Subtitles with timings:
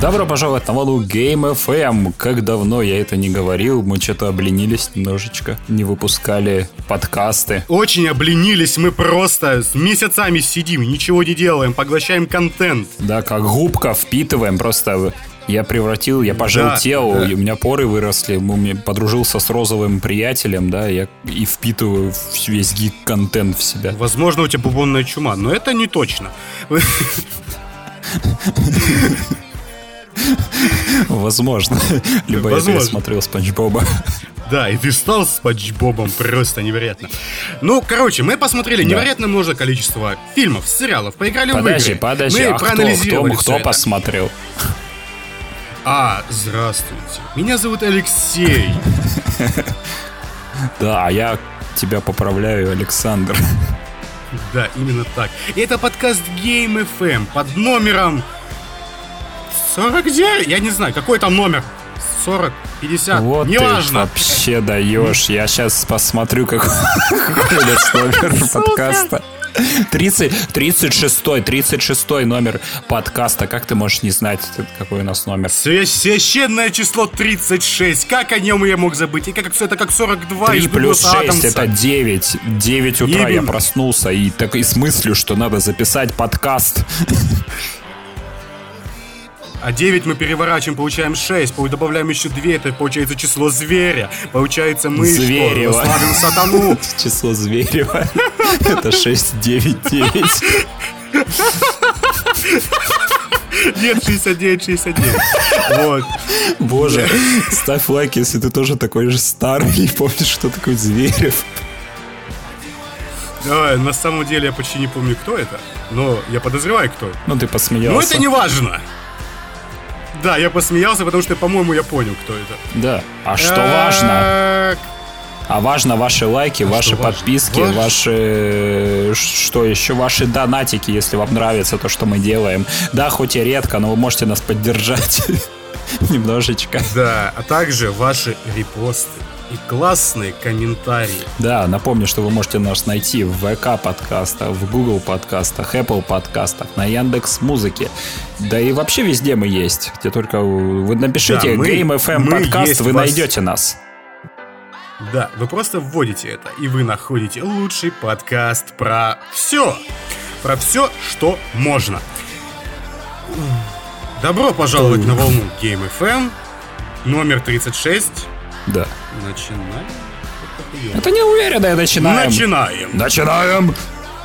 [0.00, 2.12] Добро пожаловать на волну Game FM.
[2.18, 7.64] Как давно я это не говорил, мы что-то обленились немножечко, не выпускали подкасты.
[7.68, 12.88] Очень обленились, мы просто с месяцами сидим, ничего не делаем, поглощаем контент.
[12.98, 15.14] Да, как губка впитываем, просто
[15.48, 17.32] я превратил, я пожелтел, да, да.
[17.32, 18.38] у меня поры выросли,
[18.84, 22.12] подружился с розовым приятелем, да, я и впитываю
[22.46, 23.94] весь гик-контент в себя.
[23.96, 26.32] Возможно, у тебя бубонная чума, но это не точно.
[31.08, 31.78] Возможно.
[32.28, 33.84] Либо я пересмотрел Спанч Боба.
[34.50, 37.08] Да, и ты стал Спанч Бобом, просто невероятно.
[37.62, 38.90] Ну, короче, мы посмотрели да.
[38.90, 42.00] невероятно множество количества фильмов, сериалов, поиграли подожди, в игры.
[42.00, 44.30] Подожди, мы а проанализировали кто, кто, кто посмотрел?
[45.84, 47.20] А, здравствуйте.
[47.34, 48.70] Меня зовут Алексей.
[50.80, 51.38] Да, а я
[51.76, 53.36] тебя поправляю, Александр.
[54.52, 55.30] Да, именно так.
[55.54, 58.22] И это подкаст Game FM под номером
[59.76, 60.48] 49?
[60.48, 61.62] Я не знаю, какой там номер?
[62.24, 64.00] 40, 50, вот неважно.
[64.00, 65.26] вообще даешь.
[65.28, 66.68] Я сейчас посмотрю, какой
[67.94, 69.22] номер подкаста.
[69.90, 73.46] 30, 36, 36 номер подкаста.
[73.46, 74.40] Как ты можешь не знать,
[74.78, 75.50] какой у нас номер?
[75.50, 78.08] Священное число 36.
[78.08, 79.28] Как о нем я мог забыть?
[79.28, 81.48] И как все это как 42 3 плюс 6 Адамса.
[81.48, 82.36] это 9.
[82.58, 83.28] 9 утра Именно.
[83.28, 86.84] я проснулся и так и с мыслью, что надо записать подкаст.
[89.62, 91.54] А 9 мы переворачиваем, получаем 6.
[91.70, 94.10] Добавляем еще 2, это получается число зверя.
[94.32, 95.72] Получается мы Зверева.
[95.72, 95.84] что?
[95.84, 96.78] Славим сатану.
[97.02, 98.06] Число Зверева.
[98.60, 100.24] Это 6, 9, 9.
[103.82, 105.14] Нет, 69, 69.
[105.78, 106.04] Вот.
[106.60, 107.08] Боже,
[107.50, 111.44] ставь лайк, если ты тоже такой же старый и помнишь, что такое Зверев.
[113.44, 115.60] Давай, на самом деле я почти не помню, кто это,
[115.92, 117.18] но я подозреваю, кто это.
[117.26, 117.94] Ну, ты посмеялся.
[117.94, 118.80] Но это не важно.
[120.22, 122.54] Да, я посмеялся, потому что, по-моему, я понял, кто это.
[122.74, 123.02] Да.
[123.24, 124.76] А что важно?
[125.48, 127.82] А важно ваши лайки, а ваши подписки, важно?
[127.82, 129.12] ваши...
[129.14, 129.94] Что еще?
[129.94, 132.66] Ваши донатики, если вам нравится то, что мы делаем.
[132.92, 135.22] Да, хоть и редко, но вы можете нас поддержать
[136.10, 136.80] немножечко.
[136.94, 141.22] Да, а также ваши репосты и классные комментарии.
[141.38, 146.68] Да, напомню, что вы можете нас найти в ВК подкастах, в Google подкастах, Apple подкастах,
[146.76, 147.90] на Яндекс Музыке.
[148.38, 149.92] Да и вообще везде мы есть.
[149.98, 153.06] Где только вы напишите да, мы, Game FM подкаст, вы вас...
[153.06, 153.78] найдете нас.
[155.12, 159.76] Да, вы просто вводите это, и вы находите лучший подкаст про все.
[160.42, 162.00] Про все, что можно.
[164.22, 166.30] Добро пожаловать на волну Game FM,
[167.04, 168.26] номер 36.
[168.66, 168.86] Да.
[169.22, 169.86] Начинаем?
[170.94, 172.30] Это не уверенно, начинаем.
[172.30, 172.90] Начинаем.
[172.92, 173.74] Начинаем.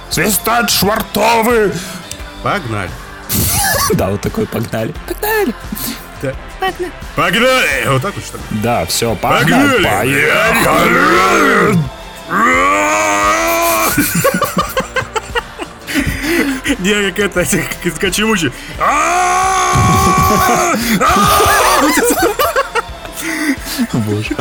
[0.10, 1.74] Свистать швартовы.
[2.44, 2.92] Погнали.
[3.94, 4.94] Да, вот такой погнали.
[5.08, 5.54] Погнали.
[6.60, 6.92] Погнали.
[7.16, 7.88] Погнали.
[7.88, 8.44] Вот так вот что ли?
[8.62, 9.84] Да, все, погнали.
[9.84, 11.78] Поехали.
[16.80, 18.52] Не, как это, как из Качемучи.
[23.94, 24.36] Боже.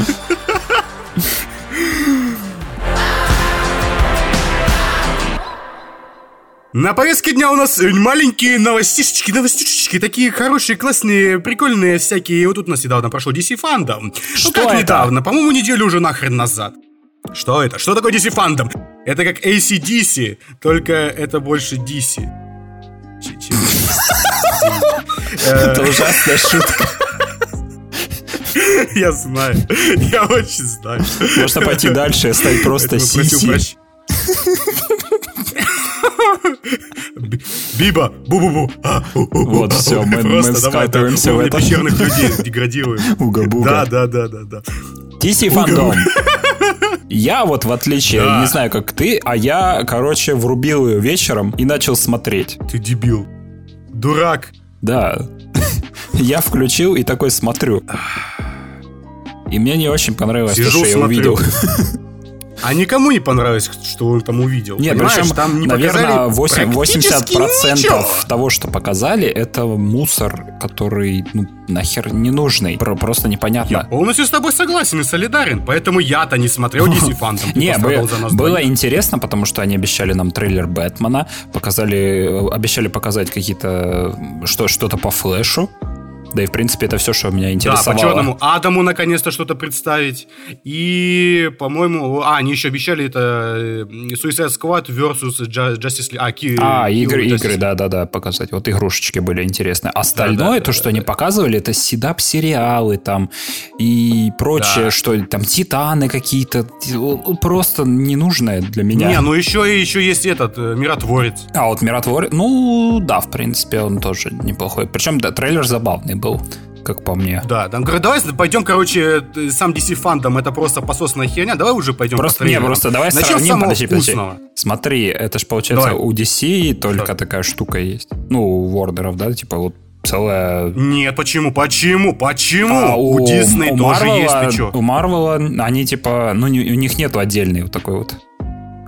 [6.72, 12.46] На повестке дня у нас маленькие новостишечки, новостишечки, такие хорошие, классные, прикольные всякие.
[12.46, 14.14] Вот тут у нас недавно прошел DC Fandom.
[14.36, 14.76] Что ну как это?
[14.76, 15.20] недавно?
[15.20, 16.74] По-моему, неделю уже нахрен назад.
[17.34, 17.80] Что это?
[17.80, 18.70] Что такое DC Fandom?
[19.04, 22.24] Это как ACDC, только это больше DC.
[25.46, 26.99] Это ужасная шутка.
[28.94, 29.56] Я знаю.
[29.96, 31.02] Я очень знаю.
[31.38, 33.76] Можно пойти дальше и стать просто Сиси.
[37.78, 38.70] Биба, бу-бу-бу.
[38.82, 41.58] А, вот, все, мы, скатываемся в это.
[41.58, 43.00] пещерных людей деградируем.
[43.18, 43.70] Уга-буга.
[43.70, 44.62] Да, да, да, да, да.
[45.20, 45.94] DC фандом.
[47.08, 48.40] Я вот, в отличие, да.
[48.40, 52.58] не знаю, как ты, а я, короче, врубил ее вечером и начал смотреть.
[52.70, 53.26] Ты дебил.
[53.88, 54.52] Дурак.
[54.80, 55.18] Да.
[56.12, 57.82] Я включил и такой смотрю.
[59.50, 61.22] И мне не очень понравилось Сижу, то, что смотрю.
[61.22, 61.38] я увидел.
[62.62, 64.78] А никому не понравилось, что он там увидел.
[64.78, 68.06] Нет, Понимаешь, причем, там не наверное, 8, 80% ничего.
[68.28, 72.76] того, что показали, это мусор, который ну, нахер не нужный.
[72.76, 73.78] Просто непонятно.
[73.78, 77.52] Я полностью с тобой согласен и солидарен, поэтому я-то не смотрел DC Phantom.
[77.54, 77.78] Не,
[78.34, 84.96] было интересно, потому что они обещали нам трейлер Бэтмена, показали, обещали показать какие-то что, что-то
[84.96, 85.70] по флешу.
[86.34, 87.84] Да и, в принципе, это все, что меня интересовало.
[87.84, 90.28] Да, по черному Адаму наконец-то что-то представить.
[90.64, 93.84] И, по-моему, а, они еще обещали это э,
[94.14, 96.58] Suicide Squad versus Justice League.
[96.60, 98.52] А, а игры, игры, да-да-да, показать.
[98.52, 99.90] Вот игрушечки были интересные.
[99.92, 101.06] Остальное, да, да, то, да, что да, они да.
[101.06, 103.30] показывали, это седап-сериалы там
[103.78, 104.90] и прочее, да.
[104.90, 106.66] что там Титаны какие-то.
[107.40, 109.08] Просто ненужное для меня.
[109.08, 111.46] Не, ну еще, еще есть этот, э, Миротворец.
[111.54, 114.86] А, вот Миротворец, ну, да, в принципе, он тоже неплохой.
[114.86, 116.40] Причем, да, трейлер забавный был
[116.82, 117.42] как по мне.
[117.46, 121.92] Да, там говорят, давай пойдем, короче, сам DC фандом, это просто пососная херня, давай уже
[121.92, 124.16] пойдем просто, по Не, просто давай Начнем сравним, подожди, подожди.
[124.54, 126.02] Смотри, это ж получается давай.
[126.02, 127.14] у DC только Что?
[127.14, 128.08] такая штука есть.
[128.30, 130.70] Ну, у Вордеров, да, типа вот целая...
[130.70, 131.52] Нет, почему?
[131.52, 132.14] Почему?
[132.14, 132.74] Почему?
[132.74, 134.70] А, у, у Disney у тоже Marvel, есть, ты чё?
[134.72, 138.16] У Марвела они типа, ну, не, у них нету отдельной вот такой вот.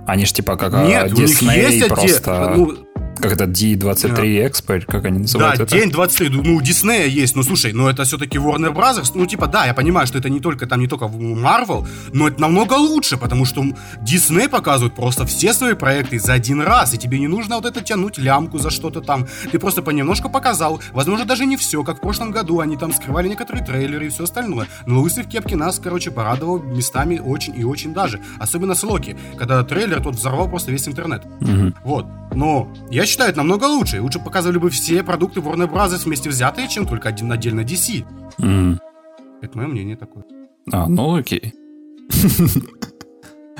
[0.05, 2.51] Они ж типа как Нет, Disney у них есть просто...
[2.51, 2.65] Отдел...
[2.65, 2.77] Ну,
[3.23, 4.49] как это, D23 yeah.
[4.49, 5.77] Expert, как они называют да, это?
[5.77, 9.47] день 23, ну, у Диснея есть, ну, слушай, но это все-таки Warner Brothers, ну, типа,
[9.47, 13.17] да, я понимаю, что это не только, там, не только Marvel, но это намного лучше,
[13.17, 13.63] потому что
[14.01, 17.81] Disney показывает просто все свои проекты за один раз, и тебе не нужно вот это
[17.81, 22.01] тянуть лямку за что-то там, ты просто понемножку показал, возможно, даже не все, как в
[22.01, 25.79] прошлом году, они там скрывали некоторые трейлеры и все остальное, но Лысый в кепке нас,
[25.79, 30.71] короче, порадовал местами очень и очень даже, особенно с Локи, когда трейлер тот взорвал просто
[30.71, 31.75] весь интернет, mm-hmm.
[31.85, 34.01] вот, но я считаю, это намного лучше.
[34.01, 35.97] Лучше показывали бы все продукты Warner Bros.
[36.03, 38.05] вместе взятые, чем только один отдельно DC.
[38.39, 38.77] Mm.
[39.41, 40.23] Это мое мнение такое.
[40.71, 41.53] А, ну окей.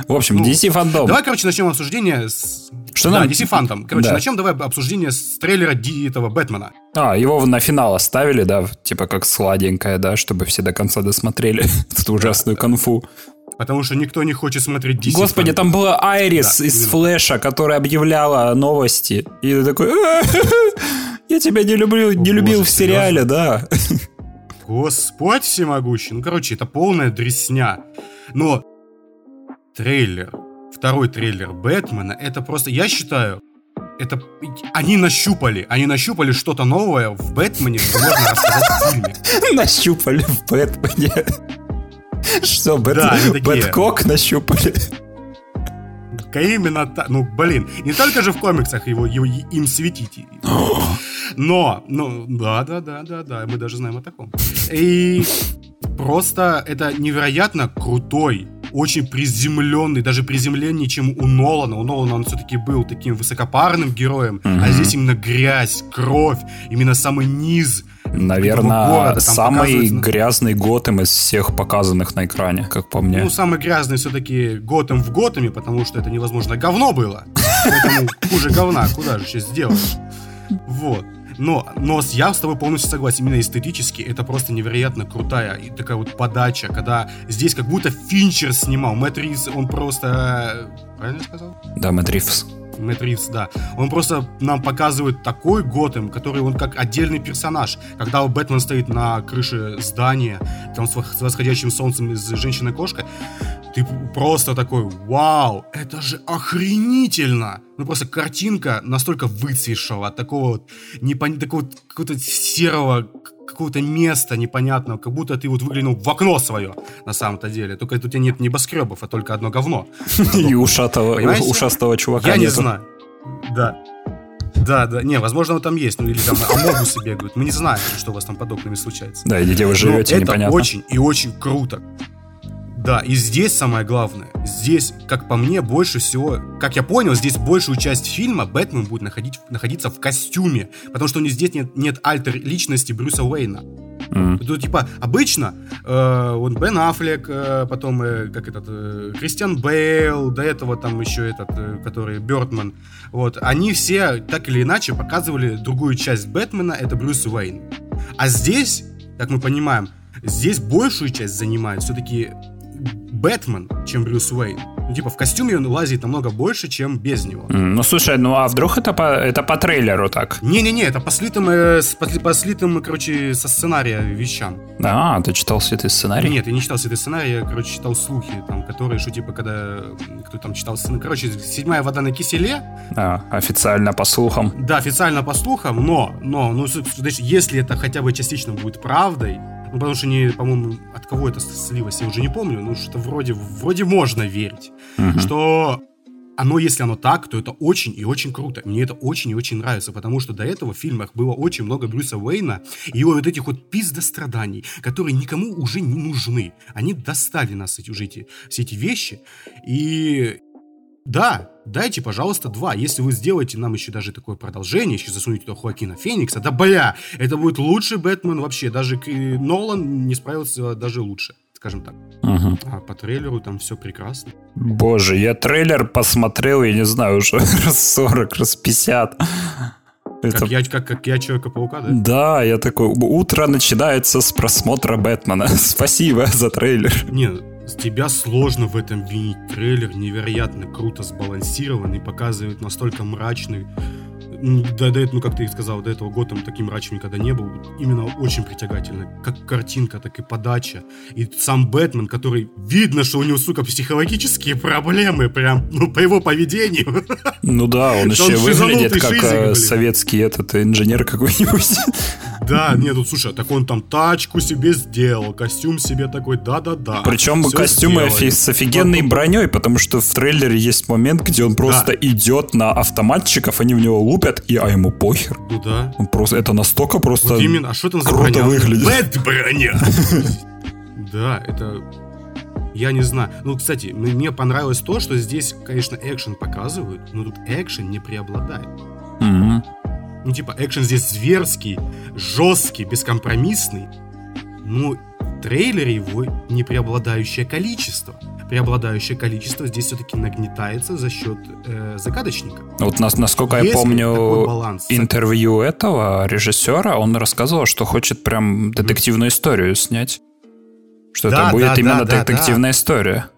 [0.08, 1.06] В общем, ну, DC фандом.
[1.06, 2.72] Давай, короче, начнем обсуждение с...
[2.94, 3.30] Что да, нам?
[3.30, 3.86] DC фандом.
[3.86, 4.14] Короче, да.
[4.14, 6.72] начнем давай обсуждение с трейлера D этого Бэтмена.
[6.96, 11.66] А, его на финал оставили, да, типа как сладенькое, да, чтобы все до конца досмотрели
[12.00, 13.04] эту ужасную конфу.
[13.58, 15.14] Потому что никто не хочет смотреть DC.
[15.14, 16.90] Господи, там была Айрис да, из именно.
[16.90, 19.26] Флэша, которая объявляла новости.
[19.42, 19.90] И ты такой,
[21.30, 23.26] я тебя не люблю, О, не любил боже, в сериале, серьезно?
[23.26, 23.68] да.
[24.68, 26.14] Господь всемогущий.
[26.14, 27.84] Ну, короче, это полная дресня.
[28.34, 28.64] Но
[29.76, 30.32] трейлер,
[30.74, 33.42] второй трейлер Бэтмена, это просто, я считаю,
[34.00, 34.22] это
[34.74, 39.16] они нащупали, они нащупали что-то новое в Бэтмене, что можно рассказать в фильме.
[39.54, 41.26] Нащупали в Бэтмене.
[42.42, 44.74] Что, Бэткок нащупали?
[46.36, 47.10] Именно так.
[47.10, 50.26] Ну, блин, не только же в комиксах его, его им светить.
[51.38, 54.32] Но, ну, да, да, да, да, да, мы даже знаем о таком.
[54.72, 55.24] И
[55.98, 61.78] просто это невероятно крутой очень приземленный, даже приземленнее, чем у Нолана.
[61.78, 64.60] У Нолана он все-таки был таким высокопарным героем, mm-hmm.
[64.64, 66.40] а здесь именно грязь, кровь,
[66.72, 67.86] именно самый низ.
[68.14, 73.24] Наверное, города, самый грязный Готэм из всех показанных на экране, как по мне.
[73.24, 77.26] Ну, самый грязный все-таки Готэм в Готэме, потому что это невозможно говно было.
[77.66, 79.96] Поэтому хуже говна, куда же сейчас сделаешь?
[80.68, 81.06] Вот.
[81.38, 83.26] Но, но я с тобой полностью согласен.
[83.26, 88.54] Именно эстетически это просто невероятно крутая и такая вот подача, когда здесь как будто Финчер
[88.54, 88.96] снимал.
[88.96, 90.70] Мэтт Ривз, он просто...
[90.98, 91.58] Правильно сказал?
[91.76, 92.46] Да, Мэтт Ривз.
[92.78, 93.50] Мэтт Ривз, да.
[93.78, 97.78] Он просто нам показывает такой Готэм, который он как отдельный персонаж.
[97.98, 100.40] Когда Бэтмен стоит на крыше здания,
[100.76, 103.06] там с восходящим солнцем из женщины-кошка,
[103.74, 107.62] ты просто такой, вау, это же охренительно!
[107.78, 110.70] Ну просто картинка настолько выцветшего, такого вот,
[111.02, 111.40] непон...
[111.40, 113.10] такого какого-то серого
[113.48, 116.74] какого-то места непонятного, как будто ты вот выглянул в окно свое
[117.06, 117.76] на самом-то деле.
[117.76, 119.88] Только тут у тебя нет небоскребов, а только одно говно.
[120.34, 122.86] И ушатого, ушастого чувака Я не знаю.
[123.56, 123.78] Да.
[124.56, 127.36] Да, да, не, возможно, там есть, ну или там амогусы бегают.
[127.36, 129.24] Мы не знаем, что у вас там под окнами случается.
[129.26, 130.44] Да, и где вы живете, непонятно.
[130.44, 131.82] Это очень и очень круто.
[132.84, 134.28] Да, и здесь самое главное.
[134.46, 139.04] Здесь, как по мне, больше всего, как я понял, здесь большую часть фильма Бэтмен будет
[139.04, 143.64] находить, находиться в костюме, потому что у него здесь нет, нет альтер личности Брюса Уэйна.
[144.10, 144.46] Mm.
[144.46, 150.30] Тут, типа, обычно э, он Бен Аффлек, э, потом, э, как этот, э, Кристиан Бейл,
[150.30, 152.74] до этого там еще этот, э, который Бёрдман,
[153.14, 157.62] вот, они все так или иначе показывали другую часть Бэтмена, это Брюс Уэйн.
[158.18, 158.84] А здесь,
[159.18, 159.88] как мы понимаем,
[160.22, 162.32] здесь большую часть занимает все-таки
[163.24, 164.60] Бэтмен, чем Брюс Уэйн.
[164.90, 167.44] Ну, типа, в костюме он лазит намного больше, чем без него.
[167.48, 170.42] Mm, ну, слушай, ну а вдруг это по, это по трейлеру так?
[170.42, 174.60] Не-не-не, это по слитым, э, по, по слитым, короче, со сценария вещам.
[174.84, 176.30] А, ты читал слитый сценарий?
[176.30, 179.78] Нет, я не читал слитый сценарий, я, короче, читал слухи, там, которые, что, типа, когда,
[180.28, 182.62] кто там читал сценарий, короче, седьмая вода на киселе.
[182.98, 184.52] А, официально по слухам.
[184.60, 189.40] Да, официально по слухам, но, но, ну, знаешь, если это хотя бы частично будет правдой,
[189.74, 193.00] ну, потому что, не, по-моему, от кого это слилось, я уже не помню, ну, что
[193.00, 195.20] вроде, вроде можно верить, угу.
[195.20, 195.82] что
[196.38, 198.62] оно, если оно так, то это очень и очень круто.
[198.66, 201.88] Мне это очень и очень нравится, потому что до этого в фильмах было очень много
[201.88, 202.62] Брюса Уэйна
[202.94, 206.54] и его вот этих вот пиздостраданий, которые никому уже не нужны.
[206.76, 209.22] Они достали нас, эти, уже эти, все эти вещи.
[209.68, 210.40] И
[211.06, 212.74] да, дайте, пожалуйста, два.
[212.74, 216.96] Если вы сделаете нам еще даже такое продолжение, еще засунете туда Хуакина Феникса, да бля,
[217.18, 218.70] это будет лучший Бэтмен вообще.
[218.70, 221.94] Даже Нолан не справился даже лучше скажем так.
[222.24, 222.58] Угу.
[222.74, 224.34] А по трейлеру там все прекрасно.
[224.56, 229.16] Боже, я трейлер посмотрел, я не знаю, уже раз 40, раз 50.
[230.24, 230.38] Это...
[230.38, 231.88] Как, я, как, как я Человека-паука, да?
[231.92, 235.48] Да, я такой, утро начинается с просмотра Бэтмена.
[235.58, 236.94] Спасибо за трейлер.
[237.10, 237.30] Не,
[237.68, 239.38] с тебя сложно в этом винить.
[239.50, 243.66] Трейлер невероятно круто сбалансированный, показывает настолько мрачный
[244.44, 247.50] до этого, ну, как ты сказал, до этого Готэм таким мрачным никогда не был.
[247.80, 249.10] Именно очень притягательно.
[249.24, 250.84] Как картинка, так и подача.
[251.16, 256.20] И сам Бэтмен, который видно, что у него, сука, психологические проблемы, прям, ну, по его
[256.20, 257.06] поведению.
[257.42, 261.78] Ну да, он еще выглядит как э, советский этот инженер какой-нибудь.
[262.48, 267.02] Да, нет, ну слушай, так он там тачку себе сделал, костюм себе такой, да-да-да.
[267.04, 268.30] Причем костюмы сделали.
[268.30, 269.10] с офигенной Потом...
[269.10, 272.08] броней, потому что в трейлере есть момент, где он просто да.
[272.08, 275.38] идет на автоматчиков, они в него лупят, и а ему похер.
[275.50, 275.94] Ну да.
[275.98, 278.44] Он просто, это настолько просто вот именно, а что там за круто броня?
[278.46, 278.86] выглядит.
[278.86, 279.74] Бэт броня!
[281.12, 281.84] Да, это
[282.74, 283.30] я не знаю.
[283.44, 288.68] Ну, кстати, мне понравилось то, что здесь, конечно, экшен показывают, но тут экшен не преобладает.
[289.20, 289.62] Mm-hmm.
[290.26, 291.78] Ну, типа, экшен здесь зверский,
[292.16, 293.88] жесткий, бескомпромиссный.
[294.64, 298.16] Но в трейлере его не преобладающее количество.
[298.50, 302.62] Преобладающее количество здесь все-таки нагнетается за счет э, загадочника.
[302.80, 308.72] Вот нас, насколько Если я помню баланс, интервью этого режиссера, он рассказывал, что хочет прям
[308.72, 310.22] детективную историю снять.
[311.14, 312.78] Что да, это будет да, именно да, детективная да.
[312.78, 313.30] история.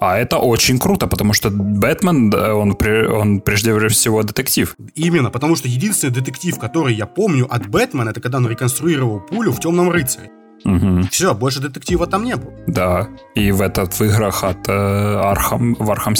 [0.00, 2.76] А это очень круто, потому что Бэтмен, он,
[3.12, 4.74] он прежде всего детектив.
[4.94, 9.52] Именно, потому что единственный детектив, который я помню от Бэтмена, это когда он реконструировал пулю
[9.52, 10.30] в «Темном рыцаре».
[10.64, 11.08] Угу.
[11.10, 12.52] Все, больше детектива там не было.
[12.66, 16.16] Да, и в этот в играх от э, Архам, в Архам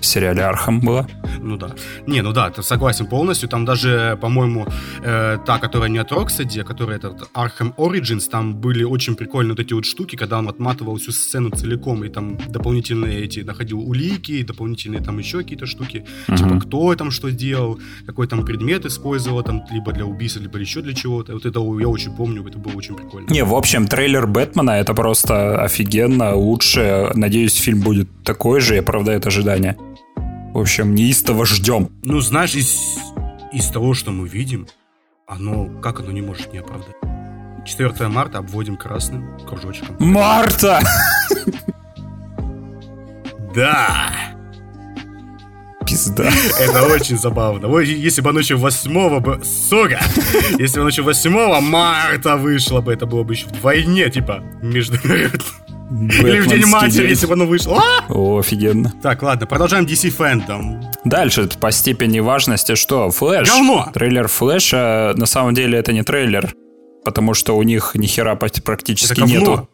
[0.00, 1.06] в сериале Архам была.
[1.40, 1.70] Ну да.
[2.06, 3.48] Не, ну да, согласен полностью.
[3.48, 4.66] Там даже, по-моему,
[5.02, 9.52] э, та, которая не от Rocksteady, а которая этот Arkham Origins, там были очень прикольные
[9.52, 13.80] вот эти вот штуки, когда он отматывал всю сцену целиком, и там дополнительные эти находил
[13.80, 16.36] улики, дополнительные там еще какие-то штуки, uh-huh.
[16.36, 20.82] типа кто там что делал, какой там предмет использовал, там либо для убийства, либо еще
[20.82, 21.34] для чего-то.
[21.34, 23.30] Вот это я очень помню, это было очень прикольно.
[23.30, 27.10] Не, в общем, трейлер Бэтмена это просто офигенно, лучше.
[27.14, 29.26] Надеюсь, фильм будет такой же и оправдает
[29.60, 29.76] ожидания.
[30.52, 31.90] В общем, неистово ждем.
[32.04, 32.98] Ну, знаешь, из,
[33.52, 34.66] из того, что мы видим,
[35.26, 36.96] оно, как оно не может не оправдать?
[37.64, 39.96] 4 марта обводим красным кружочком.
[39.98, 40.80] Марта!
[43.54, 44.10] Да!
[45.86, 46.30] Пизда.
[46.60, 47.78] Это очень забавно.
[47.80, 49.40] Если бы оно еще 8 бы...
[49.44, 50.00] Сука!
[50.58, 55.44] Если бы оно еще 8 марта вышло бы, это было бы еще вдвойне, типа, международно.
[55.90, 57.82] Или в День матери, если бы оно вышло.
[58.08, 58.92] О, офигенно.
[59.02, 60.80] Так, ладно, продолжаем DC фэндом.
[61.04, 63.10] Дальше по степени важности что?
[63.10, 63.48] Флэш.
[63.48, 63.90] Говно!
[63.92, 66.54] Трейлер Флэша, на самом деле это не трейлер,
[67.04, 69.68] потому что у них ни хера практически нету.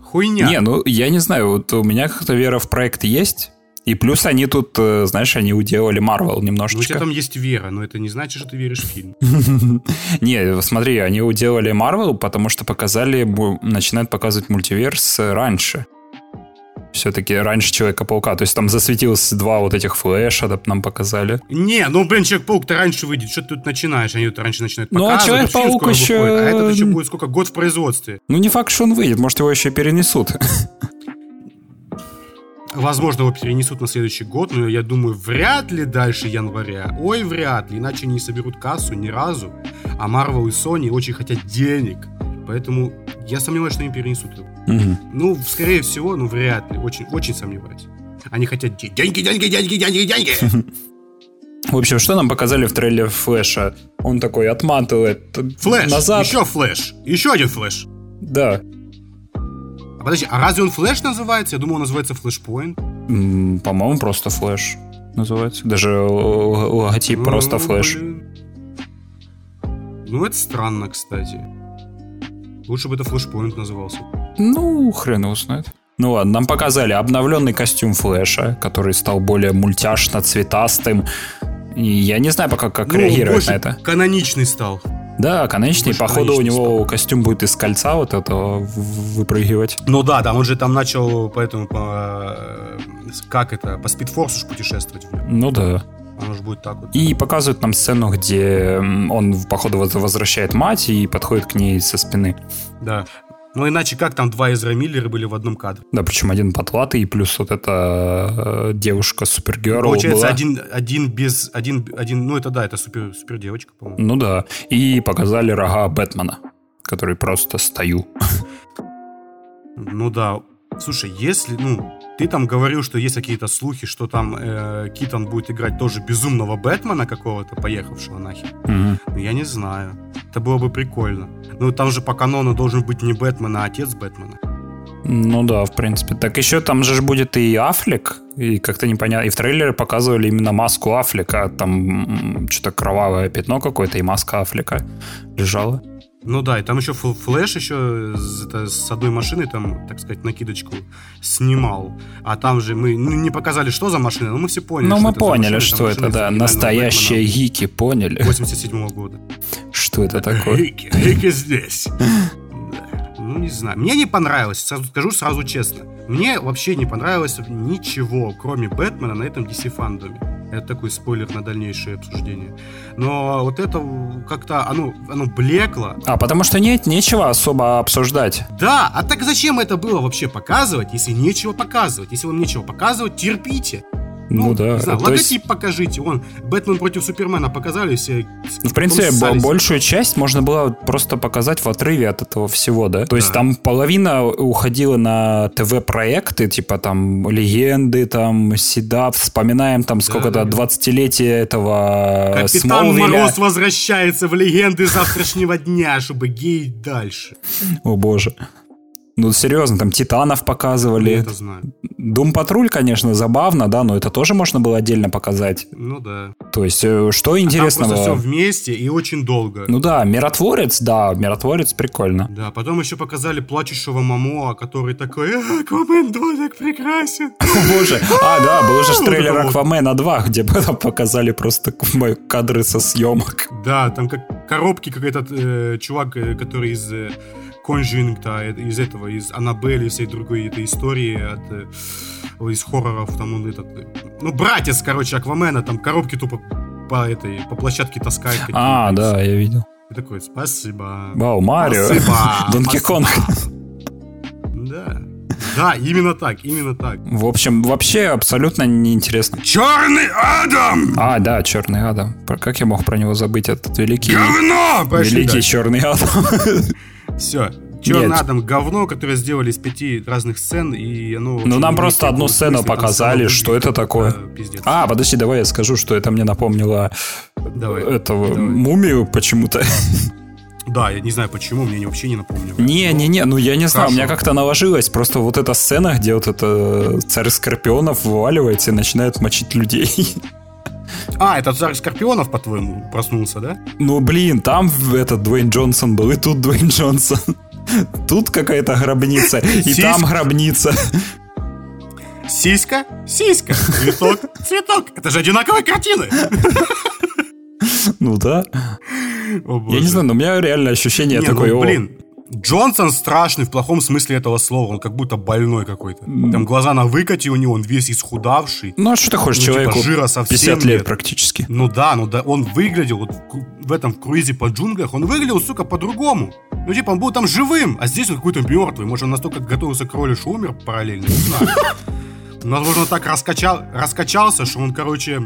[0.00, 0.46] Хуйня.
[0.46, 3.50] Не, ну я не знаю, вот у меня как-то вера в проект есть,
[3.84, 6.78] и плюс они тут, э, знаешь, они уделали Марвел немножечко.
[6.78, 9.16] Ну, у тебя там есть вера, но это не значит, что ты веришь в фильм.
[10.20, 13.24] Не, смотри, они уделали Марвел, потому что показали,
[13.62, 15.86] начинают показывать мультиверс раньше.
[16.92, 18.36] Все-таки раньше Человека-паука.
[18.36, 21.40] То есть там засветилось два вот этих флеша, нам показали.
[21.48, 23.30] Не, ну, блин, Человек-паук-то раньше выйдет.
[23.30, 24.14] Что ты тут начинаешь?
[24.14, 25.18] Они тут раньше начинают показывать.
[25.18, 26.16] Ну, а Человек-паук еще...
[26.22, 27.26] А это еще будет сколько?
[27.26, 28.20] Год в производстве.
[28.28, 29.18] Ну, не факт, что он выйдет.
[29.18, 30.32] Может, его еще перенесут.
[32.74, 36.96] Возможно, его перенесут на следующий год, но я думаю, вряд ли дальше января.
[36.98, 39.52] Ой, вряд ли, иначе не соберут кассу ни разу.
[39.98, 41.98] А Marvel и Sony очень хотят денег.
[42.46, 42.92] Поэтому
[43.26, 44.46] я сомневаюсь, что они перенесут его.
[44.66, 44.98] Угу.
[45.12, 46.78] Ну, скорее всего, ну вряд ли.
[46.78, 47.86] Очень, очень сомневаюсь.
[48.30, 50.32] Они хотят деньги, деньги, деньги, деньги, деньги.
[51.70, 53.74] В общем, что нам показали в трейлере Флэша?
[54.02, 56.26] Он такой отматывает Флэш, назад.
[56.26, 57.86] еще Флэш, еще один Флэш.
[58.20, 58.60] Да,
[60.02, 61.54] а подожди, а разве он Flash называется?
[61.54, 62.76] Я думал, он называется Flashpoint.
[62.76, 64.76] Мм, по-моему, просто Flash
[65.14, 65.64] называется.
[65.64, 67.98] Даже логотип ну, просто флеш.
[69.62, 71.40] Ну, это странно, кстати.
[72.66, 73.98] Лучше бы это флешпоинт назывался.
[74.38, 75.72] Ну, хрен его знает.
[75.98, 81.06] Ну ладно, нам показали обновленный костюм Флэша, который стал более мультяшно-цветастым.
[81.76, 83.78] И я не знаю пока, как ну, реагировать на это.
[83.84, 84.82] каноничный стал.
[85.18, 85.94] Да, конечный.
[85.94, 86.86] Походу, у него стал.
[86.86, 89.78] костюм будет из кольца вот этого выпрыгивать.
[89.86, 92.36] Ну да, да, он же там начал поэтому по
[93.28, 95.06] как это, по спидфорсу путешествовать.
[95.28, 95.82] Ну да.
[96.20, 96.94] Оно же будет так вот.
[96.94, 102.36] И показывают нам сцену, где он, походу, возвращает мать и подходит к ней со спины.
[102.80, 103.04] Да.
[103.54, 105.84] Ну, иначе как там два Эзра Миллера были в одном кадре?
[105.92, 110.32] Да, причем один потлатый, и плюс вот эта э, девушка супергерл Получается, была.
[110.34, 111.50] один, один без...
[111.52, 114.02] Один, один, ну, это да, это супер, супер девочка, по-моему.
[114.02, 114.46] Ну да.
[114.70, 116.38] И показали рога Бэтмена,
[116.82, 118.06] который просто стою.
[119.74, 120.40] Ну да.
[120.78, 125.50] Слушай, если, ну, ты там говорил, что есть какие-то слухи, что там э, Китон будет
[125.50, 128.54] играть тоже безумного Бэтмена какого-то, поехавшего нахер.
[128.64, 128.98] Угу.
[129.08, 129.90] Ну, я не знаю.
[130.30, 131.28] Это было бы прикольно.
[131.60, 134.38] Ну, там же по канону должен быть не Бэтмен, а отец Бэтмена.
[135.04, 136.14] Ну да, в принципе.
[136.14, 139.26] Так еще там же будет и Аффлек, и как-то непонятно.
[139.26, 141.48] И в трейлере показывали именно маску Аффлека.
[141.48, 144.86] Там что-то кровавое пятно какое-то, и маска Аффлека
[145.36, 145.82] лежала.
[146.24, 150.24] Ну да, и там еще флэш еще с, это, с одной машины, там, так сказать,
[150.24, 150.74] накидочку
[151.20, 151.98] снимал.
[152.22, 154.88] А там же мы ну, не показали, что за машина, но мы все поняли.
[154.88, 156.30] Ну, мы поняли, машина, что это, да.
[156.30, 158.22] Настоящие гики, поняли.
[158.22, 159.20] 87 -го года.
[159.72, 160.56] Что это такое?
[160.56, 161.88] Гики, гики здесь.
[163.24, 163.78] Ну, не знаю.
[163.78, 165.84] Мне не понравилось, сразу, скажу сразу честно.
[166.08, 170.41] Мне вообще не понравилось ничего, кроме Бэтмена на этом DC FanDome.
[170.52, 172.54] Это такой спойлер на дальнейшее обсуждение.
[172.98, 173.82] Но вот это
[174.28, 175.96] как-то, оно, оно блекло.
[176.04, 178.44] А, потому что нет, нечего особо обсуждать.
[178.60, 182.12] Да, а так зачем это было вообще показывать, если нечего показывать?
[182.12, 183.82] Если вам нечего показывать, терпите.
[184.32, 184.78] Ну, ну да.
[184.78, 185.46] знаю, логотип есть...
[185.46, 186.00] покажите.
[186.00, 188.26] Он Бэтмен против Супермена показали все.
[188.62, 189.10] Ну, в принципе,
[189.40, 193.00] большую часть можно было просто показать в отрыве от этого всего, да?
[193.04, 193.16] То да.
[193.16, 200.64] есть там половина уходила на ТВ-проекты, типа там легенды, там Седа, вспоминаем там сколько-то, да,
[200.64, 203.08] 20-летие этого Капитан Смолвиля.
[203.08, 207.36] Мороз возвращается в легенды завтрашнего дня, чтобы гей дальше.
[207.84, 208.34] О боже.
[209.16, 211.10] Ну, серьезно, там Титанов показывали.
[211.10, 211.62] Я это знаю.
[211.98, 215.66] Дум Патруль, конечно, забавно, да, но это тоже можно было отдельно показать.
[215.72, 216.34] Ну да.
[216.52, 217.92] То есть, э, что интересного?
[217.92, 219.66] А там все вместе и очень долго.
[219.68, 222.28] Ну да, Миротворец, да, Миротворец прикольно.
[222.30, 227.32] Да, потом еще показали плачущего Мамоа, который такой, «А, Аквамен 2 так прекрасен.
[227.78, 231.72] Боже, а, да, был же трейлер Аквамена 2, где показали просто
[232.28, 233.48] кадры со съемок.
[233.64, 236.90] Да, там как коробки какой-то э, чувак, э, который из
[237.62, 242.62] э, Conjuring, да, из этого, из Аннабель и всей другой этой истории от, э, из
[242.62, 243.66] хорроров, там он этот,
[244.20, 246.40] ну, братец, короче, Аквамена, там коробки тупо
[246.88, 248.40] по этой, по площадке таскает.
[248.52, 249.64] А, да, я видел.
[249.90, 251.10] И такой, спасибо.
[251.14, 251.84] Вау, Марио.
[251.84, 252.16] Спасибо.
[252.52, 253.08] Донки Конг.
[254.54, 255.02] Да.
[255.56, 256.98] Да, именно так, именно так.
[257.04, 259.42] В общем, вообще абсолютно неинтересно.
[259.42, 260.94] Черный Адам!
[260.96, 262.14] А, да, Черный Адам.
[262.26, 264.12] Как я мог про него забыть, этот великий...
[264.12, 264.84] Говно!
[264.98, 266.08] Великий Черный Адам.
[267.22, 267.50] Все.
[267.80, 271.40] Черный Адам говно, которое сделали из пяти разных сцен, и оно...
[271.44, 274.14] Ну, нам просто одну сцену показали, что это такое.
[274.64, 276.90] А, подожди, давай я скажу, что это мне напомнило
[277.36, 278.42] давай, этого давай.
[278.42, 279.62] мумию почему-то.
[280.64, 282.56] Да, я не знаю почему, мне вообще не напомнило.
[282.56, 284.88] Не, не, не, ну я не знаю, у меня как-то наложилось.
[284.88, 289.90] Просто вот эта сцена, где вот это царь Скорпионов вываливается и начинает мочить людей.
[291.18, 293.58] А, это царь Скорпионов, по-твоему, проснулся, да?
[293.78, 297.18] Ну, блин, там этот Дуэйн Джонсон был, и тут Дуэйн Джонсон.
[298.08, 300.74] Тут какая-то гробница, и там гробница.
[302.28, 304.86] Сиська, сиська, цветок, цветок.
[304.96, 306.08] Это же одинаковые картины.
[308.00, 308.44] Ну да.
[308.52, 311.52] Я не знаю, но у меня реально ощущение не, такое.
[311.52, 311.90] Ну, блин,
[312.34, 314.72] Джонсон страшный в плохом смысле этого слова.
[314.72, 316.04] Он как будто больной какой-то.
[316.04, 318.74] Там глаза на выкате у него, он весь исхудавший.
[318.76, 320.86] Ну, а что ты хочешь, ну, человеку типа, жира совсем 50 лет нет.
[320.86, 321.46] практически.
[321.48, 323.10] Ну да, ну да, он выглядел вот
[323.60, 326.32] в этом в круизе по джунглях, он выглядел, сука, по-другому.
[326.66, 328.86] Ну, типа, он был там живым, а здесь он какой-то мертвый.
[328.86, 331.48] Может, он настолько готовился к роли, что умер параллельно, не знаю.
[332.42, 335.22] Возможно, так раскачал, раскачался, что он, короче,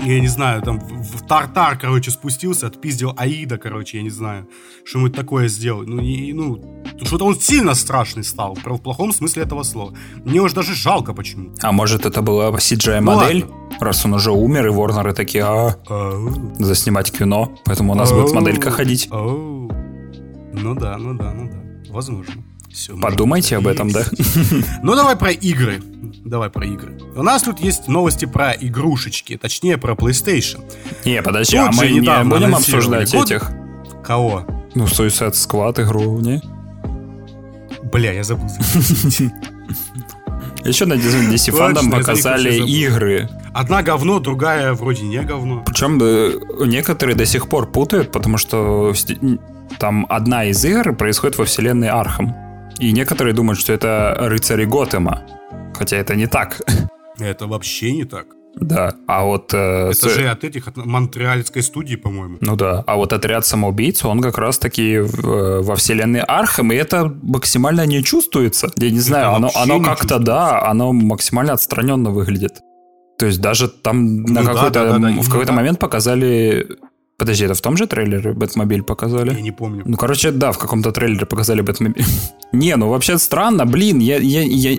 [0.00, 4.48] я не знаю, там в, в Тартар, короче, спустился, отпиздил Аида, короче, я не знаю,
[4.84, 5.82] что ему такое сделал.
[5.86, 9.94] Ну, и, ну, что-то он сильно страшный стал, в плохом смысле этого слова.
[10.24, 11.54] Мне уже даже жалко почему.
[11.62, 13.46] А может, это была CGI-модель?
[13.48, 15.74] Ну, раз он уже умер, и Ворнеры такие, а,
[16.58, 19.08] заснимать кино, поэтому у нас будет моделька ходить.
[19.10, 22.42] Ну да, ну да, ну да, возможно.
[22.74, 24.04] Все, Подумайте об этом, да?
[24.82, 25.80] Ну, давай про игры.
[26.24, 26.98] Давай про игры.
[27.14, 30.60] У нас тут есть новости про игрушечки, точнее про PlayStation.
[31.04, 33.30] Не, подожди, тут а мы не будем обсуждать год...
[33.30, 33.52] этих?
[34.04, 34.44] Кого?
[34.74, 36.42] Ну, Suicide Squad игру, не?
[37.92, 38.48] Бля, я забыл.
[40.64, 43.28] Еще на DC FanDome показали игры.
[43.54, 45.62] Одна говно, другая вроде не говно.
[45.64, 45.98] Причем
[46.68, 48.92] некоторые до сих пор путают, потому что
[49.78, 52.43] там одна из игр происходит во вселенной Архам.
[52.78, 55.22] И некоторые думают, что это рыцари Готэма.
[55.74, 56.60] Хотя это не так.
[57.20, 58.26] Это вообще не так.
[58.56, 59.54] Да, а вот...
[59.54, 60.14] Э, это с...
[60.14, 62.38] же от этих, от монреальской студии, по-моему.
[62.40, 67.12] Ну да, а вот отряд самоубийц, он как раз-таки в, во вселенной Архам, и это
[67.22, 68.70] максимально не чувствуется.
[68.76, 72.60] Я не знаю, это оно, оно как-то, да, оно максимально отстраненно выглядит.
[73.18, 76.66] То есть даже там ну, на какой-то, да, да, да, в какой-то момент показали
[77.16, 79.32] Подожди, это в том же трейлере Бэтмобиль показали?
[79.32, 79.82] Я не помню.
[79.84, 82.04] Ну, короче, да, в каком-то трейлере показали Бэтмобиль.
[82.52, 84.78] не, ну вообще странно, блин, я, я, я,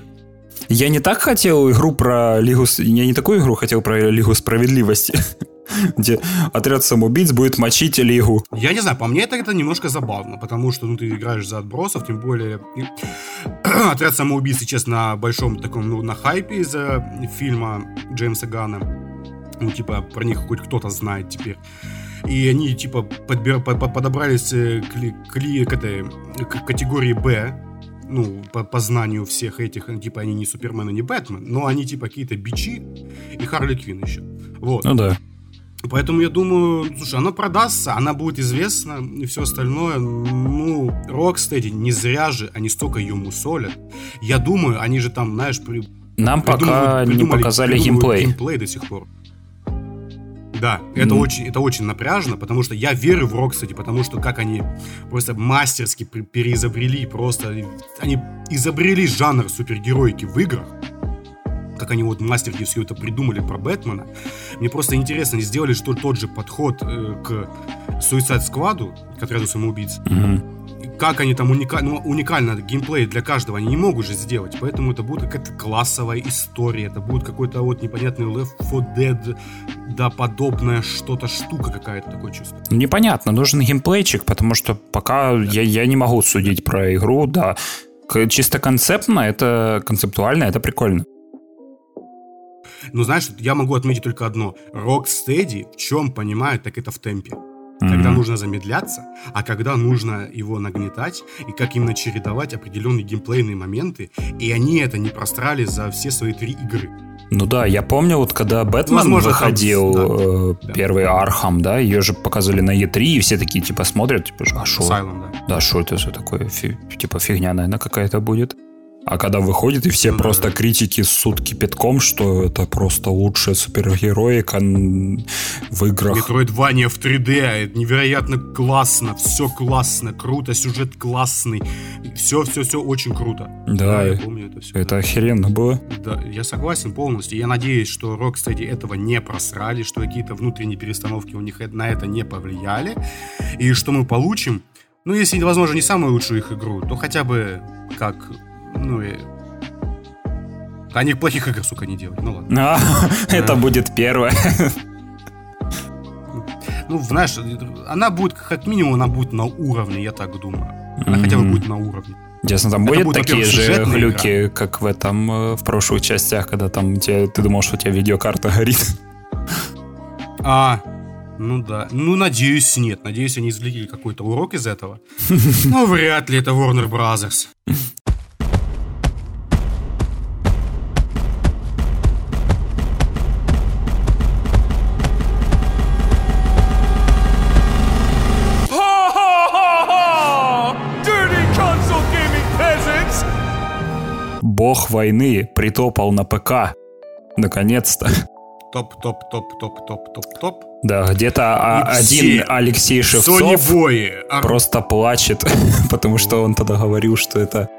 [0.68, 2.66] я не так хотел игру про Лигу...
[2.78, 5.18] Я не такую игру хотел про Лигу Справедливости,
[5.98, 6.20] где
[6.52, 8.44] отряд самоубийц будет мочить Лигу.
[8.54, 11.60] Я не знаю, по мне это, это немножко забавно, потому что ну, ты играешь за
[11.60, 12.60] отбросов, тем более
[13.64, 17.02] отряд самоубийц сейчас на большом таком, ну, на хайпе из-за
[17.38, 18.80] фильма Джеймса Гана.
[19.62, 21.58] Ну, типа, про них хоть кто-то знает теперь
[22.28, 27.62] и они типа подбир, под, подобрались к, к, к этой к категории Б,
[28.08, 31.66] ну, по, по знанию всех этих, ну, типа, они не Супермен и не Бэтмен, но
[31.66, 32.84] они, типа, какие-то бичи
[33.40, 34.22] и Харли Квин еще.
[34.60, 34.84] Вот.
[34.84, 35.18] Ну да.
[35.90, 40.00] Поэтому я думаю, слушай, она продастся, она будет известна и все остальное.
[40.00, 43.78] Ну, Rocksteady, не зря же они столько ее мусолят.
[44.22, 45.88] Я думаю, они же там, знаешь, при...
[46.18, 48.26] Нам пока не показали геймплей.
[48.26, 49.08] геймплей до сих пор.
[50.60, 51.20] Да, это, mm.
[51.20, 54.64] очень, это очень напряжно, потому что я верю в Rocksteady, потому что как они
[55.10, 57.50] просто мастерски переизобрели, просто
[58.00, 58.18] они
[58.50, 60.68] изобрели жанр супергероики в играх,
[61.78, 64.08] как они вот мастерски все это придумали про Бэтмена.
[64.60, 67.50] Мне просто интересно, они сделали что тот же подход э, к
[68.02, 70.00] Suicide Squad, к отряду самоубийц.
[70.06, 70.55] Mm-hmm
[70.98, 74.92] как они там уникально, ну, уникально геймплей для каждого они не могут же сделать, поэтому
[74.92, 79.38] это будет какая-то классовая история, это будет какой-то вот непонятный Left 4 Dead,
[79.96, 82.58] да, подобная что-то, штука какая-то, такое чувство.
[82.70, 85.44] Непонятно, нужен геймплейчик, потому что пока да.
[85.44, 87.56] я, я не могу судить про игру, да,
[88.30, 91.06] чисто концептно, это концептуально, это прикольно.
[92.94, 94.56] Ну, знаешь, я могу отметить только одно.
[94.74, 97.32] Rocksteady в чем понимают, так это в темпе
[97.82, 97.90] mm-hmm.
[97.90, 104.12] когда нужно замедляться, а когда нужно его нагнетать, и как именно чередовать определенные геймплейные моменты,
[104.40, 106.90] и они это не просрали за все свои три игры.
[107.32, 110.70] Ну да, я помню, вот когда Бэтмен Возможно, выходил, там, да.
[110.70, 114.46] э, первый Архам, да, ее же показывали на E3, и все такие, типа, смотрят, типа,
[114.56, 114.88] а что?
[114.88, 115.06] да.
[115.48, 116.48] Да, что это все такое?
[116.48, 118.56] Фи, типа, фигня, наверное, какая-то будет.
[119.06, 124.58] А когда выходит, и все ну, просто критики ссут кипятком, что это просто лучшая супергероика
[124.58, 126.18] в играх.
[126.18, 131.62] Метроидвания в 3D, это невероятно классно, все классно, круто, сюжет классный,
[132.16, 133.48] все-все-все очень круто.
[133.68, 134.80] Да, да я помню это все.
[134.80, 134.98] Это да.
[134.98, 135.80] охеренно было.
[136.04, 137.38] Да, я согласен полностью.
[137.38, 142.08] Я надеюсь, что Rocksteady этого не просрали, что какие-то внутренние перестановки у них на это
[142.08, 142.96] не повлияли,
[143.60, 144.64] и что мы получим
[145.06, 147.62] ну, если, возможно, не самую лучшую их игру, то хотя бы
[148.00, 148.16] как
[148.76, 149.16] ну и...
[150.94, 152.22] Они плохих игр, сука, не делают.
[152.22, 152.76] Ну ладно.
[152.76, 152.80] А,
[153.30, 154.32] это будет первое.
[156.88, 157.38] Ну, знаешь,
[157.88, 160.72] она будет, как минимум, она будет на уровне, я так думаю.
[161.06, 162.16] Она хотя бы будет на уровне.
[162.44, 164.50] Ясно, там будет, будет такие же глюки, игра.
[164.50, 167.92] как в этом, э, в прошлых частях, когда там тебе, ты думал, что у тебя
[167.92, 168.78] видеокарта горит.
[170.44, 170.80] А,
[171.40, 171.88] ну да.
[171.92, 173.04] Ну, надеюсь, нет.
[173.04, 175.00] Надеюсь, они извлекли какой-то урок из этого.
[175.66, 177.48] Но вряд ли это Warner Brothers.
[194.76, 196.76] Бог войны притопал на ПК.
[197.38, 198.10] Наконец-то.
[198.74, 200.64] Топ, топ, топ, топ, топ, топ, топ.
[200.84, 203.72] Да, где-то один Алексей Шевцов
[204.42, 205.46] просто плачет,
[205.90, 207.70] потому что он тогда говорил, что это,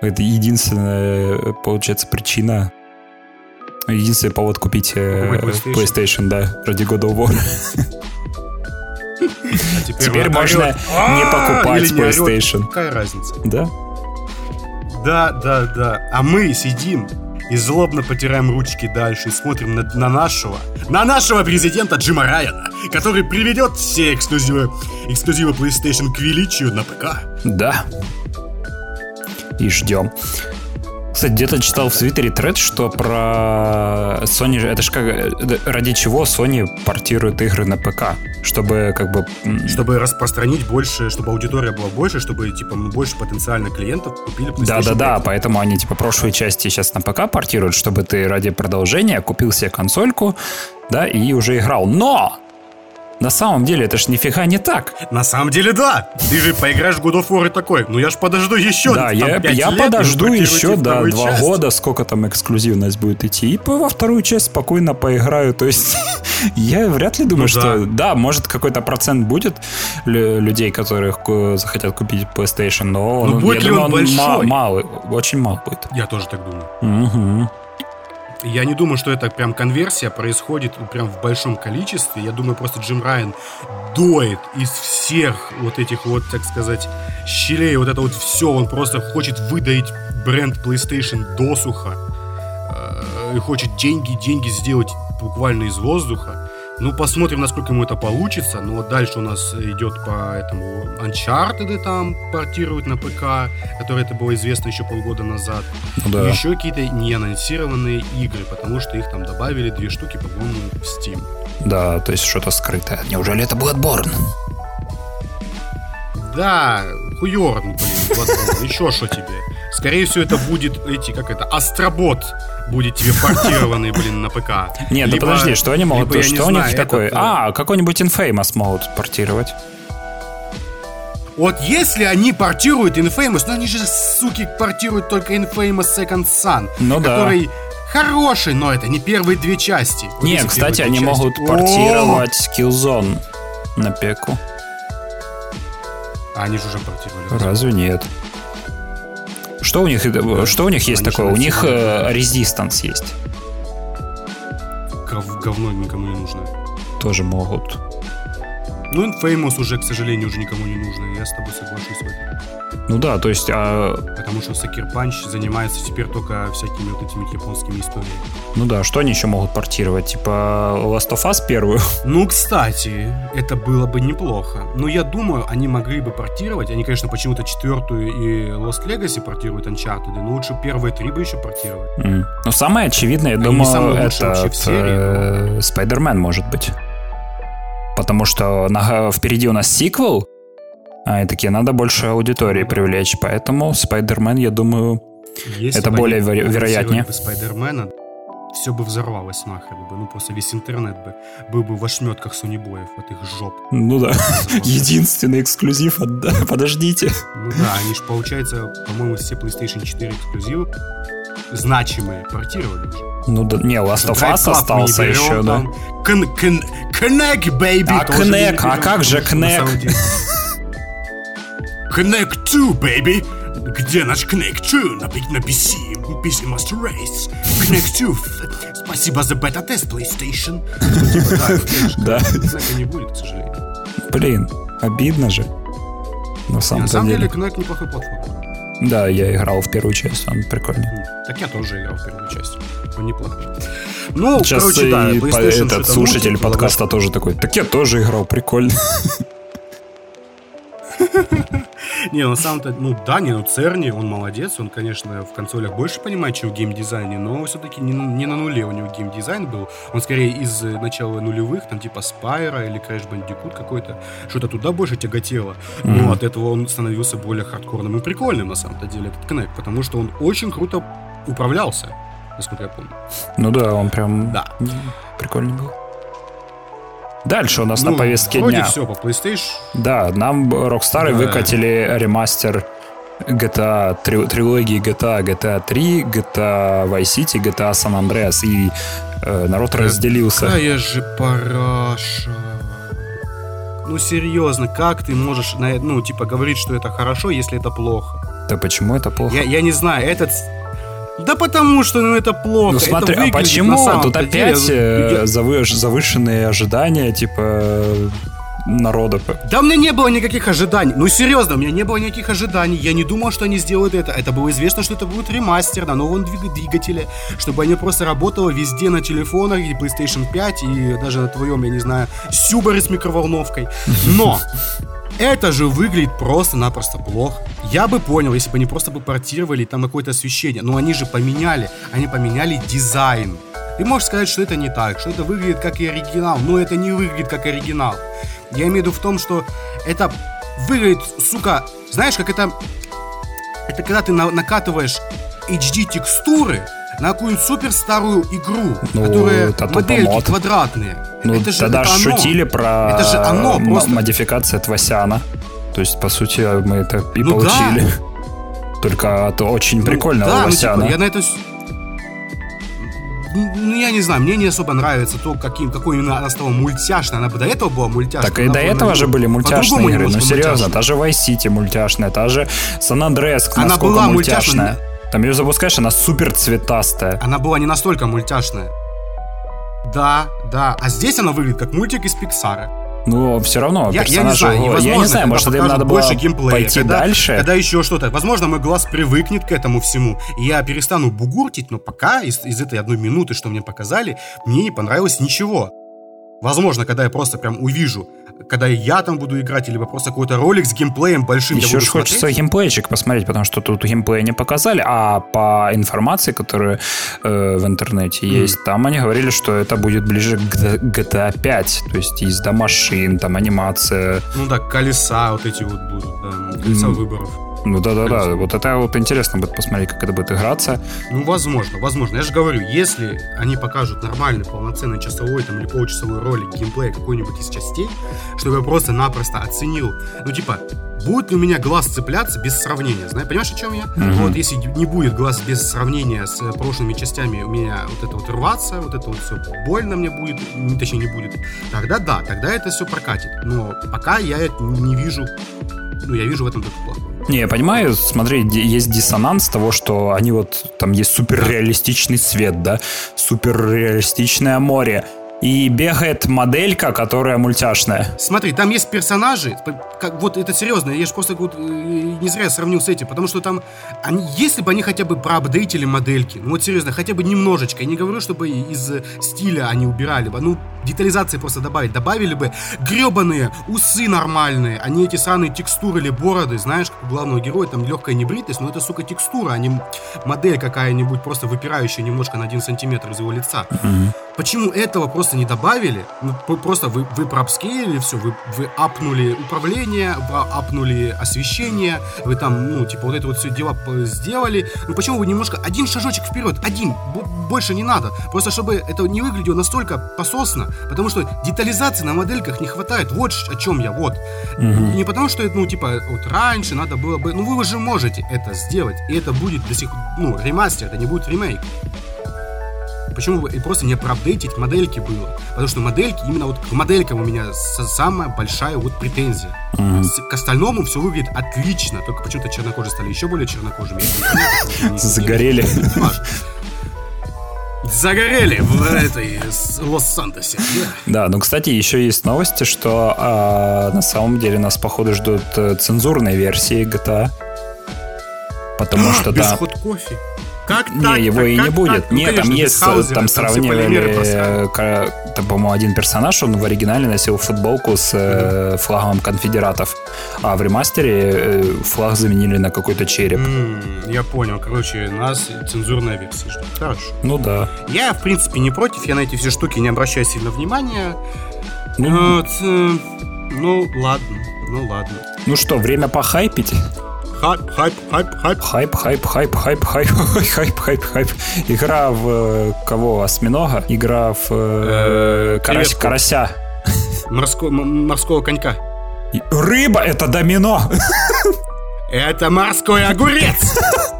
[0.00, 2.72] это единственная, получается, причина
[3.88, 5.74] Единственный повод купить э, PlayStation.
[5.74, 7.34] PlayStation, да, ради God of War.
[9.20, 12.68] А теперь, теперь можно не покупать PlayStation.
[12.68, 13.34] Какая разница?
[13.44, 13.68] Да?
[15.04, 16.00] Да, да, да.
[16.12, 17.08] А мы сидим
[17.50, 22.68] и злобно потираем ручки дальше и смотрим на, на нашего, на нашего президента Джима Райана,
[22.90, 24.70] который приведет все эксклюзивы,
[25.08, 27.22] эксклюзивы PlayStation к величию на ПК.
[27.44, 27.84] Да.
[29.58, 30.10] И ждем.
[31.12, 34.66] Кстати, где-то читал в Твиттере тред, что про Sony...
[34.66, 35.04] Это же как...
[35.66, 38.16] Ради чего Sony портирует игры на ПК?
[38.42, 39.26] Чтобы как бы...
[39.68, 45.60] Чтобы распространить больше, чтобы аудитория была больше, чтобы типа больше потенциальных клиентов купили Да-да-да, поэтому
[45.60, 50.34] они типа прошлые части сейчас на ПК портируют, чтобы ты ради продолжения купил себе консольку,
[50.90, 51.86] да, и уже играл.
[51.86, 52.38] Но!
[53.22, 54.94] На самом деле, это ж нифига не так.
[55.12, 56.08] На самом деле, да.
[56.28, 58.92] Ты же поиграешь в God of War и такой, ну я ж подожду еще.
[58.94, 61.40] Да, я, я лет, подожду еще, да, два часть.
[61.40, 65.54] года, сколько там эксклюзивность будет идти, и во вторую часть спокойно поиграю.
[65.54, 65.96] То есть
[66.56, 67.78] я вряд ли думаю, ну, что...
[67.78, 68.08] Да.
[68.08, 69.54] да, может, какой-то процент будет
[70.04, 71.20] людей, которых
[71.54, 74.46] захотят купить PlayStation, но ну, будет я ли думаю, он, большой?
[74.46, 74.80] Мало,
[75.10, 75.86] очень мало будет.
[75.94, 76.66] Я тоже так думаю.
[76.82, 77.50] Угу.
[78.44, 82.22] Я не думаю, что это прям конверсия происходит прям в большом количестве.
[82.22, 83.34] Я думаю, просто Джим Райан
[83.94, 86.88] доет из всех вот этих вот, так сказать,
[87.26, 88.50] щелей, вот это вот все.
[88.50, 89.92] Он просто хочет выдать
[90.26, 91.96] бренд PlayStation досуха.
[92.74, 96.41] Э, и хочет деньги, деньги сделать буквально из воздуха.
[96.82, 98.60] Ну, посмотрим, насколько ему это получится.
[98.60, 104.14] Но вот дальше у нас идет по этому Uncharted там портируют на ПК, которое это
[104.14, 105.62] было известно еще полгода назад.
[106.04, 106.28] Ну да.
[106.28, 111.22] И еще какие-то неанонсированные игры, потому что их там добавили две штуки, по-моему, в Steam.
[111.64, 112.98] Да, то есть что-то скрытое.
[113.08, 114.10] Неужели это Bloodborne?
[116.34, 116.82] Да,
[117.20, 117.76] хуёрн, блин,
[118.08, 118.64] Bloodborne.
[118.64, 119.51] Еще что тебе?
[119.72, 122.24] Скорее всего, это будет эти, как это, Астробот
[122.68, 124.68] будет тебе портированный, блин, на ПК.
[124.90, 127.10] Нет, да подожди, что они могут, либо, что у них такое?
[127.14, 129.48] А, какой-нибудь Infamous могут портировать.
[131.36, 136.98] Вот если они портируют Infamous, ну они же, суки, портируют только Infamous Second Son, ну,
[136.98, 137.52] который да.
[137.88, 140.06] хороший, но это не первые две части.
[140.16, 141.04] Вот Нет, кстати, они части.
[141.04, 143.18] могут портировать Killzone
[143.76, 144.36] на пеку.
[146.36, 147.42] А они же уже портировали.
[147.42, 148.04] Разве нет?
[149.72, 150.02] Что у них,
[150.46, 151.32] что у них есть такое?
[151.32, 153.14] У них э, Resistance есть.
[155.42, 156.40] Говно никому не нужно.
[157.00, 157.78] Тоже могут.
[158.92, 161.16] Ну, Infamous уже, к сожалению, уже никому не нужно.
[161.16, 162.71] Я с тобой соглашусь в этом.
[162.88, 163.48] Ну да, то есть...
[163.52, 163.94] А...
[164.16, 168.10] Потому что Сакир Панч занимается теперь только всякими вот этими японскими историями.
[168.56, 170.06] Ну да, что они еще могут портировать?
[170.06, 171.78] Типа Last of Us первую?
[172.04, 174.64] Ну, кстати, это было бы неплохо.
[174.74, 176.70] Но я думаю, они могли бы портировать.
[176.70, 181.36] Они, конечно, почему-то четвертую и Lost Legacy портируют Uncharted, но лучше первые три бы еще
[181.36, 181.88] портировать.
[181.98, 182.24] Mm.
[182.44, 186.70] Ну, самое очевидное, я они думаю, это э, Spider-Man может быть.
[187.96, 190.26] Потому что на, впереди у нас сиквел,
[191.04, 193.16] а, и такие, надо больше аудитории привлечь.
[193.20, 195.02] Поэтому Спайдермен, я думаю,
[195.58, 197.02] Если это более веро- вероятнее.
[197.02, 197.88] Бы Спайдермена,
[198.54, 199.96] все бы взорвалось нахрен бы.
[199.96, 201.14] Ну, просто весь интернет бы
[201.52, 203.54] был бы в ошметках сонибоев от их жоп.
[203.72, 204.12] Ну да.
[204.64, 206.00] Единственный эксклюзив.
[206.00, 206.48] От...
[206.48, 207.10] Подождите.
[207.36, 210.70] Ну да, они же, получается, по-моему, все PlayStation 4 эксклюзивы
[211.52, 212.98] значимые портировали уже.
[213.26, 215.64] Ну да, не, Last of Us остался еще, да.
[216.04, 217.88] Connect, baby!
[217.88, 219.90] А Connect, а как же Connect?
[221.94, 223.22] Connect 2, baby!
[223.76, 225.74] Где наш Connect 2 на, на PC?
[226.24, 227.30] PC Master Race.
[227.60, 228.84] Connect 2.
[228.86, 230.62] Спасибо за бета-тест, PlayStation.
[232.06, 232.18] Да.
[232.18, 233.54] Знака не будет, к сожалению.
[234.10, 234.48] Блин,
[234.80, 235.44] обидно же.
[236.48, 238.42] На самом, на самом деле, Connect неплохой платформа.
[238.80, 240.88] Да, я играл в первую часть, он прикольный.
[241.26, 242.56] Так я тоже играл в первую часть.
[242.96, 243.54] Он неплохо.
[244.14, 248.72] Ну, Сейчас короче, да, и этот слушатель подкаста тоже такой, так я тоже играл, прикольно.
[252.10, 256.00] Не, на самом-то, ну да, не, ну Церни, он молодец, он, конечно, в консолях больше
[256.00, 259.68] понимает, чем в геймдизайне, но все-таки не, не на нуле у него геймдизайн был.
[259.92, 264.96] Он скорее из начала нулевых, там типа Спайра или Crash Bandicoot какой-то, что-то туда больше
[264.96, 265.54] тяготело.
[265.82, 266.02] Mm-hmm.
[266.02, 269.82] Но от этого он становился более хардкорным и прикольным, на самом-то деле, этот Connect, потому
[269.82, 270.82] что он очень круто
[271.26, 271.94] управлялся,
[272.36, 272.90] насколько я помню.
[273.38, 274.44] Ну да, он прям да.
[275.18, 275.81] прикольный был.
[277.24, 278.64] Дальше у нас ну, на повестке вроде дня.
[278.66, 279.50] все по PlayStation.
[279.74, 281.12] Да, нам Rockstar да.
[281.12, 282.64] выкатили ремастер
[283.20, 288.70] GTA, три, трилогии GTA, GTA 3, GTA Vice City, GTA San Andreas, и
[289.22, 290.46] э, народ Какая разделился.
[290.46, 292.30] Какая же параша.
[293.86, 298.46] Ну, серьезно, как ты можешь, ну, типа, говорить, что это хорошо, если это плохо?
[298.48, 299.34] Да почему это плохо?
[299.34, 300.30] Я, я не знаю, этот
[301.18, 302.74] да потому что ну, это плохо.
[302.74, 304.02] Ну смотри, это а почему?
[304.02, 307.62] Тут опять деле, завыш, завышенные ожидания, типа
[308.66, 309.20] народа.
[309.50, 310.94] Да у меня не было никаких ожиданий.
[310.96, 312.76] Ну серьезно, у меня не было никаких ожиданий.
[312.76, 314.12] Я не думал, что они сделают это.
[314.12, 318.90] Это было известно, что это будет ремастер на новом двигателе, чтобы они просто работало везде
[318.90, 323.68] на телефонах и PlayStation 5 и даже на твоем, я не знаю, Сюбере с микроволновкой.
[324.06, 324.38] Но
[325.18, 327.42] это же выглядит просто-напросто плохо.
[327.70, 330.62] Я бы понял, если бы они просто бы портировали там какое-то освещение.
[330.62, 331.70] Но они же поменяли.
[331.92, 333.38] Они поменяли дизайн.
[333.78, 336.76] Ты можешь сказать, что это не так, что это выглядит как и оригинал, но это
[336.76, 337.96] не выглядит как оригинал.
[338.52, 339.44] Я имею в виду в том, что
[339.86, 340.12] это
[340.68, 342.52] выглядит, сука, знаешь, как это...
[343.68, 344.98] Это когда ты на накатываешь
[345.48, 346.66] HD текстуры
[347.02, 350.24] на какую-нибудь супер старую игру, ну, которая это модельки мод.
[350.24, 350.96] квадратные.
[351.24, 353.90] Ну, это же, тогда это шутили про это же оно просто...
[353.90, 355.20] модификация Твасяна.
[355.74, 357.80] То есть, по сути, мы это и ну, получили.
[357.80, 358.80] Да.
[358.82, 360.76] Только от очень ну, прикольного да, Васяна.
[360.76, 361.20] Ну, типа, я на это
[363.34, 367.18] ну, я не знаю, мне не особо нравится то, каким, какой именно она стала мультяшной.
[367.18, 368.30] Она бы до этого была мультяшной.
[368.30, 370.08] Так и до этого же были мультяшные игры.
[370.08, 372.46] Ну, серьезно, та же Vice City мультяшная, та же
[372.80, 374.78] San Andreas, Она была мультяшная.
[375.12, 377.20] Там ее запускаешь, она супер цветастая.
[377.22, 378.70] Она была не настолько мультяшная.
[379.92, 380.74] Да, да.
[380.80, 382.70] А здесь она выглядит как мультик из Пиксара.
[383.04, 385.98] Ну, все равно, я, я не знаю, его, я не знаю может, им надо было
[385.98, 387.36] больше геймплея, пойти когда, дальше.
[387.36, 388.10] Когда еще что-то.
[388.10, 392.60] Возможно, мой глаз привыкнет к этому всему, и я перестану бугуртить, но пока из, из
[392.60, 395.72] этой одной минуты, что мне показали, мне не понравилось ничего.
[396.40, 398.08] Возможно, когда я просто прям увижу,
[398.48, 401.58] когда я там буду играть, либо просто какой-то ролик с геймплеем большим.
[401.58, 402.38] Еще ж хочется смотреть.
[402.38, 406.78] геймплейчик посмотреть, потому что тут геймплея не показали, а по информации, которая
[407.22, 408.42] э, в интернете mm.
[408.42, 413.18] есть, там они говорили, что это будет ближе к GTA 5, то есть езда машин,
[413.18, 414.20] там анимация.
[414.36, 416.92] Ну да, колеса вот эти вот будут, да, колеса mm.
[416.92, 417.51] выборов.
[417.64, 420.80] Ну да-да-да, вот это вот интересно будет посмотреть, как это будет играться.
[421.10, 422.16] Ну, возможно, возможно.
[422.16, 427.38] Я же говорю, если они покажут нормальный, полноценный часовой там или получасовой ролик геймплея какой-нибудь
[427.38, 427.88] из частей,
[428.38, 429.92] чтобы я просто-напросто оценил,
[430.24, 430.58] ну типа,
[431.04, 433.84] будет ли у меня глаз цепляться без сравнения, знаешь, понимаешь, о чем я?
[433.84, 434.12] Mm-hmm.
[434.14, 438.28] Вот если не будет глаз без сравнения с прошлыми частями у меня вот это вот
[438.28, 440.38] рваться, вот это вот все больно мне будет,
[440.78, 441.34] точнее не будет,
[441.70, 443.30] тогда да, тогда это все прокатит.
[443.44, 445.26] Но пока я не вижу,
[446.06, 447.11] ну я вижу в этом только плохое.
[447.28, 452.80] Не, я понимаю, смотри, есть диссонанс того, что они вот, там есть суперреалистичный свет, да,
[453.14, 455.04] суперреалистичное море,
[455.42, 458.16] и бегает моделька, которая мультяшная.
[458.18, 459.56] Смотри, там есть персонажи,
[460.00, 463.26] как, вот это серьезно, я же просто вот, э, не зря сравнил с этим, потому
[463.26, 463.62] что там,
[464.04, 467.88] они, если бы они хотя бы проапдейтили модельки, ну вот серьезно, хотя бы немножечко, я
[467.88, 473.50] не говорю, чтобы из стиля они убирали бы, ну детализации просто добавить, добавили бы гребаные
[473.66, 477.84] усы нормальные, а не эти сраные текстуры или бороды, знаешь, как у главного героя, там
[477.84, 479.80] легкая небритость, но это, сука, текстура, а не
[480.24, 483.66] модель какая-нибудь, просто выпирающая немножко на один сантиметр из его лица.
[483.70, 484.08] Mm-hmm.
[484.36, 486.04] Почему этого просто не добавили?
[486.22, 490.16] Ну, просто вы, вы проапскейлили все, вы, вы апнули управление,
[490.52, 494.66] апнули освещение, вы там, ну, типа, вот это вот все дела сделали.
[494.88, 496.94] Ну, почему вы немножко, один шажочек вперед, один,
[497.48, 498.10] больше не надо.
[498.30, 503.12] Просто чтобы это не выглядело настолько пососно, потому что детализации на модельках не хватает.
[503.12, 504.14] Вот о чем я, вот.
[504.56, 504.96] Угу.
[504.96, 508.54] Не потому что, ну, типа, вот раньше надо было бы, ну, вы уже можете это
[508.54, 511.60] сделать, и это будет до сих ну, ремастер, это не будет ремейк.
[513.12, 515.36] Почему бы просто не проапдейтить модельки было?
[515.50, 519.56] Потому что модельки, именно вот к моделькам у меня самая большая вот претензия.
[519.74, 520.28] Mm-hmm.
[520.30, 524.02] К остальному все выглядит отлично, только почему-то чернокожие стали еще более чернокожими.
[524.96, 525.66] Загорели.
[527.84, 529.40] Загорели в этой
[529.80, 530.58] Лос-Сантосе.
[531.06, 535.74] Да, ну, кстати, еще есть новости, что а, на самом деле нас, походу, ждут э,
[535.74, 537.30] цензурные версии GTA.
[538.78, 539.56] Потому что да.
[539.60, 540.18] Без кофе.
[540.66, 541.18] Как не, так?
[541.18, 542.02] его так, и не как, будет.
[542.02, 542.10] Так?
[542.10, 544.68] Ну, Нет, конечно, там есть, Хаузера, там сравнивали,
[545.34, 548.76] там, по-моему, один персонаж, он в оригинале носил футболку с mm-hmm.
[548.78, 549.96] флагом конфедератов,
[550.42, 553.40] а в ремастере э, флаг заменили на какой-то череп.
[553.40, 556.66] Mm, я понял, короче, нас цензурная версия ждет.
[556.78, 557.00] Хорошо.
[557.22, 557.68] Ну да.
[557.88, 561.16] Я, в принципе, не против, я на эти все штуки не обращаю сильно внимания.
[561.98, 562.90] Ну, вот, э,
[563.52, 564.36] ну ладно,
[564.68, 565.16] ну ладно.
[565.46, 566.72] Ну что, время похайпить?
[567.42, 568.94] Хайп, хайп, хайп, хайп.
[568.94, 571.28] Хайп, хайп, хайп, хайп, хайп, хайп, хайп, хайп.
[571.68, 573.22] Игра в э, кого?
[573.22, 573.84] Осьминога?
[573.88, 576.50] Игра в э, карась, карася.
[577.30, 578.76] Морского, морского конька.
[579.50, 580.82] Рыба— это домино.
[582.12, 583.76] Это морской огурец.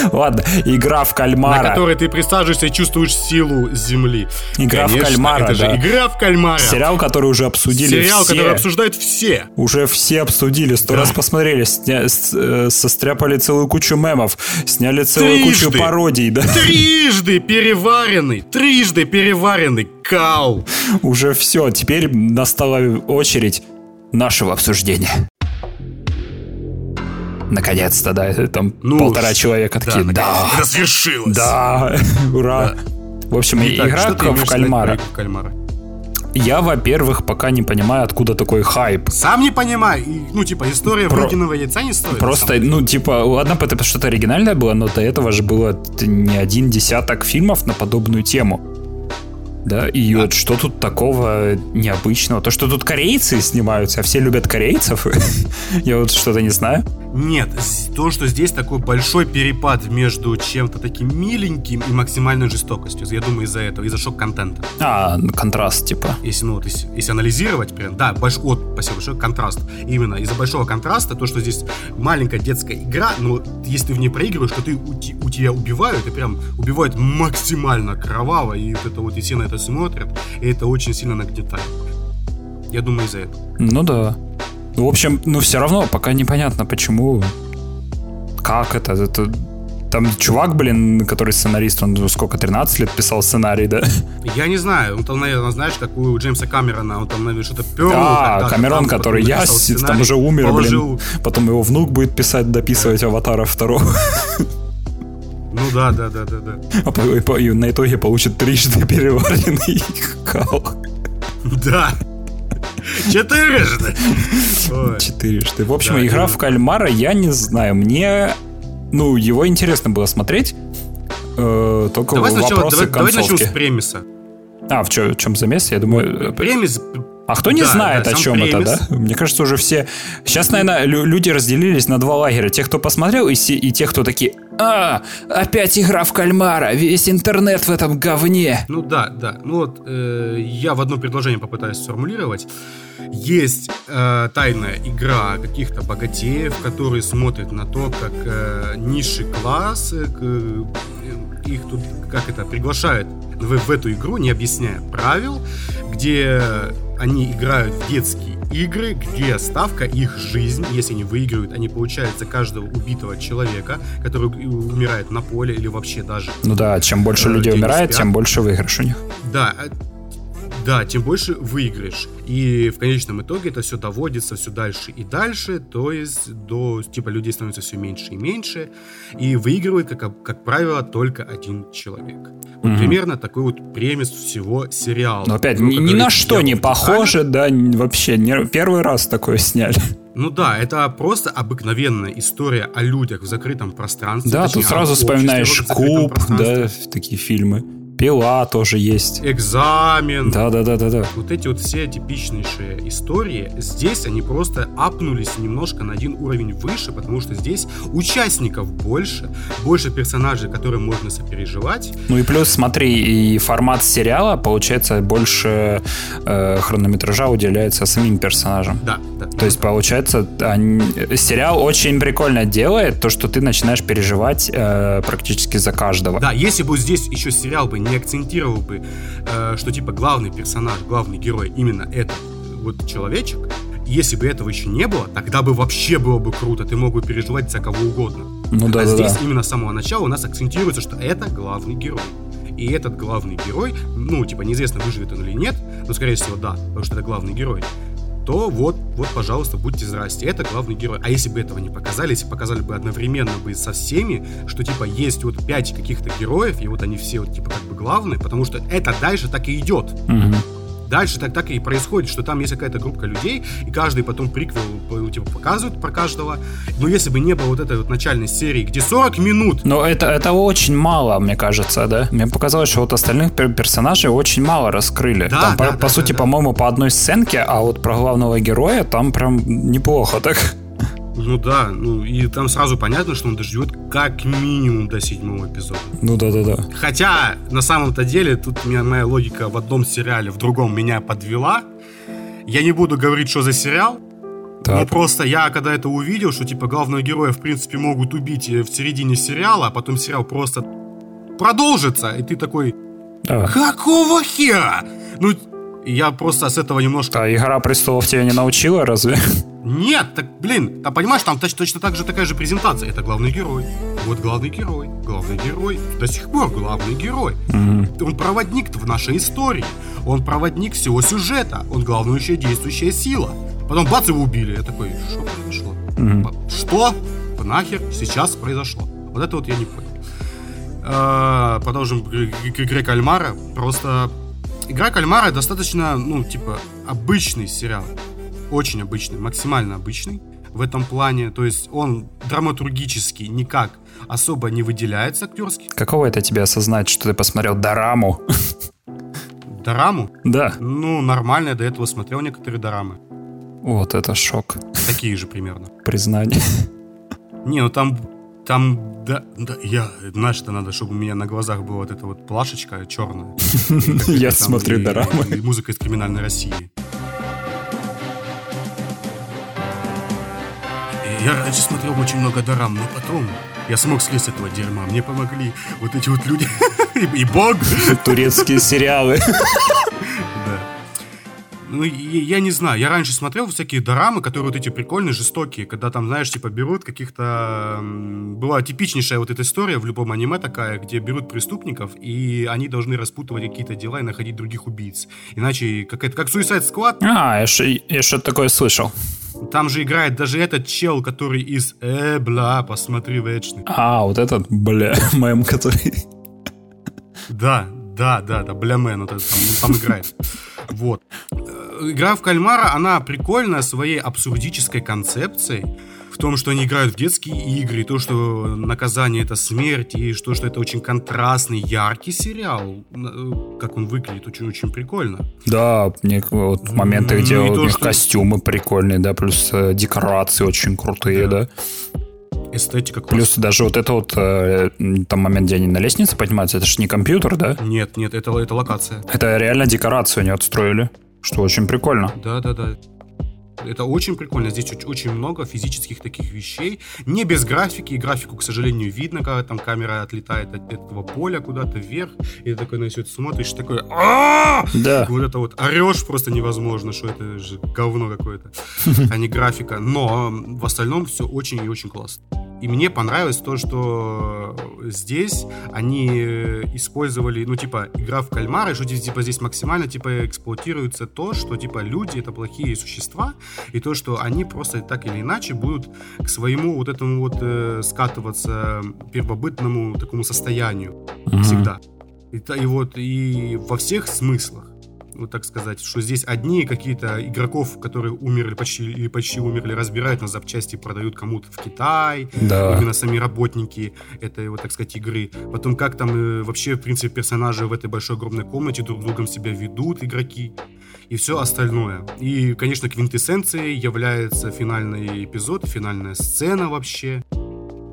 [0.12, 1.62] Ладно, игра в кальмара.
[1.62, 4.28] На которой ты присаживаешься и чувствуешь силу земли.
[4.58, 5.70] Игра Конечно, в кальмара, это да.
[5.70, 6.58] же игра в кальмара.
[6.58, 8.34] Сериал, который уже обсудили Сериал, все.
[8.34, 9.46] который обсуждают все.
[9.56, 11.00] Уже все обсудили, сто да.
[11.00, 12.02] раз посмотрели, сня...
[12.32, 16.42] Э, состряпали целую кучу мемов, сняли целую трижды, кучу пародий, да.
[16.66, 20.66] Трижды переваренный, трижды переваренный кал.
[21.02, 23.62] Уже все, теперь настала очередь
[24.12, 25.28] нашего обсуждения.
[27.50, 30.48] Наконец-то, да, там ну, полтора человека такие, да.
[30.64, 31.36] Свершилось.
[31.36, 31.96] Да,
[32.34, 32.74] ура.
[32.74, 32.76] Да.
[33.30, 34.98] В общем, Итак, игра в кальмара.
[35.14, 35.52] кальмара.
[36.34, 39.08] Я, во-первых, пока не понимаю, откуда такой хайп.
[39.10, 40.04] Сам не понимаю.
[40.32, 41.22] Ну, типа, история Про...
[41.22, 42.18] врединого яйца не стоит.
[42.18, 46.70] Просто, ну, типа, ладно, это что-то оригинальное было, но до этого же было не один
[46.70, 48.60] десяток фильмов на подобную тему.
[49.64, 50.22] Да, и да.
[50.22, 52.40] вот что тут такого необычного?
[52.40, 55.06] То, что тут корейцы снимаются, а все любят корейцев,
[55.84, 56.84] я вот что-то не знаю.
[57.12, 57.48] Нет,
[57.96, 63.06] то, что здесь такой большой перепад между чем-то таким миленьким и максимальной жестокостью.
[63.10, 64.62] Я думаю, из-за этого, из-за шок-контента.
[64.78, 66.16] А, контраст, типа.
[66.22, 69.60] Если, ну, вот, если, если анализировать, прям, да, больш, вот, спасибо большое, контраст.
[69.86, 71.64] Именно из-за большого контраста, то, что здесь
[71.96, 76.06] маленькая детская игра, но если ты в ней проигрываешь, то ты, у, у тебя убивают,
[76.06, 80.08] и прям убивают максимально кроваво, и вот это вот, и все на это смотрят,
[80.40, 81.64] и это очень сильно нагнетает.
[82.70, 83.56] Я думаю, из-за этого.
[83.58, 84.16] Ну да.
[84.76, 87.22] Ну, в общем, ну все равно пока непонятно, почему,
[88.42, 89.30] как это, это
[89.90, 93.82] там чувак, блин, который сценарист, он сколько, 13 лет писал сценарий, да?
[94.36, 97.64] Я не знаю, он там, наверное, знаешь, как у Джеймса Камерона, он там, наверное, что-то
[97.64, 97.92] пернул.
[97.96, 99.44] А, Камерон, там, который я,
[99.86, 100.86] там уже умер, положил...
[100.86, 101.00] блин.
[101.24, 103.92] Потом его внук будет писать, дописывать Аватара второго.
[105.52, 106.52] Ну да, да, да, да, да.
[106.84, 109.82] А по, по, и на итоге получит трижды переваренный
[110.24, 110.62] кал.
[111.64, 111.90] Да.
[113.12, 113.94] Четырежды.
[114.98, 115.64] Четырежды.
[115.64, 117.74] В общем, да, игра в кальмара, я не знаю.
[117.74, 118.34] Мне,
[118.92, 120.54] ну, его интересно было смотреть.
[121.36, 124.02] Э, только давай сначала, давай, давай начнем с премиса.
[124.68, 125.72] А, в, чё, в чем замес?
[125.72, 126.30] Я думаю...
[126.30, 126.80] Э, Премис
[127.30, 128.68] а кто не да, знает, да, о чем премис.
[128.68, 128.96] это, да?
[128.96, 129.86] Мне кажется, уже все...
[130.24, 132.48] Сейчас, наверное, люди разделились на два лагеря.
[132.48, 134.34] Те, кто посмотрел, и, и те, кто такие...
[134.60, 138.66] А, опять игра в кальмара, весь интернет в этом говне.
[138.68, 139.38] Ну да, да.
[139.42, 142.46] Ну вот, э, я в одно предложение попытаюсь сформулировать.
[143.10, 150.06] Есть э, тайная игра каких-то богатеев, которые смотрят на то, как э, низший класс, э,
[150.20, 150.64] э
[151.46, 151.80] их тут,
[152.12, 155.40] как это, приглашают в, в эту игру, не объясняя правил,
[155.90, 156.40] где
[156.98, 160.66] они играют в детские игры, где ставка их жизнь.
[160.72, 166.02] Если они выигрывают, они получают за каждого убитого человека, который умирает на поле или вообще
[166.02, 166.30] даже.
[166.42, 168.96] Ну да, чем больше э, людей умирает, тем больше выигрыш у них.
[169.32, 169.54] Да,
[170.64, 172.08] да, тем больше выиграешь.
[172.26, 177.08] И в конечном итоге это все доводится все дальше и дальше, то есть до, типа,
[177.08, 178.70] людей становится все меньше и меньше,
[179.18, 182.18] и выигрывает, как, как правило, только один человек.
[182.62, 182.78] Вот mm-hmm.
[182.78, 185.24] примерно такой вот премис всего сериала.
[185.26, 189.38] Но опять, ну, ни, ни на что не похоже, да, вообще, не, первый раз такое
[189.38, 189.80] сняли.
[190.14, 194.32] Ну да, это просто обыкновенная история о людях в закрытом пространстве.
[194.32, 197.79] Да, тут сразу вспоминаешь Куб, да, такие фильмы.
[198.00, 199.20] Пила тоже есть.
[199.22, 200.30] Экзамен.
[200.30, 201.04] Да, да, да, да, да.
[201.16, 206.92] Вот эти вот все типичнейшие истории, здесь они просто апнулись немножко на один уровень выше,
[206.92, 209.28] потому что здесь участников больше,
[209.64, 211.92] больше персонажей, которые можно сопереживать.
[212.08, 215.82] Ну и плюс, смотри, и формат сериала, получается, больше
[216.24, 218.80] э, хронометража уделяется самим персонажам.
[218.82, 219.26] Да, да.
[219.26, 220.80] То есть, получается, они,
[221.16, 226.18] сериал очень прикольно делает то, что ты начинаешь переживать э, практически за каждого.
[226.18, 228.82] Да, если бы здесь еще сериал бы не не акцентировал бы,
[229.26, 232.16] э, что типа главный персонаж, главный герой именно этот
[232.62, 233.38] вот человечек,
[233.86, 237.02] если бы этого еще не было, тогда бы вообще было бы круто, ты мог бы
[237.02, 238.24] переживать за кого угодно.
[238.52, 239.18] Ну да, а да, здесь да.
[239.24, 242.00] именно с самого начала у нас акцентируется, что это главный герой.
[242.56, 245.56] И этот главный герой, ну, типа, неизвестно, выживет он или нет,
[245.88, 247.62] но, скорее всего, да, потому что это главный герой
[248.30, 250.24] то вот, вот, пожалуйста, будьте здрасте.
[250.26, 251.00] Это главный герой.
[251.02, 254.84] А если бы этого не показали, если показали бы одновременно бы со всеми, что типа
[254.84, 258.44] есть вот пять каких-то героев, и вот они все вот типа как бы главные, потому
[258.44, 259.90] что это дальше так и идет.
[260.06, 260.59] Угу.
[260.90, 265.08] Дальше так, так и происходит, что там есть какая-то группа людей, и каждый потом приквел
[265.10, 266.38] типа, показывают про каждого.
[266.80, 269.64] Но если бы не было вот этой вот начальной серии, где 40 минут...
[269.64, 272.08] Но это, это очень мало, мне кажется, да?
[272.10, 275.28] Мне показалось, что вот остальных персонажей очень мало раскрыли.
[275.28, 276.18] Да, там, да, по, да, по да, сути, да.
[276.18, 280.56] по-моему, по одной сценке, а вот про главного героя там прям неплохо так.
[281.22, 285.80] Ну да, ну и там сразу понятно, что он доживет как минимум до седьмого эпизода.
[286.02, 286.64] Ну да, да, да.
[286.74, 291.62] Хотя, на самом-то деле, тут меня, моя логика в одном сериале, в другом меня подвела.
[292.46, 294.00] Я не буду говорить, что за сериал.
[294.64, 294.80] Так.
[294.80, 298.62] Но просто я, когда это увидел, что типа главного героя, в принципе, могут убить э,
[298.62, 300.64] в середине сериала, а потом сериал просто
[301.38, 302.74] продолжится, и ты такой,
[303.26, 303.46] а.
[303.46, 304.84] какого хера?
[305.18, 305.32] Ну,
[305.84, 307.22] я просто с этого немножко...
[307.22, 309.18] А «Игра престолов» тебя не научила, разве?
[309.64, 312.88] Нет, так, блин, а понимаешь, там точно, точно так же такая же презентация.
[312.88, 313.64] Это главный герой.
[314.06, 314.88] Вот главный герой.
[315.04, 315.78] Главный герой.
[315.98, 317.34] До сих пор главный герой.
[317.48, 318.02] Mm-hmm.
[318.02, 319.64] Он проводник в нашей истории.
[320.06, 321.66] Он проводник всего сюжета.
[321.70, 323.34] Он главнейшая действующая сила.
[323.68, 324.56] Потом бац, его убили.
[324.56, 325.74] Я такой, что произошло?
[325.96, 326.50] Mm-hmm.
[326.50, 326.94] Что
[327.44, 328.88] нахер сейчас произошло?
[329.12, 329.88] Вот это вот я не понял.
[330.82, 333.34] А, продолжим к игре кальмара.
[333.54, 334.10] Просто
[334.70, 336.56] Игра кальмара достаточно, ну, типа,
[336.86, 337.82] обычный сериал.
[338.52, 341.30] Очень обычный, максимально обычный в этом плане.
[341.30, 343.72] То есть он драматургически никак
[344.06, 345.66] особо не выделяется актерски.
[345.74, 348.20] Каково это тебе осознать, что ты посмотрел Дораму?
[349.64, 350.10] Дораму?
[350.22, 350.54] Да.
[350.60, 352.98] Ну, нормально, я до этого смотрел некоторые дорамы.
[353.62, 354.56] Вот это шок.
[354.86, 355.66] Такие же примерно.
[355.84, 356.40] Признание.
[357.44, 357.98] Не, ну там,
[358.50, 362.04] там, да, да, я, знаешь, это надо, чтобы у меня на глазах была вот эта
[362.04, 363.36] вот плашечка черная.
[364.08, 365.24] Я смотрю дорамы.
[365.40, 366.52] Музыка из криминальной России.
[371.24, 373.24] Я раньше смотрел очень много дорам, но потом
[373.68, 374.84] я смог слезть с этого дерьма.
[374.86, 376.48] Мне помогли вот эти вот люди.
[377.14, 377.56] И бог.
[378.04, 379.20] Турецкие сериалы.
[381.72, 385.90] Ну, я не знаю, я раньше смотрел всякие дорамы, которые вот эти прикольные, жестокие, когда
[385.90, 387.78] там, знаешь, типа берут каких-то...
[387.80, 392.96] Была типичнейшая вот эта история в любом аниме такая, где берут преступников, и они должны
[392.96, 395.06] распутывать какие-то дела и находить других убийц.
[395.36, 396.98] Иначе, как это, как Suicide Squad.
[397.02, 398.90] А, я, я что-то такое слышал.
[399.52, 403.62] Там же играет даже этот чел, который из «Э, бля, посмотри вечный».
[403.66, 405.94] А, вот этот, бля, мем, который...
[407.28, 410.14] Да, да, да, да, бля, мэн, вот этот там, там играет.
[410.70, 411.02] Вот.
[411.32, 415.64] Э, игра в кальмара, она прикольная своей абсурдической концепцией,
[416.12, 420.12] в том, что они играют в детские игры, и то, что наказание это смерть, и
[420.12, 425.24] то, что это очень контрастный, яркий сериал, э, как он выглядит, очень-очень прикольно.
[425.46, 427.84] Да, мне вот моменты, где ну, у них что...
[427.84, 431.42] костюмы прикольные, да, плюс э, декорации очень крутые, да.
[431.42, 431.48] да
[432.52, 433.10] эстетика класс.
[433.14, 434.70] Плюс даже вот это вот э,
[435.08, 437.56] там момент, где они на лестнице поднимаются, это же не компьютер, да?
[437.60, 439.02] Нет, нет, это, это локация.
[439.12, 440.90] Это реально декорацию они отстроили,
[441.22, 442.12] что очень прикольно.
[442.22, 442.76] Да, да, да.
[443.64, 444.50] Это очень прикольно.
[444.50, 446.80] Здесь очень много физических таких вещей.
[447.06, 447.94] Не без графики.
[447.94, 452.12] И графику, к сожалению, видно, когда там камера отлетает от этого поля куда-то вверх.
[452.44, 455.06] И ты такой на все это смотришь, такой Да.
[455.08, 458.50] Вот это вот орешь просто невозможно, что это же говно какое-то,
[459.10, 459.78] а не графика.
[459.78, 462.24] Но в остальном все очень и очень классно.
[462.60, 466.08] И мне понравилось то, что здесь они
[466.74, 471.78] использовали, ну, типа, игра в кальмары, что, типа, здесь максимально, типа, эксплуатируется то, что, типа,
[471.78, 473.32] люди— это плохие существа,
[473.72, 475.88] и то, что они просто так или иначе будут
[476.18, 478.82] к своему вот этому вот э, скатываться
[479.12, 481.42] первобытному такому состоянию mm-hmm.
[481.42, 481.80] всегда.
[482.32, 484.70] И, и вот и во всех смыслах
[485.20, 490.22] вот так сказать, что здесь одни какие-то игроков, которые умерли почти или почти умерли, разбирают
[490.22, 492.28] на запчасти продают кому-то в Китай.
[492.40, 492.76] Да.
[492.76, 495.30] Именно сами работники этой, вот так сказать, игры.
[495.52, 499.26] Потом как там э, вообще, в принципе, персонажи в этой большой огромной комнате друг другом
[499.26, 500.52] себя ведут, игроки
[501.10, 502.06] и все остальное.
[502.20, 507.24] И, конечно, квинтэссенцией является финальный эпизод, финальная сцена вообще,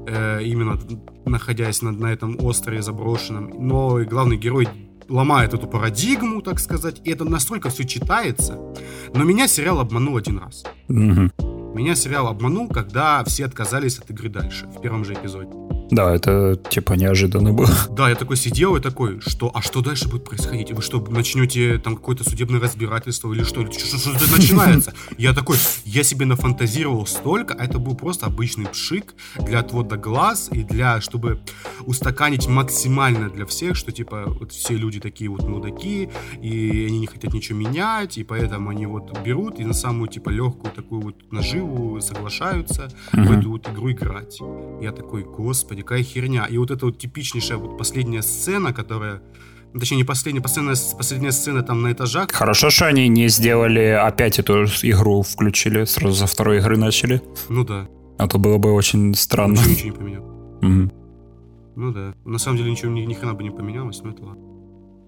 [0.07, 0.79] э, именно
[1.25, 3.51] находясь на, на этом острове заброшенном.
[3.57, 4.67] Но и главный герой
[5.09, 8.59] ломает эту парадигму, так сказать, и это настолько все читается.
[9.15, 10.63] Но меня сериал обманул один раз.
[10.87, 11.73] Угу.
[11.75, 15.76] Меня сериал обманул, когда все отказались от игры дальше, в первом же эпизоде.
[15.91, 17.69] Да, это типа неожиданно было.
[17.89, 20.71] Да, я такой сидел и такой, что, а что дальше будет происходить?
[20.71, 23.65] Вы что, начнете там какое-то судебное разбирательство или что?
[23.71, 24.93] Что, что, что начинается?
[25.17, 30.49] Я такой, я себе нафантазировал столько, а это был просто обычный пшик для отвода глаз
[30.51, 31.41] и для, чтобы
[31.85, 36.09] устаканить максимально для всех, что типа вот все люди такие вот мудаки,
[36.41, 40.29] и они не хотят ничего менять, и поэтому они вот берут и на самую типа
[40.29, 43.27] легкую такую вот наживу соглашаются mm-hmm.
[43.27, 44.39] в эту вот игру играть.
[44.81, 46.45] Я такой, господи, господи, какая херня.
[46.45, 49.21] И вот эта вот типичнейшая вот последняя сцена, которая
[49.73, 52.31] ну, точнее, не последняя, последняя, последняя сцена там на этажах.
[52.31, 57.21] Хорошо, что они не сделали опять эту игру, включили, сразу за второй игры начали.
[57.49, 57.87] Ну да.
[58.17, 59.59] А то было бы очень странно.
[59.59, 60.23] Ничего, ничего не поменял.
[60.61, 60.91] Угу.
[61.75, 62.13] Ну да.
[62.25, 64.43] На самом деле ничего ни, ни хрена бы не поменялось, но это ладно.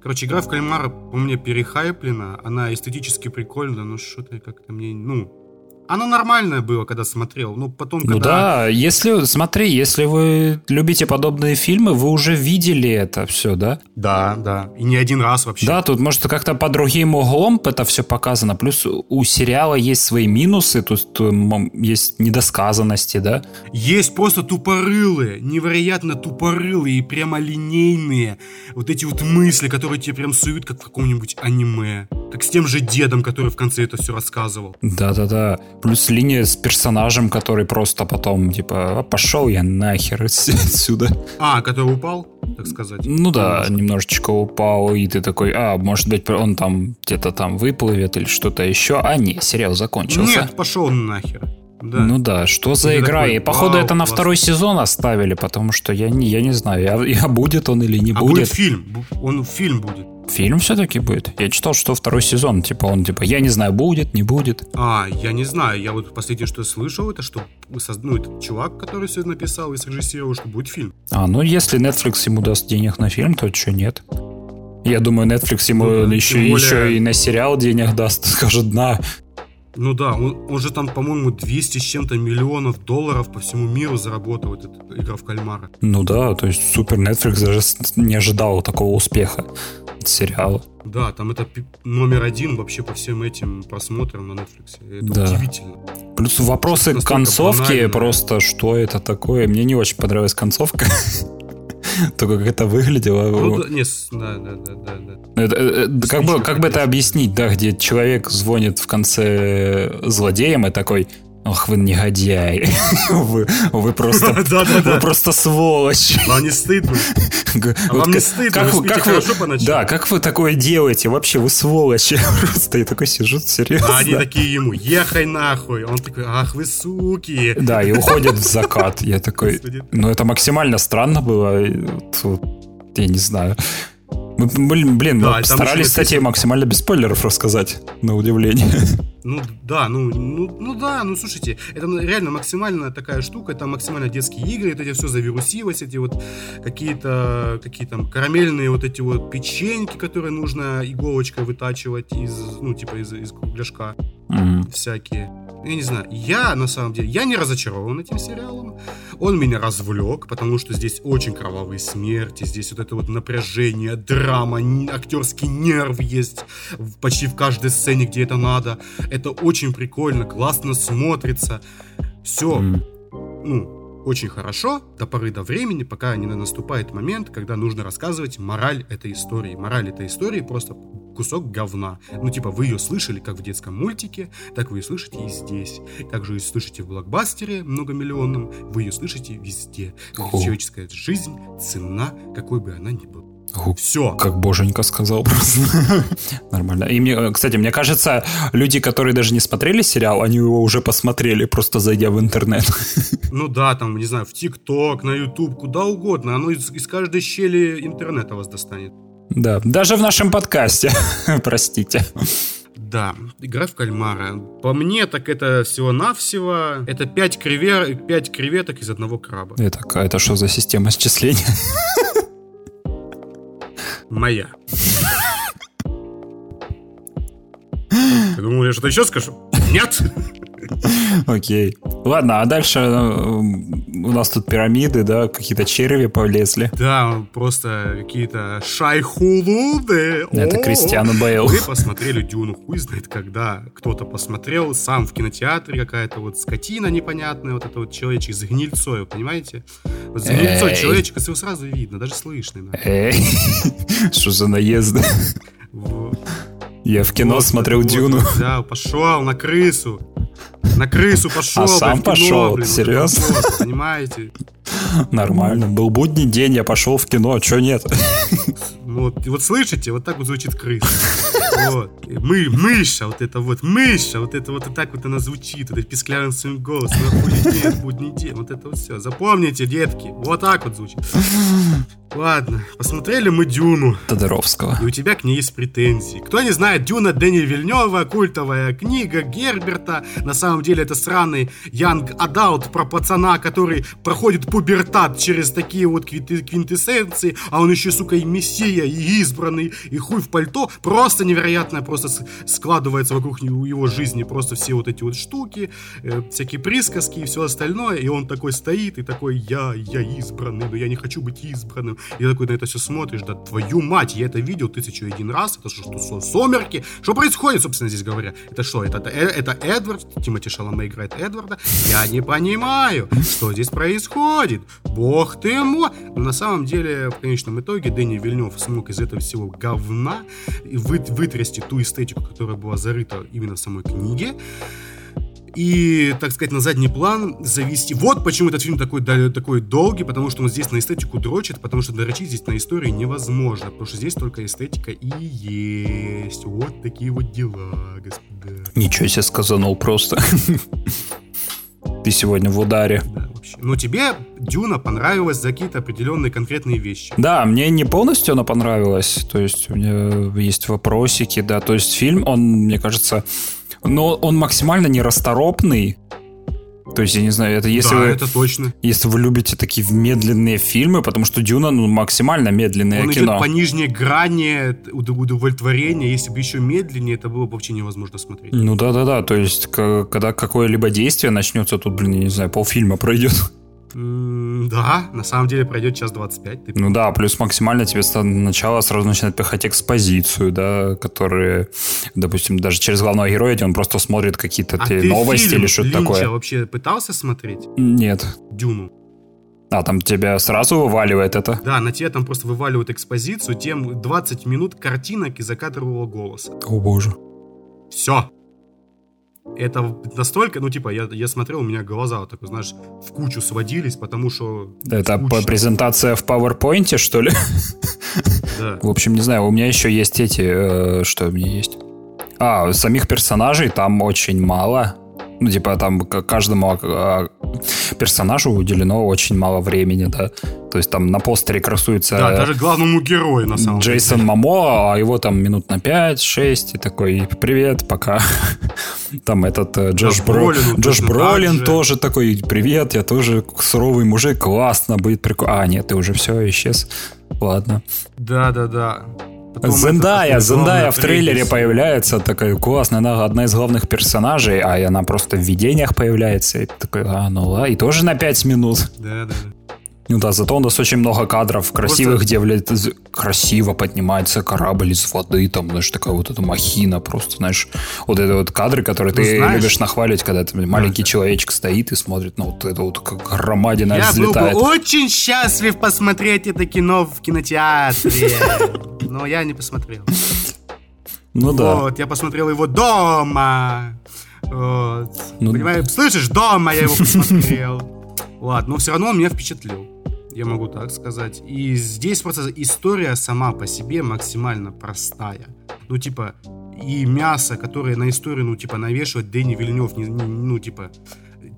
[0.04, 5.32] Короче, игра в кальмара по мне перехайплена, она эстетически прикольная, но что-то как-то мне, ну,
[5.90, 7.56] оно нормальное было, когда смотрел.
[7.56, 8.14] Ну, потом, когда...
[8.14, 13.80] Ну да, если, смотри, если вы любите подобные фильмы, вы уже видели это все, да?
[13.96, 14.70] Да, да.
[14.78, 15.66] И не один раз вообще.
[15.66, 18.56] Да, тут, может, как-то по другим углом это все показано.
[18.56, 21.20] Плюс у сериала есть свои минусы, тут
[21.74, 23.42] есть недосказанности, да?
[23.74, 28.38] Есть просто тупорылые, невероятно тупорылые и прямолинейные
[28.76, 32.08] вот эти вот мысли, которые тебе прям суют, как в каком-нибудь аниме.
[32.32, 34.76] Как с тем же дедом, который в конце это все рассказывал.
[34.84, 35.58] Да-да-да.
[35.82, 41.08] Плюс линия с персонажем, который просто потом, типа, «А, пошел я нахер отсюда.
[41.40, 42.28] А, который упал,
[42.58, 43.02] так сказать?
[43.06, 48.18] Ну да, немножечко упал, и ты такой, а, может быть, он там где-то там выплывет
[48.18, 49.00] или что-то еще.
[49.00, 50.42] А, не, сериал закончился.
[50.42, 51.48] Нет, пошел нахер.
[51.82, 52.00] Да.
[52.00, 53.22] Ну да, что за и игра?
[53.22, 54.16] Такой, и походу вау, это на классно.
[54.16, 57.98] второй сезон оставили, потому что я не, я не знаю, я, я будет он или
[57.98, 58.32] не а будет.
[58.32, 60.06] будет фильм, он фильм будет.
[60.30, 61.34] Фильм все-таки будет?
[61.40, 64.68] Я читал, что второй сезон, типа он, типа, я не знаю, будет, не будет.
[64.76, 67.42] А, я не знаю, я вот последнее, что слышал, это что,
[68.04, 70.94] ну, этот чувак, который все написал и срежиссировал, что будет фильм.
[71.12, 74.04] А, ну, если Netflix ему даст денег на фильм, то что нет?
[74.86, 76.54] Я думаю, Netflix ему ну, еще, более...
[76.54, 79.00] еще и на сериал денег даст, скажет, на,
[79.76, 83.98] Ну да, он, он же там, по-моему, 200 с чем-то миллионов долларов по всему миру
[83.98, 85.70] заработал, этот игра в кальмара.
[85.82, 87.62] Ну да, то есть супер Netflix даже
[87.96, 89.46] не ожидал такого успеха
[90.00, 90.62] от сериала.
[90.86, 91.46] Да, там это
[91.84, 94.80] номер один вообще по всем этим просмотрам на Netflix.
[94.92, 95.24] Это да.
[95.26, 95.76] удивительно.
[96.16, 97.90] Плюс вопросы к концовке, банально.
[97.90, 99.48] просто что это такое.
[99.48, 100.86] Мне не очень понравилась концовка.
[102.18, 103.32] Только как это выглядело.
[103.32, 105.16] Да, не, да, да, да, да.
[105.36, 105.44] да.
[105.44, 110.68] Это, это, как, бы, как бы это объяснить, да, где человек звонит в конце злодеям
[110.68, 111.08] и такой,
[111.50, 112.70] Ох, вы негодяй.
[113.10, 114.34] вы, вы просто,
[114.84, 116.16] вы просто сволочь.
[116.28, 116.96] Вам не стыдно?
[117.90, 118.52] А вам не стыдно?
[118.52, 121.10] Как, вы, как вы, да, как вы такое делаете?
[121.10, 122.20] Вообще, вы сволочи.
[122.42, 123.88] Просто я такой сижу, серьезно.
[123.96, 125.86] А они такие ему, ехай нахуй.
[125.86, 127.56] Он такой, ах вы суки.
[127.60, 129.02] Да, и уходят в закат.
[129.02, 129.60] Я такой,
[129.92, 131.66] ну это максимально странно было.
[132.96, 133.56] Я не знаю.
[134.12, 138.70] Мы, блин, блин да, мы старались, кстати, максимально без спойлеров рассказать, на удивление.
[139.24, 144.10] Ну да, ну, ну, ну да, ну слушайте, это реально максимально такая штука, это максимально
[144.10, 146.22] детские игры, это все завирусилось, эти вот
[146.64, 152.96] какие-то, какие там карамельные вот эти вот печеньки, которые нужно иголочкой вытачивать из, ну типа
[152.96, 153.96] из, из кругляшка,
[154.30, 154.72] mm-hmm.
[154.72, 155.30] всякие
[155.64, 158.80] я не знаю, я на самом деле, я не разочарован этим сериалом.
[159.20, 164.60] Он меня развлек, потому что здесь очень кровавые смерти, здесь вот это вот напряжение, драма,
[164.94, 166.46] актерский нерв есть
[167.02, 168.80] почти в каждой сцене, где это надо.
[169.10, 171.62] Это очень прикольно, классно смотрится.
[172.24, 173.44] Все, mm.
[173.46, 178.86] ну, очень хорошо до поры до времени, пока не наступает момент, когда нужно рассказывать мораль
[178.90, 179.56] этой истории.
[179.56, 180.74] Мораль этой истории просто
[181.16, 182.00] кусок говна.
[182.12, 185.82] Ну, типа, вы ее слышали как в детском мультике, так вы ее слышите и здесь.
[186.12, 189.94] Также ее слышите в блокбастере многомиллионном, вы ее слышите везде.
[190.16, 193.29] Человеческая жизнь, цена, какой бы она ни была.
[193.78, 194.16] Все.
[194.16, 195.60] Как боженька сказал просто.
[196.52, 196.86] Нормально.
[196.86, 198.24] И мне, кстати, мне кажется,
[198.54, 202.66] люди, которые даже не смотрели сериал, они его уже посмотрели, просто зайдя в интернет.
[203.32, 206.34] Ну да, там, не знаю, в ТикТок, на Ютуб, куда угодно.
[206.34, 208.92] Оно из, из каждой щели интернета вас достанет.
[209.30, 210.92] Да, даже в нашем подкасте,
[211.44, 212.04] простите.
[212.90, 214.36] Да, игра в кальмара.
[214.64, 216.84] По мне, так это всего-навсего.
[216.88, 217.96] Это 5, кривер...
[217.96, 219.56] 5 креветок из одного краба.
[219.60, 221.46] Это, это что за система счисления?
[224.10, 224.50] Моя.
[227.90, 229.52] Ты думал, я что-то еще скажу?
[229.72, 230.02] Нет!
[231.28, 231.78] Окей.
[231.84, 236.72] Ладно, а дальше э, у нас тут пирамиды, да, какие-то черви полезли.
[236.78, 240.28] Да, просто какие-то шайхулуды.
[240.32, 241.48] Это Кристиану Бейл.
[241.48, 243.64] Вы посмотрели Дюну, хуй знает когда.
[243.76, 249.06] Кто-то посмотрел, сам в кинотеатре какая-то вот скотина непонятная, вот это вот человечек с гнильцой,
[249.06, 249.64] понимаете?
[250.08, 252.72] Вот с гнильцой человечек, его сразу видно, даже слышно.
[254.12, 255.02] Что за наезды?
[256.84, 258.20] Я в кино смотрел Дюну.
[258.40, 260.02] Да, пошел на крысу.
[260.78, 261.64] На крысу пошел.
[261.64, 263.24] А сам пошел, блин, серьезно?
[263.60, 264.32] понимаете?
[265.12, 265.68] Нормально.
[265.68, 267.84] Был будний день, я пошел в кино, а что нет?
[268.90, 270.88] Вот, вот слышите, вот так вот звучит крыса.
[271.70, 272.08] Вот.
[272.08, 275.84] Мы, мыша, вот это вот, мыша, вот это вот и так вот она звучит, это
[275.84, 276.98] писклявым своим голосом,
[277.46, 278.98] нет, будний день, вот это вот все.
[279.00, 281.00] Запомните, детки, вот так вот звучит.
[282.16, 283.96] Ладно, посмотрели мы Дюну.
[284.08, 284.80] Тодоровского.
[284.82, 286.18] И у тебя к ней есть претензии.
[286.26, 290.04] Кто не знает, Дюна Дэни Вильнева, культовая книга Герберта.
[290.26, 296.06] На самом деле это сраный Янг Адалт про пацана, который проходит пубертат через такие вот
[296.06, 300.70] квинтэссенции, а он еще, сука, и мессия, и избранный, и хуй в пальто.
[300.82, 302.10] Просто невероятно просто
[302.46, 305.70] складывается вокруг его жизни просто все вот эти вот штуки,
[306.04, 307.98] э, всякие присказки и все остальное.
[307.98, 311.98] И он такой стоит и такой, я, я избранный, но я не хочу быть избранным.
[312.20, 315.58] И такой на это все смотришь, да твою мать, я это видел тысячу один раз,
[315.58, 316.84] это что, что сомерки?
[317.02, 318.34] Что происходит, собственно, здесь говоря?
[318.52, 321.58] Это что, это, это, это Эдвард, Тимати Шаломе играет Эдварда?
[321.90, 324.62] Я не понимаю, что здесь происходит.
[324.84, 325.90] Бог ты мой!
[326.16, 330.24] Но на самом деле, в конечном итоге, Дэнни Вильнев смог из этого всего говна
[330.64, 334.36] вы, вытрясти ту эстетику, которая была зарыта именно в самой книге
[335.56, 337.94] и, так сказать, на задний план завести.
[337.94, 339.02] Вот почему этот фильм такой,
[339.32, 342.90] такой долгий, потому что он здесь на эстетику дрочит, потому что дрочить здесь на истории
[342.90, 346.46] невозможно, потому что здесь только эстетика и есть.
[346.46, 348.64] Вот такие вот дела, господа.
[348.76, 350.22] Ничего себе сказанул просто.
[352.04, 353.02] Ты сегодня в ударе.
[353.06, 353.56] Да, вообще.
[353.60, 357.14] Но тебе Дюна понравилась за какие-то определенные конкретные вещи.
[357.18, 359.26] Да, мне не полностью она понравилась.
[359.32, 361.60] То есть у меня есть вопросики, да.
[361.60, 363.24] То есть фильм, он, мне кажется,
[363.84, 365.98] но он максимально нерасторопный.
[366.96, 368.06] То есть, я не знаю, это если да, вы...
[368.06, 368.74] это точно.
[368.82, 373.34] Если вы любите такие медленные фильмы, потому что Дюна, ну, максимально медленное Он кино.
[373.34, 376.12] идет по нижней грани удовлетворения.
[376.12, 378.54] Если бы еще медленнее, это было бы вообще невозможно смотреть.
[378.54, 383.52] Ну да-да-да, то есть, когда какое-либо действие начнется, тут, блин, я не знаю, полфильма пройдет.
[383.94, 386.66] Да, на самом деле пройдет час 25.
[386.66, 386.74] Ты...
[386.76, 391.70] Ну да, плюс максимально тебе сначала сразу начинает пихать экспозицию, да, которые,
[392.16, 396.28] допустим, даже через главного героя, он просто смотрит какие-то а новости или что-то такое.
[396.28, 397.68] А вообще пытался смотреть?
[397.78, 398.26] Нет.
[398.52, 398.92] Дюну.
[399.72, 401.60] А, там тебя сразу вываливает это?
[401.64, 406.54] Да, на тебя там просто вываливают экспозицию, тем 20 минут картинок и закадрового голоса.
[406.66, 407.14] О боже.
[407.92, 408.32] Все
[409.58, 413.42] это настолько, ну, типа, я, я смотрел, у меня глаза вот так, знаешь, в кучу
[413.42, 414.76] сводились, потому что...
[414.90, 415.42] Это скучно.
[415.44, 417.32] презентация в PowerPoint, что ли?
[418.60, 418.80] Да.
[418.82, 420.42] В общем, не знаю, у меня еще есть эти...
[420.42, 421.78] Э, что у меня есть?
[422.40, 424.96] А, самих персонажей там очень мало.
[425.42, 427.28] Ну, типа, там каждому а,
[427.98, 430.30] персонажу уделено очень мало времени, да.
[430.72, 432.18] То есть там на постере красуется...
[432.18, 434.28] Да, даже главному герою, на самом Джейсон деле.
[434.28, 438.20] Мамо, а его там минут на 5-6, и такой, привет, пока.
[439.26, 440.34] Там этот э, Джош, Бро...
[440.34, 445.62] Бролин, Джош Бролин тоже такой, привет, я тоже суровый мужик, классно, будет прикольно.
[445.62, 446.88] А, нет, ты уже все, исчез.
[447.40, 447.82] Ладно.
[448.18, 449.06] Да-да-да.
[449.54, 454.88] Потом Зендая, это, Зендая в трейлере появляется, такая классная, она одна из главных персонажей, а
[454.88, 458.92] она просто в видениях появляется, и такой, а, ну ла, и тоже на 5 минут.
[458.98, 459.34] Да, да.
[460.10, 462.76] Ну да, зато у нас очень много кадров красивых, просто...
[462.76, 467.68] где красиво поднимается корабль из воды, там, знаешь, такая вот эта махина просто, знаешь,
[468.08, 469.62] вот это вот кадры, которые ну, ты знаешь...
[469.62, 473.24] любишь нахвалить, когда ты, маленький да, человечек стоит и смотрит на вот это вот как
[473.24, 474.56] громадина Я взлетает.
[474.56, 478.32] был бы очень счастлив посмотреть это кино в кинотеатре,
[479.02, 480.04] но я не посмотрел.
[481.36, 481.76] Ну да.
[481.76, 483.96] Вот, я посмотрел его дома.
[484.42, 485.16] Вот.
[485.40, 488.18] Ну, Понимаешь, слышишь, дома я его посмотрел.
[488.42, 489.99] Ладно, но все равно он меня впечатлил
[490.40, 491.44] я могу так сказать.
[491.46, 495.48] И здесь просто история сама по себе максимально простая.
[495.90, 496.34] Ну, типа,
[496.82, 500.92] и мясо, которое на историю, ну, типа, навешивает Дэнни Вильнев, не, не, ну, типа...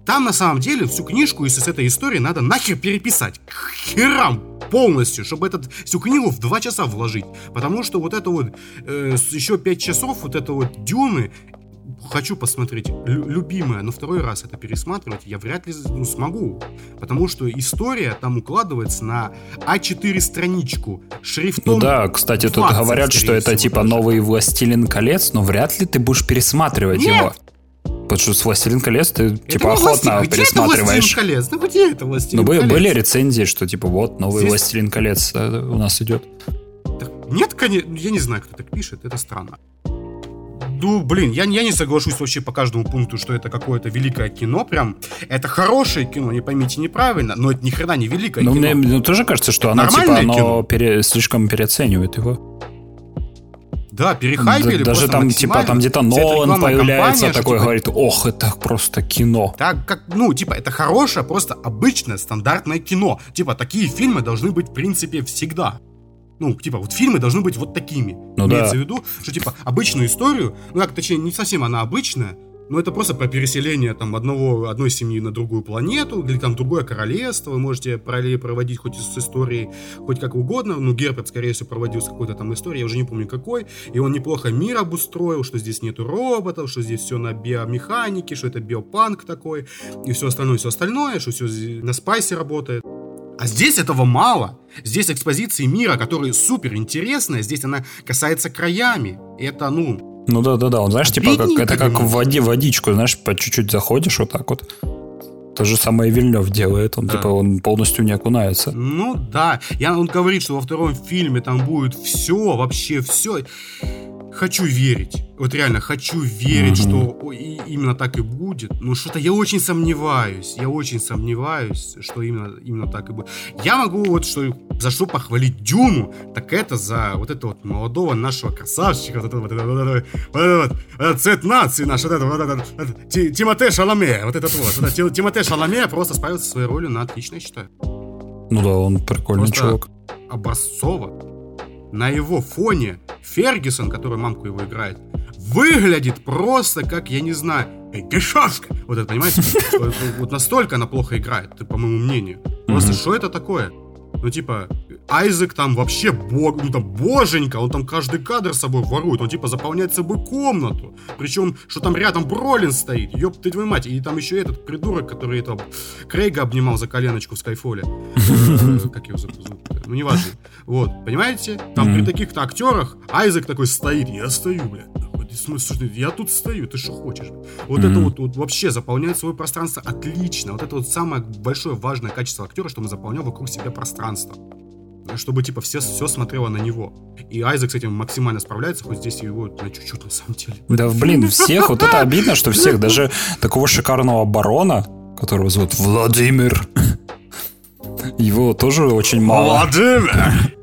[0.05, 3.39] Там, на самом деле, всю книжку из, этой истории надо нахер переписать.
[3.45, 7.25] К херам полностью, чтобы этот, всю книгу в два часа вложить.
[7.53, 8.47] Потому что вот это вот,
[8.87, 11.31] э, еще пять часов вот это вот Дюны,
[12.09, 16.61] хочу посмотреть любимое, но второй раз это пересматривать я вряд ли ну, смогу.
[16.99, 19.31] Потому что история там укладывается на
[19.65, 21.75] А4 страничку шрифтом.
[21.75, 23.89] Ну да, кстати, 20, тут говорят, что это типа даже.
[23.89, 27.15] новый «Властелин колец», но вряд ли ты будешь пересматривать Нет.
[27.15, 27.33] его.
[27.83, 30.31] Потому что с «Властелин колец» ты это типа охотно властелин.
[30.31, 31.15] пересматриваешь.
[31.15, 31.51] Где это «Властелин колец»?
[31.51, 32.71] Ну где это «Властелин ну, колец»?
[32.71, 34.49] были рецензии, что типа вот новый Здесь...
[34.49, 36.23] «Властелин колец» у нас идет.
[36.99, 39.57] Так, нет, конечно, я не знаю, кто так пишет, это странно.
[40.81, 44.65] Ну, блин, я, я не соглашусь вообще по каждому пункту, что это какое-то великое кино.
[44.65, 44.97] Прям,
[45.29, 48.73] это хорошее кино, не поймите неправильно, но это ни хрена не великое ну, кино.
[48.73, 52.59] Мне ну, тоже кажется, что оно, типа, оно пере, слишком переоценивает его.
[53.91, 58.25] Да, перехайпили да, Даже там, типа, там где-то Нолан появляется, компания, такой типа, говорит, ох,
[58.25, 59.53] это просто кино.
[59.57, 63.19] Так, как, ну, типа, это хорошее, просто обычное, стандартное кино.
[63.33, 65.79] Типа, такие фильмы должны быть, в принципе, всегда.
[66.41, 68.13] Ну, типа, вот фильмы должны быть вот такими.
[68.35, 68.77] Ну, Имеется да.
[68.77, 72.35] в виду, что, типа, обычную историю, ну, как, точнее, не совсем она обычная,
[72.67, 76.83] но это просто про переселение там одного, одной семьи на другую планету, или там другое
[76.83, 81.69] королевство, вы можете параллели проводить хоть с историей, хоть как угодно, ну, Герберт, скорее всего,
[81.69, 85.43] проводил с какой-то там историей, я уже не помню какой, и он неплохо мир обустроил,
[85.43, 89.67] что здесь нету роботов, что здесь все на биомеханике, что это биопанк такой,
[90.07, 91.45] и все остальное, все остальное, что все
[91.83, 92.83] на спайсе работает.
[93.41, 94.59] А здесь этого мало.
[94.83, 99.17] Здесь экспозиции мира, которая супер интересная, здесь она касается краями.
[99.39, 100.25] Это, ну...
[100.27, 104.19] Ну да-да-да, он, знаешь, типа, как, это как в воде водичку, знаешь, по чуть-чуть заходишь
[104.19, 104.71] вот так вот.
[105.55, 107.17] То же самое Вильнев делает, он да.
[107.17, 108.71] типа он полностью не окунается.
[108.73, 113.39] Ну да, я, он говорит, что во втором фильме там будет все, вообще все
[114.33, 115.23] хочу верить.
[115.37, 117.19] Вот реально хочу верить, mm-hmm.
[117.21, 118.79] что именно так и будет.
[118.81, 120.55] Но что-то я очень сомневаюсь.
[120.57, 123.27] Я очень сомневаюсь, что именно, именно так и будет.
[123.63, 128.13] Я могу вот что за что похвалить Дюну, так это за вот этого вот молодого
[128.13, 132.11] нашего красавчика, вот этого вот, это, вот, это, вот, это, вот, цвет нации наш, вот
[132.11, 136.45] это, вот это, вот, Тимоте Шаломе, вот этот вот, вот это, Тимоте Шаломе просто справился
[136.45, 137.69] со своей ролью на отлично, я считаю.
[137.79, 139.89] Ну да, он прикольный просто чувак.
[140.29, 141.30] Образцово
[141.91, 144.97] на его фоне Фергюсон, который мамку его играет,
[145.37, 147.67] выглядит просто как, я не знаю,
[148.09, 148.75] дешевка!
[148.87, 149.41] Вот это, понимаете?
[150.19, 152.39] Вот настолько она плохо играет, по моему мнению.
[152.67, 153.69] Просто что это такое?
[153.69, 154.67] Ну, типа,
[155.09, 159.29] Айзек там вообще бог, ну там боженька, он там каждый кадр с собой ворует, он
[159.29, 160.95] типа заполняет собой комнату.
[161.17, 165.09] Причем, что там рядом Бролин стоит, ёб ты твою мать, и там еще этот придурок,
[165.09, 165.61] который этого
[166.07, 167.83] Крейга обнимал за коленочку в Скайфоле.
[167.83, 169.37] Э, как его зовут?
[169.85, 170.31] Ну, неважно.
[170.65, 171.59] Вот, понимаете?
[171.75, 174.87] Там при таких-то актерах Айзек такой стоит, я стою, блядь.
[175.33, 177.29] Слушай, я тут стою, ты что хочешь?
[177.67, 177.91] Вот mm-hmm.
[177.91, 180.51] это вот, вот вообще заполняет свое пространство отлично.
[180.51, 184.35] Вот это вот самое большое важное качество актера, что он заполнял вокруг себя пространство
[185.17, 186.93] чтобы, типа, все, все смотрело на него.
[187.29, 190.55] И Айзек с этим максимально справляется, хоть здесь его на чуть-чуть, на самом деле.
[190.69, 194.85] Да, блин, всех, вот это обидно, что всех, даже такого шикарного барона,
[195.19, 196.67] которого зовут Владимир,
[198.17, 199.59] его тоже очень мало.
[199.59, 200.57] Владимир!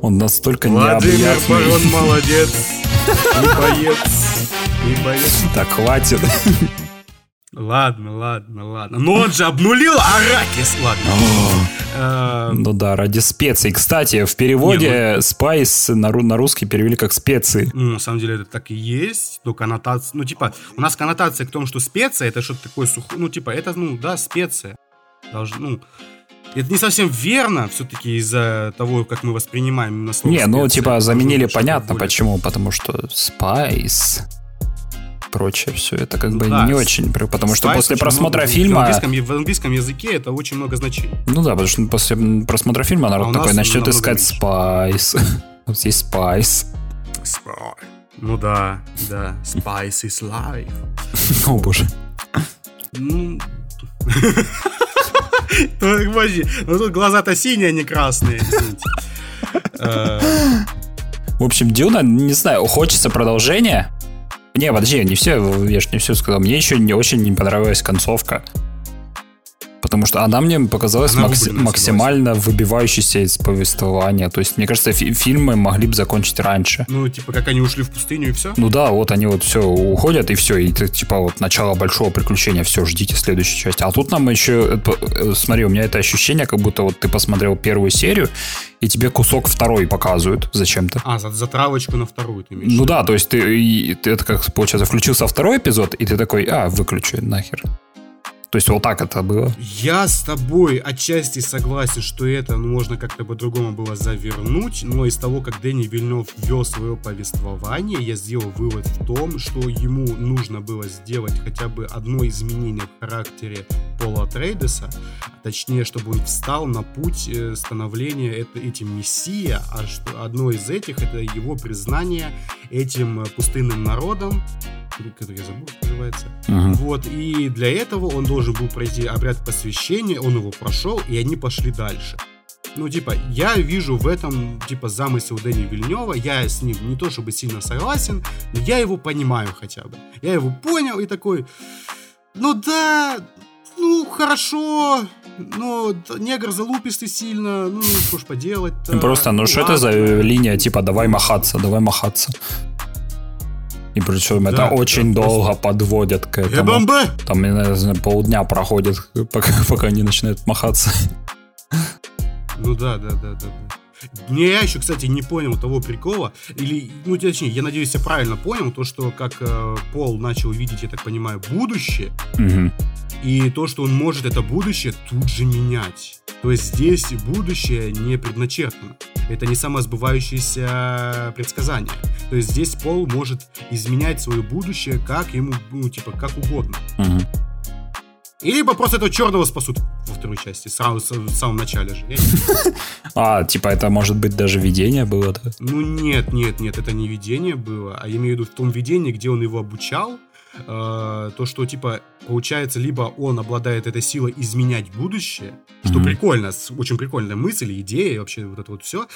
[0.00, 1.56] Он настолько Владимир необъятный.
[1.56, 2.50] Барон молодец,
[3.40, 3.98] не боец,
[4.86, 5.44] не боец.
[5.54, 6.20] Так, хватит.
[7.54, 8.98] Ладно, ладно, ладно.
[8.98, 11.04] Но он же обнулил Аракис, ладно.
[11.94, 12.62] Эм.
[12.62, 13.72] Ну да, ради специй.
[13.72, 17.70] Кстати, в переводе спайс на, на русский перевели как специи.
[17.74, 20.16] Ну, на самом деле это так и есть, но коннотация...
[20.16, 23.20] Ну, типа, у нас коннотация к тому, что специя это что-то такое сухое...
[23.20, 24.74] Ну, типа, это, ну, да, специя.
[25.30, 25.80] Должно, ну,
[26.54, 31.00] это не совсем верно, все-таки из-за того, как мы воспринимаем на слово Не, ну, типа,
[31.00, 32.38] заменили, понятно, почему.
[32.38, 34.22] Потому что спайс
[35.32, 38.74] прочее, все это как ну, бы да, не очень, потому что после просмотра много, фильма...
[38.74, 41.16] В английском, в английском языке это очень много значений.
[41.26, 42.16] Ну да, потому что после
[42.46, 45.16] просмотра фильма народ а такой начнет искать спайс.
[45.64, 46.66] Вот здесь спайс.
[48.16, 49.36] Ну да, да.
[49.44, 50.68] Spice is life.
[51.46, 51.86] О боже.
[52.92, 53.38] Ну...
[56.66, 58.40] Ну тут глаза-то синие, а не красные.
[59.78, 63.92] В общем, Дюна, не знаю, хочется продолжения.
[64.54, 66.40] Не, подожди, не все, я же не все сказал.
[66.40, 68.42] Мне еще не очень не понравилась концовка.
[69.82, 74.30] Потому что она мне показалась макс- максимально выбивающейся из повествования.
[74.30, 76.86] То есть, мне кажется, фи- фильмы могли бы закончить раньше.
[76.88, 78.54] Ну, типа, как они ушли в пустыню и все?
[78.56, 80.56] Ну да, вот они вот все уходят и все.
[80.56, 83.82] И типа вот начало большого приключения, все, ждите следующую часть.
[83.82, 87.56] А тут нам еще, э, смотри, у меня это ощущение, как будто вот ты посмотрел
[87.56, 88.28] первую серию,
[88.80, 91.02] и тебе кусок второй показывают зачем-то.
[91.04, 92.72] А, за, за травочку на вторую ты имеешь?
[92.72, 96.44] Ну да, то есть ты, ты это как получается, включился второй эпизод, и ты такой,
[96.44, 97.62] а, выключи нахер.
[98.52, 99.50] То есть вот так это было.
[99.58, 105.16] Я с тобой отчасти согласен, что это ну, можно как-то по-другому было завернуть, но из
[105.16, 110.60] того, как Дэнни Вильнев ввел свое повествование, я сделал вывод в том, что ему нужно
[110.60, 113.66] было сделать хотя бы одно изменение в характере
[113.98, 114.90] Пола Трейдеса,
[115.42, 120.98] точнее, чтобы он встал на путь э, становления этим мессия, а что одно из этих
[120.98, 122.30] это его признание
[122.68, 124.42] этим э, пустынным народом,
[125.18, 126.26] который я забыл, называется.
[126.48, 126.72] Uh-huh.
[126.74, 131.36] Вот, и для этого он должен был пройти обряд посвящения, он его прошел, и они
[131.36, 132.16] пошли дальше.
[132.76, 137.10] Ну, типа, я вижу в этом, типа, замысел Дэни Вильнева, я с ним не то
[137.10, 138.24] чтобы сильно согласен,
[138.54, 139.96] но я его понимаю хотя бы.
[140.22, 141.44] Я его понял и такой,
[142.34, 143.18] ну да,
[143.76, 145.04] ну, хорошо,
[145.38, 150.82] но негр залупистый сильно, ну, что ж поделать Просто, ну, что это за линия, типа,
[150.82, 152.32] давай махаться, давай махаться.
[153.94, 155.62] И причем да, это очень да, долго просто...
[155.62, 156.86] подводят к этому.
[157.26, 158.96] Там, я знаю, полдня проходит,
[159.32, 160.90] пока, пока они начинают махаться.
[162.58, 163.76] Ну да, да, да, да.
[164.28, 168.36] Не, я еще, кстати, не понял того прикола, или, ну, точнее, я надеюсь, я правильно
[168.36, 172.70] понял, то, что как э, Пол начал видеть, я так понимаю, будущее, угу.
[173.22, 176.22] и то, что он может это будущее тут же менять.
[176.42, 178.96] То есть здесь будущее не предначертано.
[179.28, 181.92] Это не самосбывающееся предсказание.
[182.30, 186.76] То есть здесь Пол может изменять свое будущее как ему, ну, типа, как угодно.
[186.98, 187.51] Угу.
[188.42, 192.04] Либо просто этого черного спасут во второй части, самом, в самом начале же.
[193.14, 195.50] А, типа это может быть даже видение было, да?
[195.58, 198.70] Ну нет, нет, нет, это не видение было, а я имею в виду в том
[198.70, 200.18] видении, где он его обучал,
[200.56, 206.04] э, то, что, типа, получается, либо он обладает этой силой изменять будущее, что mm-hmm.
[206.04, 209.06] прикольно, очень прикольная мысль, идея, вообще вот это вот все,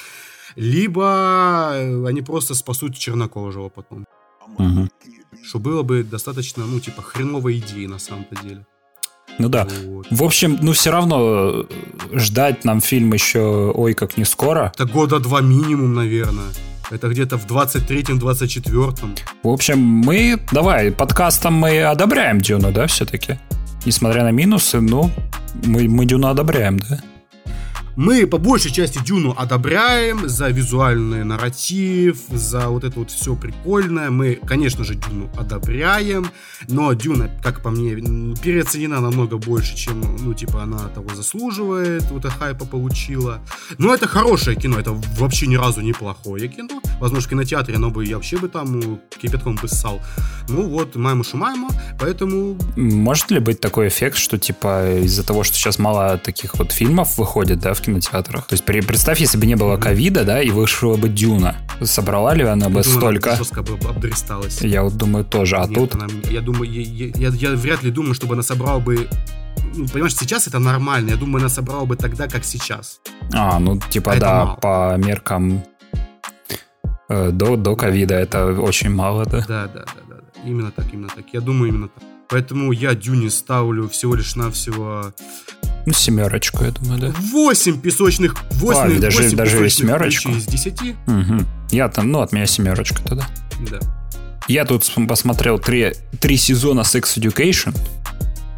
[0.55, 1.71] либо
[2.07, 4.05] они просто спасут чернокожего потом.
[4.59, 4.89] Mm-hmm.
[5.43, 8.65] Что было бы достаточно, ну, типа, хреновой идеей на самом-то деле.
[9.37, 9.67] Ну да.
[9.85, 10.07] Вот.
[10.09, 11.63] В общем, ну все равно э,
[12.13, 14.71] ждать нам фильм еще ой как не скоро.
[14.73, 16.47] Это года два минимум, наверное.
[16.89, 19.15] Это где-то в 23-м, 24-м.
[19.43, 23.37] В общем, мы, давай, подкастом мы одобряем Дюну, да, все-таки?
[23.85, 25.11] Несмотря на минусы, ну,
[25.65, 27.01] мы, мы Дюну одобряем, да?
[27.97, 34.11] Мы по большей части Дюну одобряем за визуальный нарратив, за вот это вот все прикольное.
[34.11, 36.27] Мы, конечно же, Дюну одобряем,
[36.67, 42.23] но Дюна, как по мне, переоценена намного больше, чем, ну, типа, она того заслуживает, вот
[42.25, 43.39] это хайпа получила.
[43.79, 46.79] Но это хорошее кино, это вообще ни разу не плохое кино.
[46.99, 49.99] Возможно, в кинотеатре оно бы, я вообще бы там кипятком бы ссал.
[50.49, 51.69] Ну вот, майму шумайму,
[51.99, 52.59] поэтому...
[52.75, 57.17] Может ли быть такой эффект, что, типа, из-за того, что сейчас мало таких вот фильмов
[57.17, 58.47] выходит, да, в кинотеатрах.
[58.47, 61.55] То есть представь, если бы не было ковида, да, и вышла бы Дюна.
[61.81, 63.29] Собрала ли она бы думаю, столько?
[63.31, 64.61] Она жестко бы обдристалась.
[64.61, 65.57] Я вот думаю тоже.
[65.57, 65.95] А Нет, тут...
[65.95, 69.07] Она, я думаю, я, я, я вряд ли думаю, чтобы она собрала бы
[69.75, 71.11] ну, понимаешь, сейчас это нормально.
[71.11, 72.99] Я думаю, она собрала бы тогда, как сейчас.
[73.33, 75.63] А, ну, типа, а да, по меркам
[77.09, 79.43] э, до, до ковида это очень мало, да?
[79.47, 80.49] Да, да, да, да.
[80.49, 81.25] Именно так, именно так.
[81.33, 82.03] Я думаю, именно так.
[82.29, 85.13] Поэтому я Дюне ставлю всего лишь навсего
[85.87, 87.13] ну, семерочку, я думаю, да.
[87.31, 88.35] Восемь песочных...
[88.51, 90.31] Восемь, а, даже, 8 даже семерочку?
[90.31, 90.97] из десяти.
[91.07, 91.45] Угу.
[91.71, 93.25] Я там, ну, от меня семерочка тогда.
[93.71, 93.79] Да.
[94.49, 97.73] Я тут посмотрел три, три сезона Sex Education.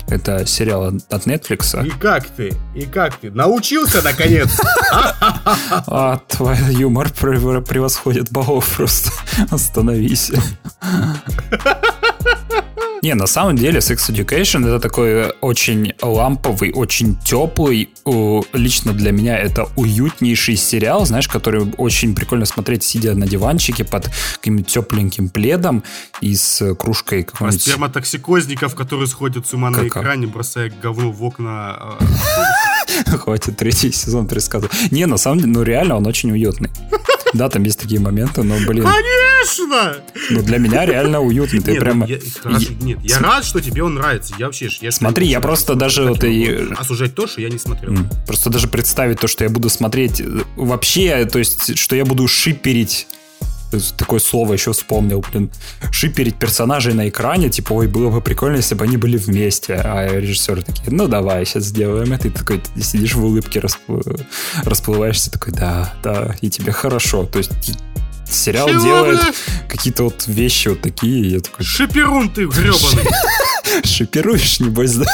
[0.07, 1.85] Это сериал от Netflix.
[1.85, 2.51] И как ты?
[2.75, 3.29] И как ты?
[3.29, 4.59] Научился, наконец?
[4.91, 9.11] А, твой юмор превосходит богов просто.
[9.51, 10.31] Остановись.
[13.01, 17.89] Не, на самом деле Sex Education это такой очень ламповый, очень теплый,
[18.53, 24.09] лично для меня это уютнейший сериал, знаешь, который очень прикольно смотреть, сидя на диванчике под
[24.35, 25.83] каким-нибудь тепленьким пледом
[26.21, 27.61] и с кружкой какой-нибудь...
[27.61, 31.97] Сперматоксикозников, которые сходят с ума на экране, бросая говно в окна а,
[33.05, 34.91] Хватит третий сезон пересказывать.
[34.91, 36.69] Не, на самом деле, ну реально он очень уютный.
[37.33, 38.83] Да, там есть такие моменты, но, блин...
[38.83, 39.97] Конечно!
[40.31, 41.61] Ну, для меня реально уютный.
[41.61, 42.07] Ты нет, прямо...
[42.07, 43.25] Я, хорошо, нет, я См...
[43.25, 44.33] рад, что тебе он нравится.
[44.39, 44.67] Я вообще...
[44.81, 46.05] Я Смотри, я просто даже...
[46.05, 46.69] Вот и...
[46.75, 47.95] Осуждать то, что я не смотрел.
[48.25, 50.25] Просто даже представить то, что я буду смотреть э,
[50.55, 53.07] вообще, то есть, что я буду шиперить
[53.97, 55.51] такое слово еще вспомнил, блин,
[55.91, 60.07] шиперить персонажей на экране, типа, ой, было бы прикольно, если бы они были вместе, а
[60.19, 64.25] режиссеры такие, ну давай, сейчас сделаем это, и ты такой сидишь в улыбке, расп-
[64.63, 67.51] расплываешься, такой, да, да, и тебе хорошо, то есть
[68.29, 69.19] сериал Чего, делает
[69.67, 71.65] какие-то вот вещи вот такие, я такой...
[71.65, 73.09] Шиперун ты гребаный!
[73.83, 75.05] Шиперуешь, небось, да?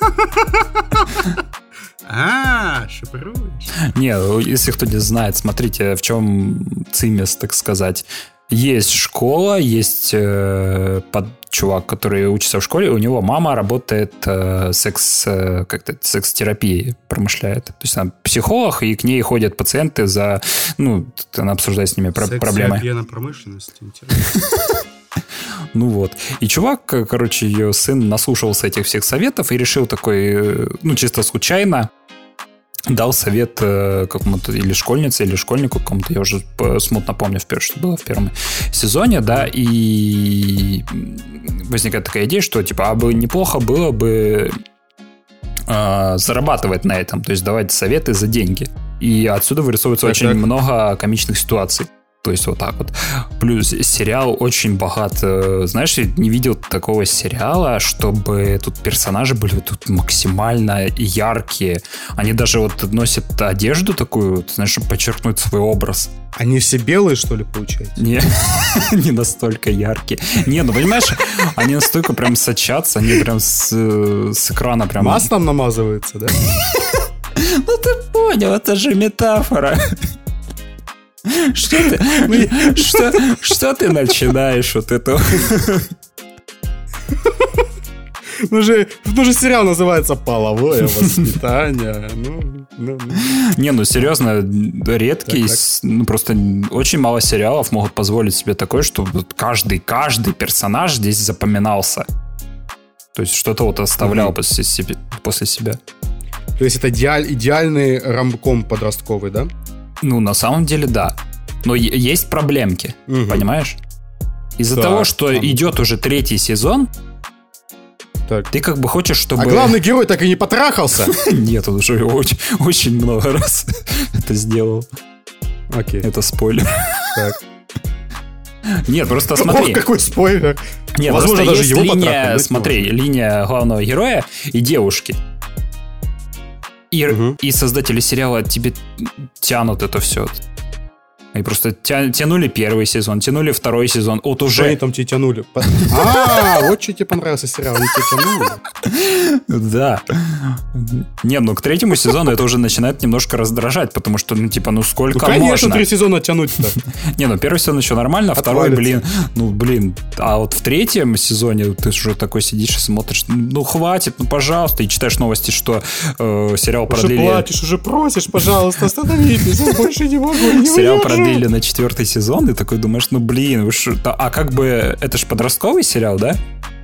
[2.08, 3.68] А, шифруешь?
[3.96, 4.14] Не,
[4.48, 8.04] если кто не знает, смотрите, в чем цимес, так сказать.
[8.48, 14.72] Есть школа, есть э, под, чувак, который учится в школе, у него мама работает э,
[14.72, 17.64] секс, э, как-то секс-терапией промышляет.
[17.64, 20.42] То есть она психолог, и к ней ходят пациенты за,
[20.78, 22.78] ну, она обсуждает с ними про- проблемы.
[22.94, 24.40] На промышленности, интересно.
[25.76, 26.12] Ну вот.
[26.40, 31.22] И чувак, короче, ее сын наслушался этих всех советов и решил такой, э, ну, чисто
[31.22, 31.90] случайно,
[32.88, 36.42] дал совет э, какому-то или школьнице, или школьнику какому-то, я уже
[36.78, 38.30] смутно помню, что было в первом
[38.72, 40.82] сезоне, да, и
[41.64, 44.50] возникает такая идея, что, типа, а бы неплохо было бы
[45.66, 48.68] э, зарабатывать на этом, то есть давать советы за деньги.
[49.00, 50.36] И отсюда вырисовывается так, очень так.
[50.36, 51.86] много комичных ситуаций.
[52.26, 52.92] То есть вот так вот.
[53.38, 55.20] Плюс сериал очень богат.
[55.22, 61.80] Э, знаешь, я не видел такого сериала, чтобы тут персонажи были тут максимально яркие.
[62.16, 66.10] Они даже вот носят одежду такую, знаешь, чтобы подчеркнуть свой образ.
[66.36, 68.02] Они все белые, что ли, получается?
[68.02, 68.20] Не,
[68.90, 70.18] не настолько яркие.
[70.46, 71.14] Не, ну понимаешь,
[71.54, 75.04] они настолько прям сочатся, они прям с, с экрана прям...
[75.04, 76.26] Маслом намазываются, да?
[77.36, 79.78] Ну ты понял, это же метафора.
[81.54, 85.18] Что ты, что, что ты начинаешь вот это?
[88.50, 92.10] Ну же, ну же сериал называется «Половое воспитание».
[92.14, 93.14] Ну, ну, ну.
[93.56, 94.40] Не, ну серьезно,
[94.86, 95.58] редкий, так, так.
[95.82, 96.36] ну просто
[96.70, 102.04] очень мало сериалов могут позволить себе такое, что каждый, каждый персонаж здесь запоминался.
[103.14, 104.34] То есть что-то вот оставлял mm-hmm.
[104.34, 105.78] после, себе, после себя.
[106.58, 109.46] То есть это идеаль, идеальный рамком подростковый, да?
[110.02, 111.16] Ну, на самом деле, да.
[111.64, 113.26] Но есть проблемки, угу.
[113.26, 113.76] понимаешь?
[114.58, 115.44] Из-за так, того, что там...
[115.44, 116.88] идет уже третий сезон,
[118.28, 118.50] так.
[118.50, 119.42] Ты как бы хочешь, чтобы...
[119.42, 121.06] А главный герой так и не потрахался?
[121.32, 123.66] Нет, он уже очень, очень много раз
[124.14, 124.84] это сделал.
[125.72, 126.00] Окей.
[126.00, 126.68] Это спойлер.
[127.14, 127.34] Так.
[128.88, 129.72] Нет, просто смотри.
[129.72, 130.58] Ох, какой спойлер.
[130.98, 135.14] Нет, Возможно, даже есть его линия, смотри, линия главного героя и девушки.
[136.96, 137.36] И, угу.
[137.42, 138.72] и создатели сериала тебе
[139.38, 140.26] тянут это все.
[141.36, 144.22] Они просто тя- тянули первый сезон, тянули второй сезон.
[144.24, 144.54] Вот уже...
[144.54, 145.44] Что они там тебе тянули?
[145.92, 148.50] А, вот что тебе понравился сериал, они тебе тянули.
[149.46, 150.00] Да.
[151.22, 154.82] Не, ну к третьему сезону это уже начинает немножко раздражать, потому что, ну, типа, ну
[154.82, 156.68] сколько ну, конечно, три сезона тянуть-то.
[157.18, 159.02] Не, ну первый сезон еще нормально, а второй, блин,
[159.34, 164.14] ну, блин, а вот в третьем сезоне ты уже такой сидишь и смотришь, ну, хватит,
[164.18, 165.82] ну, пожалуйста, и читаешь новости, что
[166.18, 167.20] э, сериал продлили...
[167.20, 172.06] Уже платишь, уже просишь, пожалуйста, остановитесь, я больше не могу, не Сериал продлили на четвертый
[172.06, 173.94] сезон, и такой думаешь, ну, блин, вы что...
[174.04, 176.36] А как бы, это же подростковый сериал, да?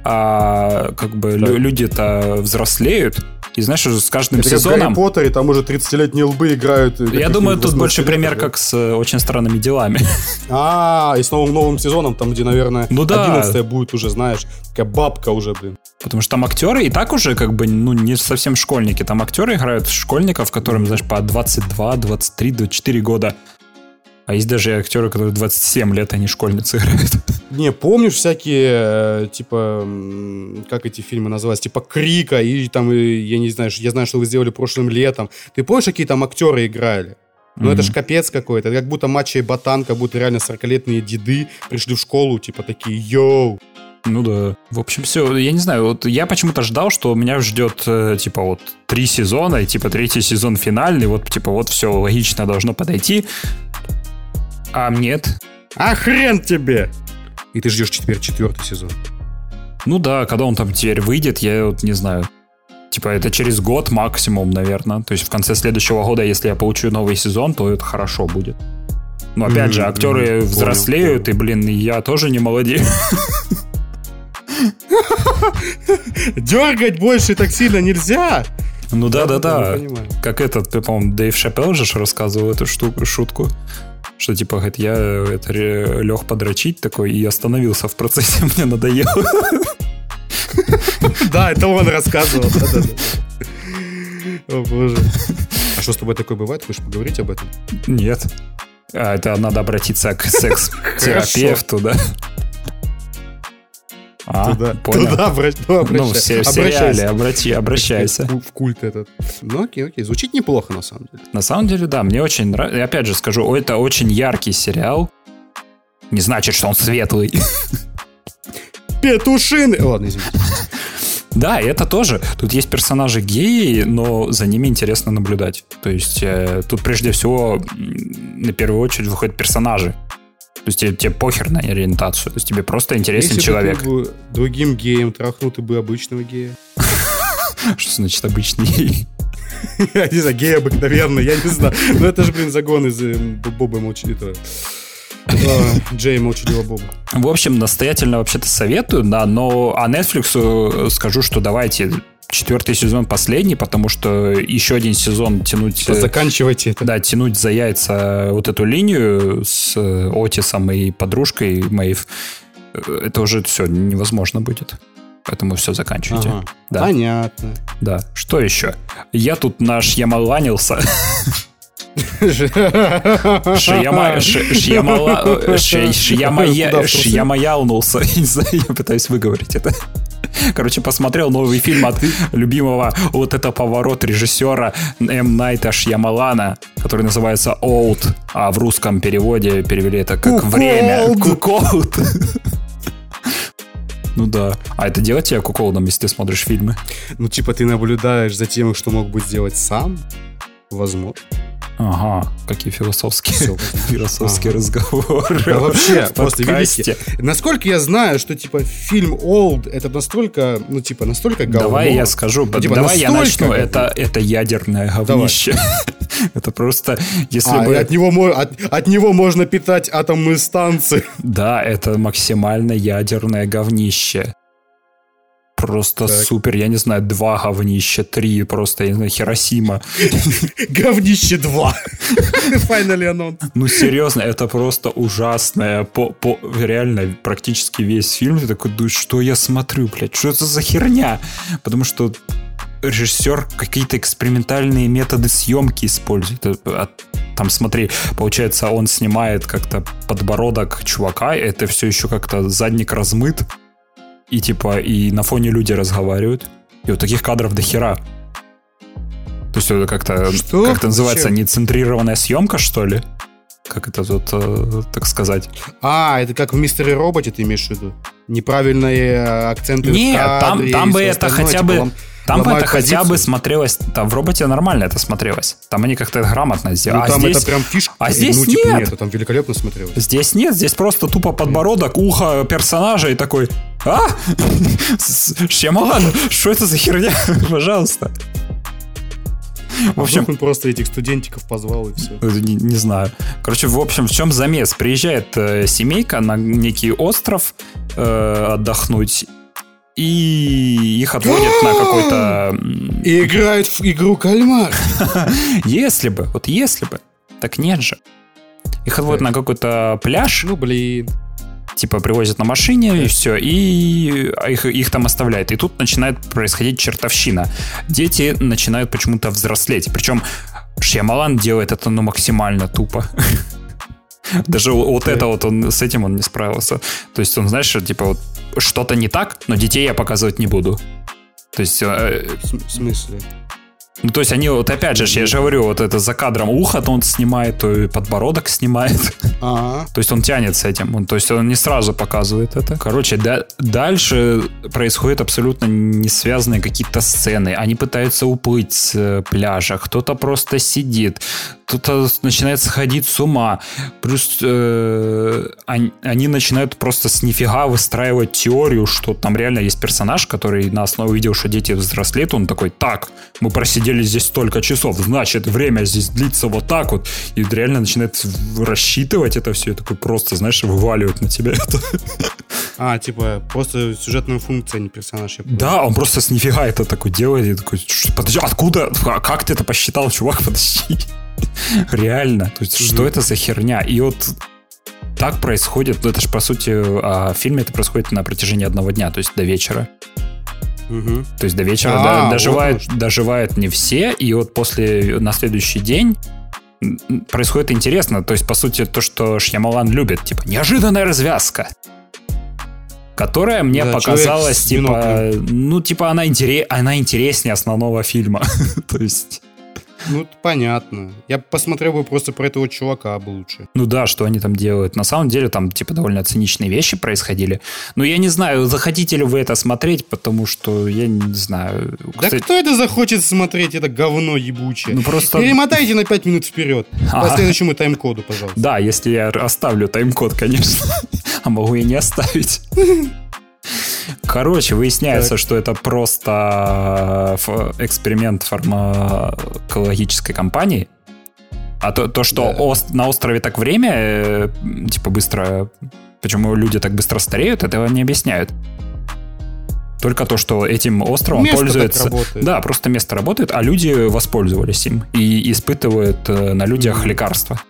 [0.05, 3.25] А как бы люди-то взрослеют,
[3.55, 4.79] и знаешь, уже с каждым это сезоном...
[4.79, 7.01] Как Гарри Поттере, там уже 30-летние лбы играют.
[7.13, 10.01] Я думаю, тут больше пример, как с э, «Очень странными делами».
[10.55, 13.25] А, и с новым новым сезоном, там, где, наверное, ну, да.
[13.25, 15.79] 11 будет уже, знаешь, такая бабка уже, блин.
[16.03, 19.03] Потому что там актеры и так уже как бы, ну, не совсем школьники.
[19.03, 23.35] Там актеры играют школьников, которым, знаешь, по 22, 23, 24 года.
[24.27, 27.11] А есть даже актеры, которые 27 лет, они школьницы играют.
[27.51, 29.87] Не, помнишь всякие, э, типа,
[30.71, 34.27] как эти фильмы называются, типа Крика, и там, я не знаю, я знаю, что вы
[34.27, 35.29] сделали прошлым летом.
[35.55, 37.17] Ты помнишь, какие там актеры играли?
[37.57, 37.75] Ну, mm-hmm.
[37.75, 38.69] это ж капец какой-то.
[38.69, 42.63] Это как будто матча и ботан, как будто реально 40-летние деды пришли в школу, типа
[42.63, 43.59] такие, йоу,
[44.05, 44.57] ну да.
[44.71, 45.37] В общем, все.
[45.37, 49.57] Я не знаю, вот я почему-то ждал, что меня ждет, э, типа, вот три сезона,
[49.57, 53.25] и типа третий сезон финальный, вот, типа, вот все логично должно подойти.
[54.73, 55.39] А нет.
[55.77, 56.91] А хрен тебе!
[57.53, 58.91] И ты ждешь теперь четвертый сезон.
[59.85, 62.29] Ну да, когда он там теперь выйдет, я вот не знаю.
[62.91, 65.03] Типа это через год максимум, наверное.
[65.03, 68.57] То есть в конце следующего года, если я получу новый сезон, то это хорошо будет.
[69.35, 72.85] Но опять mm-hmm, же, актеры mm-hmm, взрослеют, понял, и, блин, я тоже не молодею.
[76.37, 78.45] Дергать больше так сильно нельзя.
[78.91, 79.79] Ну да, да, да.
[80.23, 83.49] Как этот, по-моему, Дэйв Шапел же рассказывал эту штуку, шутку
[84.19, 89.25] что типа, говорит, я это, лег подрочить такой и остановился в процессе, мне надоело.
[91.33, 92.51] Да, это он рассказывал.
[94.49, 94.97] О боже.
[95.77, 96.65] А что с тобой такое бывает?
[96.65, 97.49] Хочешь поговорить об этом?
[97.87, 98.27] Нет.
[98.93, 101.95] А, это надо обратиться к секс-терапевту, да?
[104.27, 105.09] А, туда, понял.
[105.09, 106.35] Туда обращ, ну, обращайся.
[106.35, 108.25] Ну, в, в сериале обрати, обращайся.
[108.25, 109.09] В, в культ этот.
[109.43, 110.05] Ну, окей, окей.
[110.05, 111.25] Звучит неплохо, на самом деле.
[111.33, 112.03] На самом деле, да.
[112.03, 112.85] Мне очень нравится.
[112.85, 115.11] Опять же скажу, это очень яркий сериал.
[116.11, 117.33] Не значит, что он светлый.
[119.03, 119.83] Петушины!
[119.83, 120.31] Ладно, извините.
[121.35, 122.21] Да, и это тоже.
[122.39, 125.65] Тут есть персонажи геи, но за ними интересно наблюдать.
[125.83, 129.95] То есть э, тут прежде всего на первую очередь выходят персонажи.
[130.65, 132.33] То есть тебе, тебе похер на ориентацию.
[132.33, 133.83] То есть тебе просто интересен Если человек.
[133.83, 136.55] Бы другим геем трахнул, ты бы обычного гея.
[137.77, 139.09] Что значит обычный гей?
[139.95, 141.75] Я не знаю, гей обыкновенный, я не знаю.
[141.99, 143.15] Но это же, блин, загон из э,
[143.59, 144.35] Боба молчаливого.
[145.27, 146.85] А, Джей молчаливого Боба.
[147.13, 151.93] В общем, настоятельно вообще-то советую, да, но а Netflix скажу, что давайте
[152.33, 155.89] четвертый сезон последний, потому что еще один сезон тянуть...
[155.89, 156.85] Э, заканчивайте это.
[156.85, 162.07] Да, тянуть за яйца вот эту линию с э, Отисом и подружкой Мэйв,
[162.73, 164.75] э, это уже все невозможно будет.
[165.25, 166.31] Поэтому все заканчивайте.
[166.31, 166.81] Ага, да.
[166.81, 167.55] Понятно.
[167.81, 168.01] Да.
[168.15, 168.75] Что еще?
[169.13, 170.81] Я тут наш Ямаланился.
[176.87, 177.99] Шьямаяунулся.
[178.17, 179.73] Не знаю, я пытаюсь выговорить это.
[180.55, 185.37] Короче, посмотрел новый фильм от любимого вот это поворот режиссера М.
[185.37, 191.15] Найта Шьямалана, который называется Old, а в русском переводе перевели это как время.
[191.21, 191.99] Куколд.
[194.17, 194.53] Ну да.
[194.77, 196.77] А это делать тебя куколдом, если ты смотришь фильмы?
[197.19, 199.99] Ну, типа, ты наблюдаешь за тем, что мог бы сделать сам?
[200.71, 201.15] Возможно.
[201.79, 203.57] Ага, какие философские,
[203.89, 204.59] философские ага.
[204.59, 205.43] разговоры.
[205.45, 211.07] Да вообще, просто видите, насколько я знаю, что типа фильм Old это настолько, ну типа
[211.07, 211.69] настолько говно.
[211.69, 213.53] Давай я скажу, ну, типа, давай я начну.
[213.53, 215.57] Это, это ядерное говнище.
[216.35, 216.99] это просто,
[217.31, 217.77] если а, бы...
[217.77, 221.05] От него, от, от него можно питать атомные станции.
[221.19, 224.35] Да, это максимально ядерное говнище
[225.63, 226.17] просто так.
[226.25, 229.81] супер, я не знаю, два говнища, три, просто, я не знаю, Хиросима.
[230.69, 231.77] Говнище два.
[232.69, 233.39] Finally анонс.
[233.55, 235.85] Ну, серьезно, это просто ужасное.
[235.85, 240.47] По, по, реально, практически весь фильм ты такой думаешь, что я смотрю, блядь, что это
[240.47, 241.21] за херня?
[241.63, 242.13] Потому что
[242.83, 246.45] режиссер какие-то экспериментальные методы съемки использует.
[246.45, 246.87] Э,
[247.37, 253.45] там, смотри, получается, он снимает как-то подбородок чувака, это все еще как-то задник размыт,
[254.33, 256.49] и типа, и на фоне люди разговаривают.
[256.87, 257.97] И вот таких кадров до хера.
[259.53, 260.33] То есть это как-то,
[260.65, 263.03] как это называется, нецентрированная съемка, что ли?
[263.69, 265.49] как это тут, э, так сказать.
[265.81, 267.95] А, это как в Мистере Роботе ты имеешь в виду?
[268.29, 271.91] Неправильные э, акценты Нет, в кадре там, там бы это хотя типа, бы...
[272.27, 272.99] Там бы это позицию.
[272.99, 275.57] хотя бы смотрелось, там в роботе нормально это смотрелось.
[275.69, 277.01] Там они как-то грамотно сделали.
[277.01, 277.37] Ну, а там здесь...
[277.37, 277.95] это прям фишка.
[277.99, 278.91] А здесь ну, типа, нет.
[278.91, 278.99] нет.
[278.99, 279.95] Там великолепно смотрелось.
[279.97, 283.49] Здесь нет, здесь просто тупо подбородок, ухо персонажа и такой,
[283.85, 284.01] а?
[285.49, 287.13] Шьямалан, что это за херня?
[287.51, 288.11] Пожалуйста.
[289.97, 292.19] В общем, он просто этих студентиков позвал и все.
[292.21, 293.11] Не, не знаю.
[293.43, 294.75] Короче, в общем, в чем замес?
[294.75, 297.55] Приезжает э, семейка на некий остров
[297.97, 299.27] э, отдохнуть,
[299.97, 302.59] и их отводят на какой-то...
[303.05, 304.73] И играют в игру кальмар.
[305.65, 307.01] Если бы, вот если бы.
[307.41, 307.99] Так нет же.
[308.87, 310.45] Их отводят на какой-то пляж.
[310.45, 311.09] Ну, блин.
[311.75, 315.53] Типа привозят на машине и все, и их, их там оставляют.
[315.53, 317.49] И тут начинает происходить чертовщина.
[317.89, 319.89] Дети начинают почему-то взрослеть.
[319.93, 320.23] Причем
[320.81, 323.07] Шьямалан делает это ну максимально тупо.
[324.47, 326.81] Даже вот это вот он с этим он не справился.
[327.15, 328.21] То есть он, знаешь, типа вот
[328.59, 330.79] что-то не так, но детей я показывать не буду.
[331.55, 331.83] То есть...
[331.83, 333.19] Э, в смысле?
[334.03, 336.81] Ну, то есть они, вот опять же, я же говорю, вот это за кадром ухо
[336.81, 339.01] то он снимает, то и подбородок снимает.
[339.45, 339.87] Ага.
[339.93, 340.95] То есть он тянет с этим.
[340.95, 342.77] Он, то есть он не сразу показывает это.
[342.79, 347.53] Короче, да, дальше происходят абсолютно не связанные какие-то сцены.
[347.57, 349.79] Они пытаются уплыть с э, пляжа.
[349.79, 351.21] Кто-то просто сидит.
[351.67, 353.59] Кто-то начинает сходить с ума.
[354.01, 360.29] Плюс э, они, они начинают просто с нифига выстраивать теорию, что там реально есть персонаж,
[360.29, 362.33] который на основе увидел, что дети взрослеют.
[362.33, 363.09] Он такой, так,
[363.41, 367.09] мы просидели сидели здесь столько часов, значит, время здесь длится вот так вот.
[367.35, 368.25] И реально начинает
[368.57, 371.81] рассчитывать это все, и такой просто, знаешь, вываливает на тебя это.
[372.79, 375.39] А, типа, просто сюжетная функция, а не персонаж.
[375.45, 377.85] Да, он просто с нифига это такой делает, и такой,
[378.17, 378.91] подожди, откуда?
[379.05, 380.99] А как ты это посчитал, чувак, подожди.
[381.91, 382.47] Реально.
[382.47, 383.81] То есть, что это за херня?
[383.81, 384.17] И вот
[385.17, 388.93] так происходит, ну, это же, по сути, а в фильме это происходит на протяжении одного
[388.93, 389.89] дня, то есть до вечера.
[390.91, 391.25] Угу.
[391.39, 395.81] То есть до вечера а, доживают, вот доживают не все, и вот после, на следующий
[395.81, 396.17] день
[397.31, 398.23] происходит интересно.
[398.23, 401.69] То есть, по сути, то, что Шьямалан любит, типа, неожиданная развязка.
[403.15, 408.43] Которая мне да, показалась, типа, ну, типа, она, интерес, она интереснее основного фильма.
[408.89, 409.43] то есть...
[410.09, 411.13] Ну, понятно.
[411.29, 413.69] Я посмотрел бы просто про этого чувака бы лучше.
[413.75, 414.97] Ну да, что они там делают.
[414.97, 417.61] На самом деле там, типа, довольно циничные вещи происходили.
[417.97, 421.99] Но я не знаю, захотите ли вы это смотреть, потому что я не знаю.
[422.01, 422.43] Да Кстати...
[422.43, 424.95] кто это захочет смотреть, это говно ебучее?
[424.95, 425.39] Ну просто...
[425.39, 426.87] Перемотайте на 5 минут вперед.
[427.11, 428.61] По следующему тайм-коду, пожалуйста.
[428.61, 430.87] Да, если я оставлю тайм-код, конечно.
[431.45, 432.61] А могу и не оставить.
[434.27, 435.39] Короче, выясняется, так.
[435.39, 440.89] что это просто э, эксперимент фармакологической компании.
[441.81, 442.63] А то, то что да.
[442.63, 444.49] ост- на острове так время, э,
[444.91, 445.71] типа, быстро...
[446.21, 448.53] Почему люди так быстро стареют, этого не объясняют.
[450.01, 452.11] Только то, что этим островом место пользуется...
[452.35, 457.09] Да, просто место работает, а люди воспользовались им и испытывают э, на людях mm-hmm.
[457.09, 457.63] лекарства.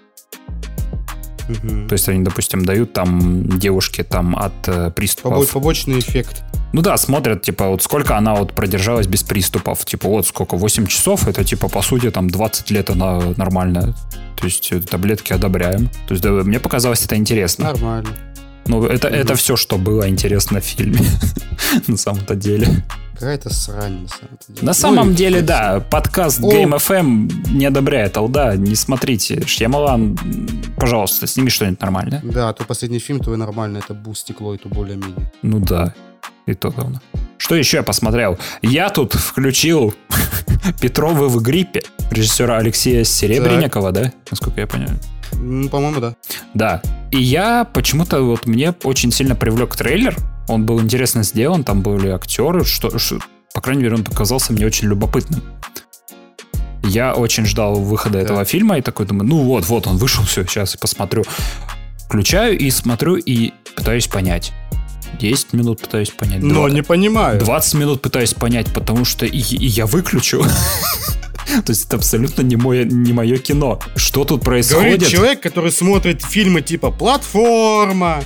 [1.52, 1.88] Угу.
[1.88, 5.50] То есть они, допустим, дают там девушке там от э, приступов...
[5.50, 6.42] Побочный эффект.
[6.72, 9.84] Ну да, смотрят, типа, вот сколько она вот продержалась без приступов.
[9.84, 13.94] Типа, вот сколько, 8 часов, это, типа, по сути, там, 20 лет она нормальная.
[14.36, 15.88] То есть, э, таблетки одобряем.
[16.08, 17.66] То есть, да, мне показалось это интересно.
[17.66, 18.08] Нормально.
[18.66, 19.16] Ну, это, угу.
[19.16, 21.04] это все, что было интересно в фильме,
[21.86, 22.68] на самом-то деле.
[23.22, 24.58] Какая-то срань, на самом деле.
[24.62, 26.50] На ну, самом деле, да, подкаст О.
[26.50, 29.46] Game FM не одобряет алда, не смотрите.
[29.46, 30.18] Шьямалан,
[30.76, 32.20] пожалуйста, сними что-нибудь нормальное.
[32.24, 35.32] Да, а то последний фильм твой нормальный, это Бу стекло, и то более-менее.
[35.42, 35.94] Ну да,
[36.46, 37.00] и то говно.
[37.38, 38.40] Что еще я посмотрел?
[38.60, 39.94] Я тут включил
[40.80, 44.02] Петровы в гриппе режиссера Алексея Серебренникова, так.
[44.02, 44.12] да?
[44.32, 44.98] Насколько я понимаю.
[45.34, 46.16] Ну, по-моему, да.
[46.54, 46.82] Да.
[47.12, 50.16] И я почему-то вот мне очень сильно привлек трейлер.
[50.48, 53.18] Он был интересно сделан, там были актеры, что, что
[53.54, 55.42] по крайней мере, он показался мне очень любопытным.
[56.84, 58.24] Я очень ждал выхода да.
[58.24, 61.22] этого фильма и такой думаю, ну вот, вот он вышел, все, сейчас посмотрю.
[62.06, 64.52] Включаю и смотрю и пытаюсь понять.
[65.20, 66.42] 10 минут пытаюсь понять.
[66.42, 67.38] Но 20, не понимаю.
[67.38, 70.44] 20 минут пытаюсь понять, потому что и, и я выключу.
[71.64, 73.80] То есть это абсолютно не мое, не мое кино.
[73.96, 74.98] Что тут происходит?
[75.00, 78.22] Говорит человек, который смотрит фильмы типа «Платформа»,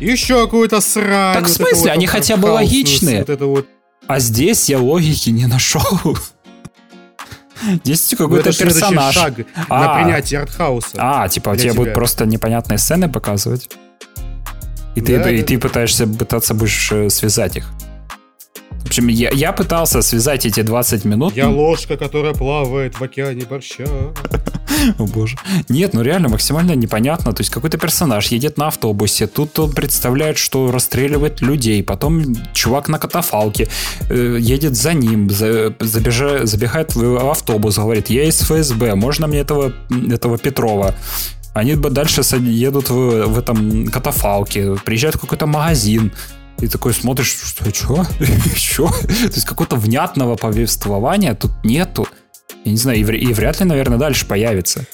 [0.00, 1.34] еще какую-то срань.
[1.34, 1.76] Так в смысле?
[1.76, 3.20] Вот Они хотя бы логичные.
[3.20, 3.66] Вот это вот.
[4.06, 5.82] А здесь я логики не нашел.
[7.84, 9.14] Здесь ну, какой-то персонаж.
[9.14, 9.34] шаг
[9.68, 10.90] а, на принятие артхауса.
[10.96, 13.68] А, типа, тебе будут просто непонятные сцены показывать.
[14.94, 15.30] И, да, ты, да.
[15.30, 17.68] и ты пытаешься пытаться будешь э, связать их.
[18.88, 21.36] В общем, я, я пытался связать эти 20 минут.
[21.36, 23.84] Я ложка, которая плавает в океане борща.
[24.98, 25.36] О боже.
[25.68, 27.34] Нет, ну реально максимально непонятно.
[27.34, 32.88] То есть какой-то персонаж едет на автобусе, тут он представляет, что расстреливает людей, потом чувак
[32.88, 33.68] на катафалке
[34.08, 39.40] э, едет за ним, за, забежа, забегает в автобус, говорит, я из ФСБ, можно мне
[39.40, 39.74] этого,
[40.10, 40.94] этого Петрова?
[41.52, 46.10] Они дальше едут в, в этом катафалке, приезжают в какой-то магазин,
[46.60, 48.06] и такой смотришь, что, что?
[48.56, 48.88] что?
[49.02, 52.08] То есть какого-то внятного повествования тут нету.
[52.64, 54.84] Я не знаю, и, вряд ли, наверное, дальше появится.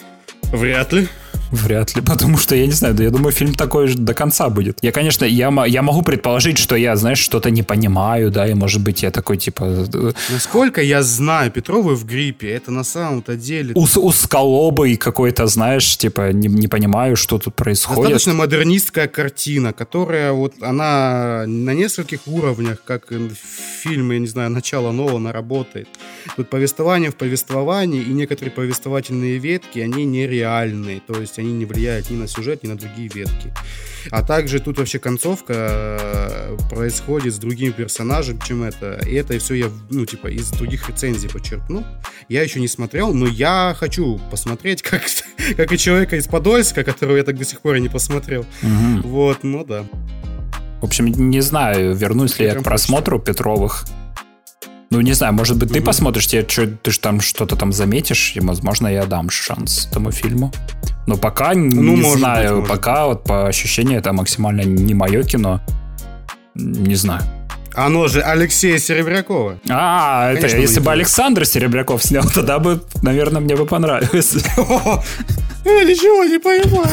[0.42, 1.08] Вряд ли.
[1.54, 4.78] Вряд ли, потому что, я не знаю, я думаю, фильм такой же до конца будет.
[4.82, 8.82] Я, конечно, я, я могу предположить, что я, знаешь, что-то не понимаю, да, и, может
[8.82, 9.86] быть, я такой, типа...
[10.30, 13.72] Насколько я знаю, Петровы в гриппе, это на самом-то деле...
[13.74, 18.02] Ус узколобый какой-то, знаешь, типа, не, не понимаю, что тут происходит.
[18.02, 23.12] Достаточно модернистская картина, которая вот, она на нескольких уровнях, как
[23.82, 25.88] фильм, я не знаю, начало Нолана работает.
[26.36, 32.10] Тут повествование в повествовании, и некоторые повествовательные ветки, они нереальные, то есть они не влияют
[32.10, 33.52] ни на сюжет, ни на другие ветки.
[34.10, 35.54] А также тут вообще концовка
[36.00, 39.00] э, происходит с другим персонажем, чем это.
[39.06, 41.84] И это все я, ну, типа, из других рецензий почерпну.
[42.28, 45.02] Я еще не смотрел, но я хочу посмотреть, как,
[45.56, 48.46] как и человека из Подольска, которого я так до сих пор и не посмотрел.
[48.62, 49.08] Угу.
[49.08, 49.84] Вот, ну да.
[50.80, 53.86] В общем, не знаю, вернусь ли я к просмотру Петровых.
[54.94, 55.86] Ну, не знаю, может быть, ты угу.
[55.86, 60.12] посмотришь, тебе, что, ты же там что-то там заметишь, и, возможно, я дам шанс этому
[60.12, 60.52] фильму.
[61.08, 65.60] Но пока ну, не знаю, быть, пока вот по ощущению это максимально не мое кино.
[66.54, 67.22] Не знаю.
[67.74, 69.58] Оно же Алексея Серебрякова.
[69.68, 74.34] А, Конечно, это если бы Александр Серебряков снял, тогда бы, наверное, мне бы понравилось.
[75.64, 76.88] Я ничего не понимаю.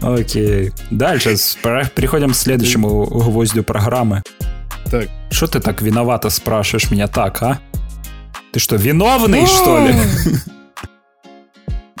[0.00, 0.70] Окей.
[0.92, 1.34] Дальше
[1.96, 4.22] переходим к следующему гвоздю программы.
[4.90, 5.08] Так.
[5.30, 7.58] Что ты так виновато спрашиваешь меня так, а?
[8.52, 9.94] Ты что, виновный, что ли?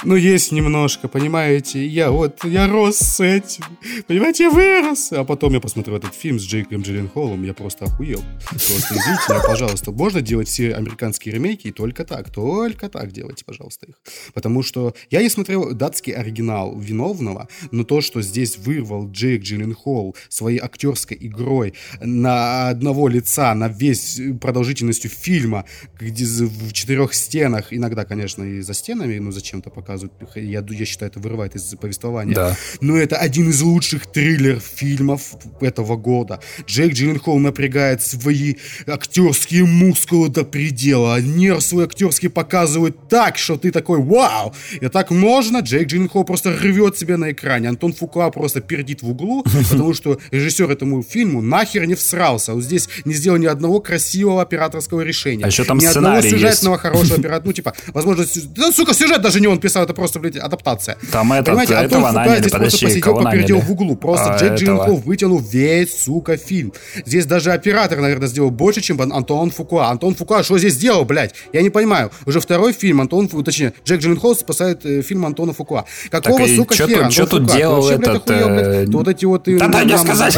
[0.04, 1.84] Ну, есть немножко, понимаете?
[1.84, 3.64] Я вот, я рос с этим.
[4.06, 5.12] Понимаете, я вырос.
[5.12, 8.22] А потом я посмотрел этот фильм с Джейком Джилленхолом, я просто охуел.
[8.48, 13.44] Просто извините меня, пожалуйста, можно делать все американские ремейки и только так, только так делайте,
[13.44, 13.96] пожалуйста, их.
[14.34, 20.16] Потому что я не смотрел датский оригинал «Виновного», но то, что здесь вырвал Джейк Джилленхол
[20.28, 25.64] своей актерской игрой на одного лица, на весь продолжительностью фильма,
[25.98, 30.12] где в четырех стенах, иногда, конечно, и за стенами, ну, зачем-то пока показывают.
[30.34, 32.34] Я, я считаю, это вырывает из повествования.
[32.34, 32.56] Да.
[32.80, 36.40] Но это один из лучших триллер-фильмов этого года.
[36.66, 38.56] Джейк Джилленхол напрягает свои
[38.86, 41.20] актерские мускулы до предела.
[41.20, 45.60] Нерв свой актерский показывает так, что ты такой «Вау!» И так можно.
[45.60, 47.68] Джейк Джилленхол просто рвет себя на экране.
[47.68, 52.52] Антон Фукуа просто пердит в углу, потому что режиссер этому фильму нахер не всрался.
[52.52, 55.44] Вот здесь не сделал ни одного красивого операторского решения.
[55.44, 56.82] А еще там ни одного сюжетного есть.
[56.82, 57.46] хорошего оператора.
[57.46, 60.96] Ну, типа, возможно, да, сука, сюжет даже не он писал, это просто, блядь, адаптация.
[61.12, 63.96] Там этот, Понимаете, Антон этого наняли, здесь подожди, просто посидел, попердел в углу.
[63.96, 66.72] Просто а, Джек Джилленхол вытянул весь, сука, фильм.
[67.04, 69.88] Здесь даже оператор, наверное, сделал больше, чем Антон Фукуа.
[69.88, 71.34] Антон Фукуа что здесь сделал, блядь?
[71.52, 72.10] Я не понимаю.
[72.26, 75.84] Уже второй фильм Антон, точнее, Джек Джилленхол спасает э, фильм Антона Фукуа.
[76.10, 77.06] Какого, так, сука, хера?
[77.06, 78.26] Антон что тут делал вообще, этот...
[78.26, 79.42] Блядь, охуел, блядь, вот эти вот...
[79.44, 80.36] Да, да, не сказать.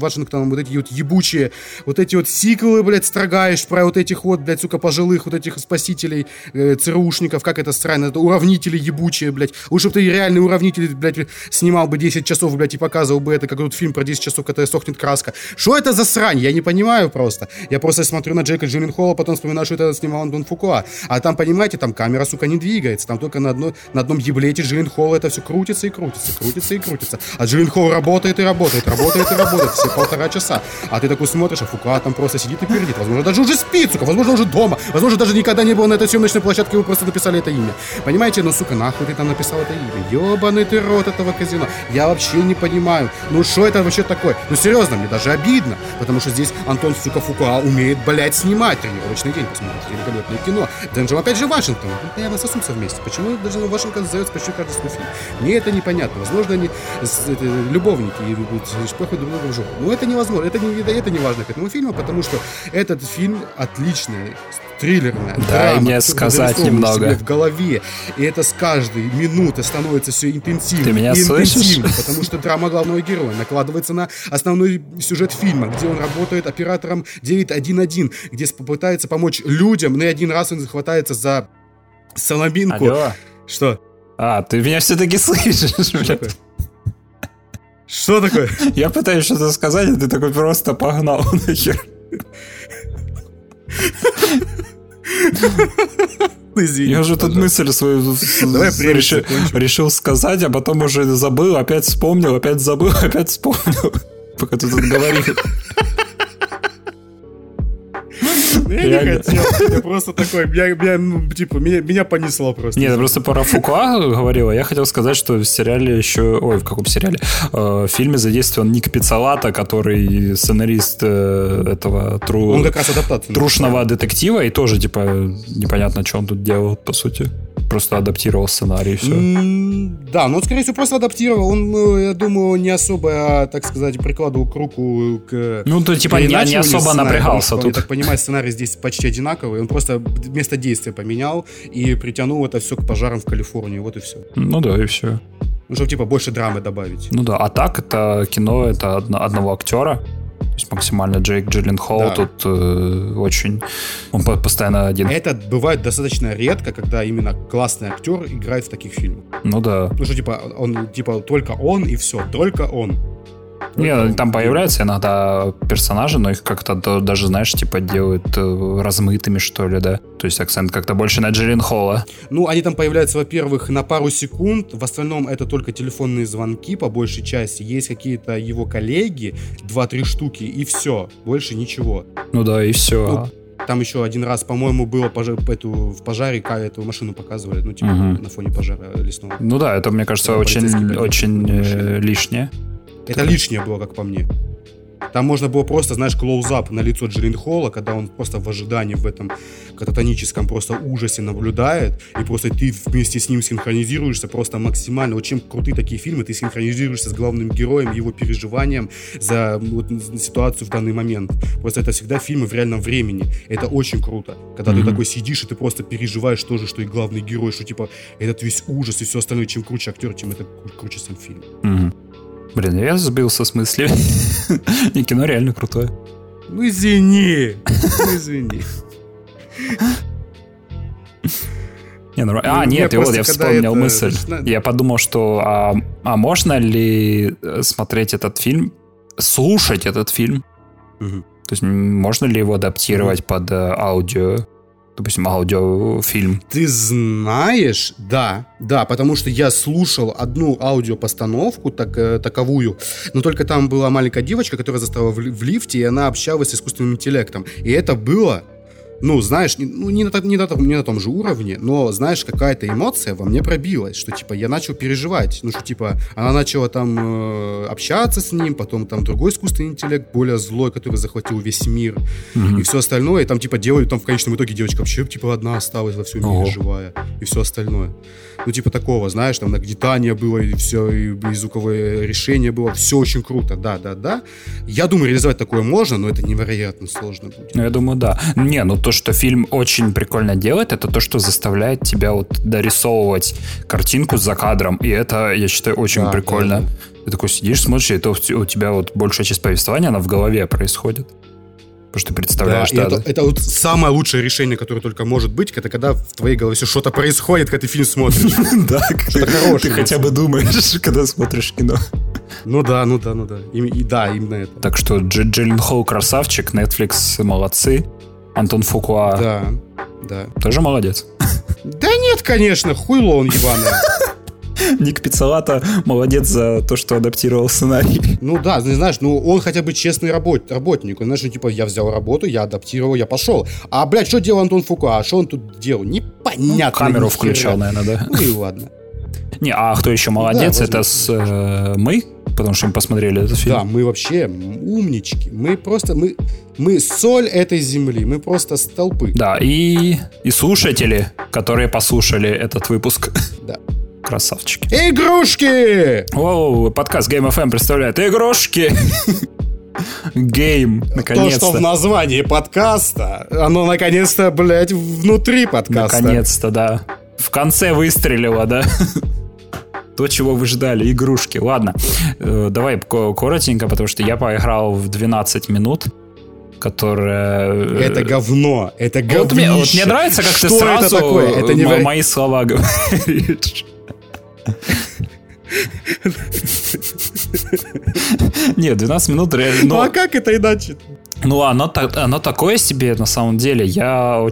[0.00, 1.52] Вашингтон, вот эти вот ебучие,
[1.86, 5.58] вот эти вот сиквелы, блядь, строгаешь про вот этих вот, блядь, сука, пожилых вот этих
[5.58, 9.52] спасителей, э, ЦРУшников, как это странно, это уравнители ебучие, блядь.
[9.70, 13.46] Лучше бы ты реальный уравнитель, блядь, снимал бы 10 часов, блядь, и показывал бы это,
[13.46, 15.34] как тут фильм про 10 часов, когда сохнет краска.
[15.56, 16.38] Что это за срань?
[16.38, 17.48] Я не понимаю просто.
[17.70, 20.84] Я просто смотрю на Джека Джилленхола, потом вспоминаю, что это снимал Антон Фукуа.
[21.08, 23.06] А там, понимаете, там камера, сука, не двигается.
[23.06, 26.78] Там только на, одно, на одном еблете Джилленхола это все крутится и крутится, крутится и
[26.78, 27.18] крутится.
[27.38, 30.62] А Джилленхол работает и работает, работает и работает все полтора часа.
[30.90, 32.96] А ты такой смотришь, а Фукуа там просто сидит и пердит.
[32.96, 34.78] Возможно, даже уже спит, сука, возможно, уже дома.
[34.92, 37.74] Возможно, даже никогда не был на этой съемочной площадке, вы просто написали это имя.
[38.04, 39.90] Понимаете, ну, сука, нахуй ты там написал это имя?
[40.10, 41.66] Ёбаный ты рот этого казино.
[41.90, 43.10] Я вообще не понимаю.
[43.30, 44.36] Ну что это вообще такое?
[44.48, 45.76] Ну серьезно, мне даже обидно.
[45.98, 48.80] Потому что здесь Антон, сука, Фукуа умеет, блядь, снимать.
[48.80, 50.68] Тренировочный день, посмотрите, великолепное кино.
[50.94, 51.90] Денджем опять же Вашингтон.
[51.90, 53.00] Ну, наверное, сосутся вместе.
[53.02, 55.04] Почему даже Вашингтон сдается почти каждый свой фильм?
[55.40, 56.20] Мне это непонятно.
[56.20, 56.70] Возможно, они
[57.00, 59.68] это, любовники и шпахают друг друга в жопу.
[59.80, 60.46] Но это невозможно.
[60.46, 62.38] Это не, это не важно к этому фильму, потому что
[62.72, 64.36] этот фильм отличный
[64.80, 67.14] триллерная Дай драма, мне сказать немного.
[67.14, 67.82] в голове.
[68.16, 70.84] И это с каждой минуты становится все интенсивнее.
[70.84, 71.80] Ты меня слышишь?
[71.96, 78.32] Потому что драма главного героя накладывается на основной сюжет фильма, где он работает оператором 911,
[78.32, 81.48] где попытается помочь людям, но и один раз он захватается за
[82.14, 82.86] соломинку.
[82.86, 83.12] Алло.
[83.46, 83.80] Что?
[84.16, 86.36] А, ты меня все-таки слышишь, блядь.
[87.86, 88.48] Что такое?
[88.74, 91.80] Я пытаюсь что-то сказать, а ты такой просто погнал нахер.
[96.56, 96.90] Извини.
[96.90, 98.16] Я же тут мысль свою
[98.80, 99.20] решил,
[99.52, 103.92] решил сказать, а потом уже забыл, опять вспомнил, опять забыл, опять вспомнил.
[104.38, 105.22] Пока ты тут говорил.
[108.70, 109.42] Я не хотел.
[109.70, 112.80] Я просто такой, меня, ну, типа, меня, меня понесло просто.
[112.80, 114.50] Нет, просто про Фукуа говорила.
[114.50, 116.38] Я хотел сказать, что в сериале еще...
[116.40, 117.18] Ой, в каком сериале?
[117.52, 122.50] Э, в фильме задействован Ник Пиццалата, который сценарист э, этого тру...
[122.50, 123.34] Он как раз адаптация.
[123.34, 127.30] трушного детектива, и тоже, типа, непонятно, что он тут делал, по сути
[127.70, 129.12] просто адаптировал сценарий и все.
[129.12, 131.48] Mm, да, он, скорее всего, просто адаптировал.
[131.48, 135.62] Он, ну, я думаю, не особо, так сказать, прикладывал к руку к...
[135.64, 137.66] Ну, то типа не, не особо напрягался тут.
[137.66, 139.60] Я так понимаю, сценарий здесь почти одинаковый.
[139.60, 140.02] Он просто
[140.34, 143.78] место действия поменял и притянул это все к пожарам в Калифорнии.
[143.78, 144.16] Вот и все.
[144.34, 145.20] Ну да, и все.
[145.68, 147.08] Ну, чтобы, типа, больше драмы добавить.
[147.12, 150.02] Ну да, а так это кино, это одного актера,
[150.60, 152.14] есть максимально Джейк Джилленхол да.
[152.14, 153.60] тут э, очень...
[154.12, 155.08] Он постоянно один.
[155.08, 159.24] Это бывает достаточно редко, когда именно классный актер играет в таких фильмах.
[159.44, 159.90] Ну да.
[159.98, 162.96] Ну что, типа, он, типа, только он и все, только он.
[163.76, 169.68] Не, там появляются иногда персонажи, но их как-то даже, знаешь, типа делают э, размытыми, что
[169.68, 170.00] ли, да?
[170.18, 172.04] То есть акцент как-то больше на Джиллин Холла.
[172.30, 174.68] Ну, они там появляются, во-первых, на пару секунд.
[174.72, 177.62] В остальном это только телефонные звонки, по большей части.
[177.62, 181.08] Есть какие-то его коллеги, два-три штуки, и все.
[181.24, 182.04] Больше ничего.
[182.32, 183.06] Ну да, и все.
[183.06, 187.72] Ну, там еще один раз, по-моему, было пожар, эту, в пожаре эту машину показывали, ну,
[187.72, 188.22] типа, угу.
[188.22, 189.34] на фоне пожара лесного.
[189.38, 192.50] Ну да, это, мне кажется, очень, очень э, лишнее.
[193.10, 194.26] Это лишнее было, как по мне.
[195.12, 198.94] Там можно было просто, знаешь, клоузап на лицо Джиллин Холла, когда он просто в ожидании
[198.94, 199.32] в этом
[199.76, 205.14] кататоническом просто ужасе наблюдает, и просто ты вместе с ним синхронизируешься просто максимально.
[205.14, 209.86] Вот чем крутые такие фильмы, ты синхронизируешься с главным героем, его переживанием за вот,
[210.20, 211.32] ситуацию в данный момент.
[211.60, 213.24] Просто это всегда фильмы в реальном времени.
[213.48, 214.36] Это очень круто.
[214.56, 214.84] Когда mm-hmm.
[214.84, 217.88] ты такой сидишь, и ты просто переживаешь то же, что и главный герой, что типа
[218.18, 220.44] этот весь ужас и все остальное, чем круче актер, тем это
[220.78, 221.42] круче сам фильм.
[221.62, 221.99] Mm-hmm.
[222.54, 223.88] Блин, я сбился с мысли.
[224.94, 225.90] Не, кино реально крутое.
[226.48, 227.56] Ну извини.
[227.66, 228.62] Ну извини.
[232.16, 234.12] Не, ну, а, нет, и вот я вспомнил мысль.
[234.44, 238.72] Я подумал, что а, а можно ли э, смотреть этот фильм,
[239.16, 240.44] слушать этот фильм?
[241.00, 241.24] Угу.
[241.46, 243.28] То есть можно ли его адаптировать угу.
[243.28, 244.36] под э, аудио?
[245.00, 246.42] Допустим, аудиофильм.
[246.50, 252.78] Ты знаешь, да, да, потому что я слушал одну аудиопостановку, так, э, таковую,
[253.14, 256.54] но только там была маленькая девочка, которая застала в, в лифте, и она общалась с
[256.54, 257.46] искусственным интеллектом.
[257.64, 258.44] И это было
[259.02, 261.92] ну, знаешь, не, ну, не, на, не, на том, не на том же уровне, но,
[261.92, 266.32] знаешь, какая-то эмоция во мне пробилась, что, типа, я начал переживать, ну, что, типа, она
[266.32, 271.38] начала там э, общаться с ним, потом там другой искусственный интеллект, более злой, который захватил
[271.38, 271.96] весь мир,
[272.34, 272.60] mm-hmm.
[272.60, 275.56] и все остальное, и там, типа, делают, там, в конечном итоге девочка вообще, типа, одна
[275.56, 277.90] осталась во всем мире живая, и все остальное.
[278.46, 282.96] Ну, типа, такого, знаешь, там, нагнетание было, и все, и, и звуковое решение было, все
[282.96, 284.22] очень круто, да, да, да.
[284.66, 287.54] Я думаю, реализовать такое можно, но это невероятно сложно будет.
[287.54, 288.18] Ну, я думаю, да.
[288.36, 292.40] Не, ну, то, то, что фильм очень прикольно делает, это то, что заставляет тебя вот
[292.42, 293.36] дорисовывать
[293.68, 294.78] картинку за кадром.
[294.78, 296.62] И это, я считаю, очень да, прикольно.
[296.62, 296.68] Да.
[297.04, 300.44] Ты такой сидишь, смотришь, и это у тебя вот большая часть повествования, она в голове
[300.48, 301.06] происходит.
[301.06, 305.32] Потому что ты представляешь, да, да, это, это вот самое лучшее решение, которое только может
[305.32, 308.32] быть, это когда в твоей голове все что-то происходит, когда ты фильм смотришь.
[308.68, 308.80] Да,
[309.60, 311.76] ты хотя бы думаешь, когда смотришь кино.
[312.44, 313.38] Ну да, ну да, ну да.
[313.52, 314.60] И да, именно это.
[314.60, 317.86] Так что Джиллин Холл красавчик, Netflix молодцы.
[318.34, 319.16] Антон Фукуа.
[319.16, 319.42] Да,
[320.08, 320.26] да.
[320.40, 321.06] Тоже молодец.
[321.64, 323.70] Да нет, конечно, хуйло он ебаный.
[324.78, 328.18] Ник Пиццалата молодец за то, что адаптировал сценарий.
[328.20, 331.00] Ну да, знаешь, ну он хотя бы честный работ, работник.
[331.00, 333.46] Он, знаешь, ну, типа, я взял работу, я адаптировал, я пошел.
[333.70, 334.98] А, блядь, что делал Антон Фукуа?
[334.98, 335.84] А что он тут делал?
[335.84, 336.66] Непонятно.
[336.66, 338.06] Ну, камеру включал, наверное, да?
[338.08, 338.68] Ну и ладно.
[339.40, 340.58] Не, а кто еще молодец?
[340.58, 342.02] Да, Это с э, мы?
[342.40, 343.54] Потому что мы посмотрели этот фильм.
[343.54, 345.30] Да, мы вообще умнички.
[345.30, 346.16] Мы просто, мы,
[346.56, 348.04] мы соль этой земли.
[348.06, 349.12] Мы просто столпы.
[349.14, 353.10] Да, и, и слушатели, которые послушали этот выпуск.
[353.46, 353.56] Да.
[354.02, 354.66] Красавчики.
[354.68, 356.06] Игрушки!
[356.16, 358.72] Оу, подкаст Game FM представляет игрушки.
[360.14, 361.40] Гейм, наконец-то.
[361.40, 366.00] То, что в названии подкаста, оно наконец-то, блядь, внутри подкаста.
[366.00, 366.80] Наконец-то, да.
[367.18, 368.64] В конце выстрелило, да
[370.00, 371.36] то, чего вы ждали, игрушки.
[371.36, 371.74] Ладно,
[372.20, 375.88] э, давай коротенько, потому что я поиграл в 12 минут
[376.58, 377.52] которая...
[377.52, 379.24] Э, это говно, это говно.
[379.24, 381.38] Вот мне, вот мне нравится, как что ты сразу это такое?
[381.38, 381.64] Это не...
[381.64, 382.66] мои слова говоришь.
[388.56, 389.64] Нет, 12 минут реально...
[389.64, 390.76] Ну а как это иначе?
[391.22, 393.64] Ну, оно, оно такое себе, на самом деле.
[393.64, 394.26] Я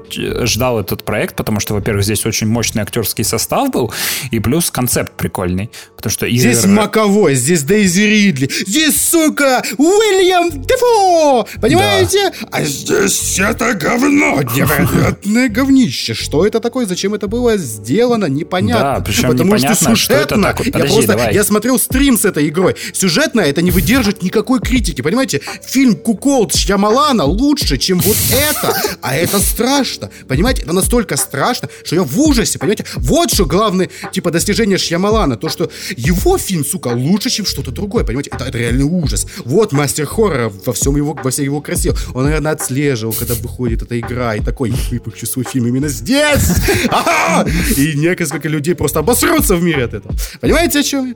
[0.44, 3.92] ждал этот проект, потому что, во-первых, здесь очень мощный актерский состав был,
[4.30, 5.70] и плюс концепт прикольный.
[5.96, 6.68] Потому что Здесь игр...
[6.68, 11.46] Маковой, здесь Дейзи Ридли, здесь, сука, Уильям Дефо!
[11.60, 12.30] Понимаете?
[12.40, 12.48] Да.
[12.52, 16.14] А здесь это говно, невероятное говнище.
[16.14, 18.94] Что это такое, зачем это было сделано, непонятно.
[18.96, 20.34] Да, причем Потому непонятно, что сюжетно, что это.
[20.34, 21.34] Подожди, я просто, давай.
[21.34, 22.76] я смотрел стрим с этой игрой.
[22.92, 25.40] Сюжетно это не выдержит никакой критики, понимаете?
[25.66, 28.72] Фильм Куколд Шьямалана лучше, чем вот это.
[29.02, 30.10] А это страшно.
[30.28, 32.84] Понимаете, это настолько страшно, что я в ужасе, понимаете?
[32.94, 35.36] Вот что главное, типа, достижение Шьямалана.
[35.36, 38.30] То, что его фильм, сука, лучше, чем что-то другое, понимаете?
[38.32, 39.26] Это, это реальный ужас.
[39.44, 41.94] Вот мастер хоррора во всем его, во всей его красе.
[42.14, 46.48] Он, наверное, отслеживал, когда выходит эта игра, и такой, я выпущу свой фильм именно здесь!
[47.76, 50.14] И несколько людей просто обосрутся в мире от этого.
[50.40, 51.14] Понимаете, о чем я?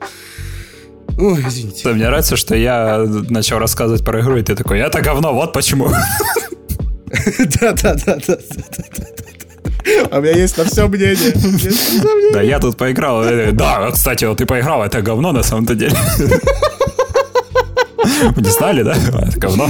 [1.17, 1.89] Ой, извините.
[1.89, 5.89] Мне нравится, что я начал рассказывать про игру, и ты такой, это говно, вот почему.
[7.61, 8.17] Да-да-да.
[10.11, 11.33] А у меня есть на все мнение.
[12.33, 13.23] Да, я тут поиграл.
[13.51, 15.95] Да, кстати, вот ты поиграл, это говно на самом-то деле.
[18.37, 18.95] Не знали, да?
[18.95, 19.69] Это говно.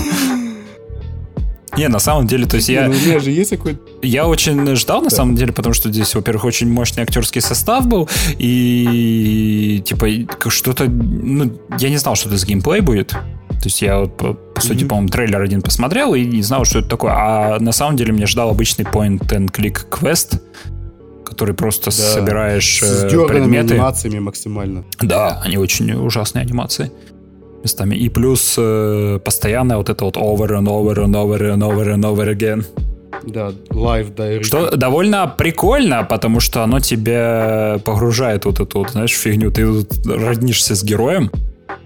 [1.77, 2.87] Не, на самом деле, то есть я...
[2.87, 5.15] Ну, у меня же есть какой Я очень ждал, на да.
[5.15, 10.07] самом деле, потому что здесь, во-первых, очень мощный актерский состав был, и, типа,
[10.49, 10.85] что-то...
[10.85, 13.09] Ну, я не знал, что это с геймплей будет.
[13.09, 14.87] То есть я вот, по, по сути, mm-hmm.
[14.87, 17.13] по-моему, трейлер один посмотрел и не знал, что это такое.
[17.13, 20.41] А на самом деле меня ждал обычный point-and-click квест,
[21.25, 21.91] который просто да.
[21.91, 23.75] собираешь С э, предметы.
[23.75, 24.83] анимациями максимально.
[25.01, 26.91] Да, они очень ужасные анимации
[27.63, 27.95] местами.
[27.95, 32.01] И плюс э, постоянно вот это вот over and over and over and over and
[32.01, 32.65] over again.
[33.25, 34.43] Да, live diary.
[34.43, 39.51] Что довольно прикольно, потому что оно тебя погружает вот эту вот, знаешь, фигню.
[39.51, 39.65] Ты
[40.05, 41.31] роднишься с героем,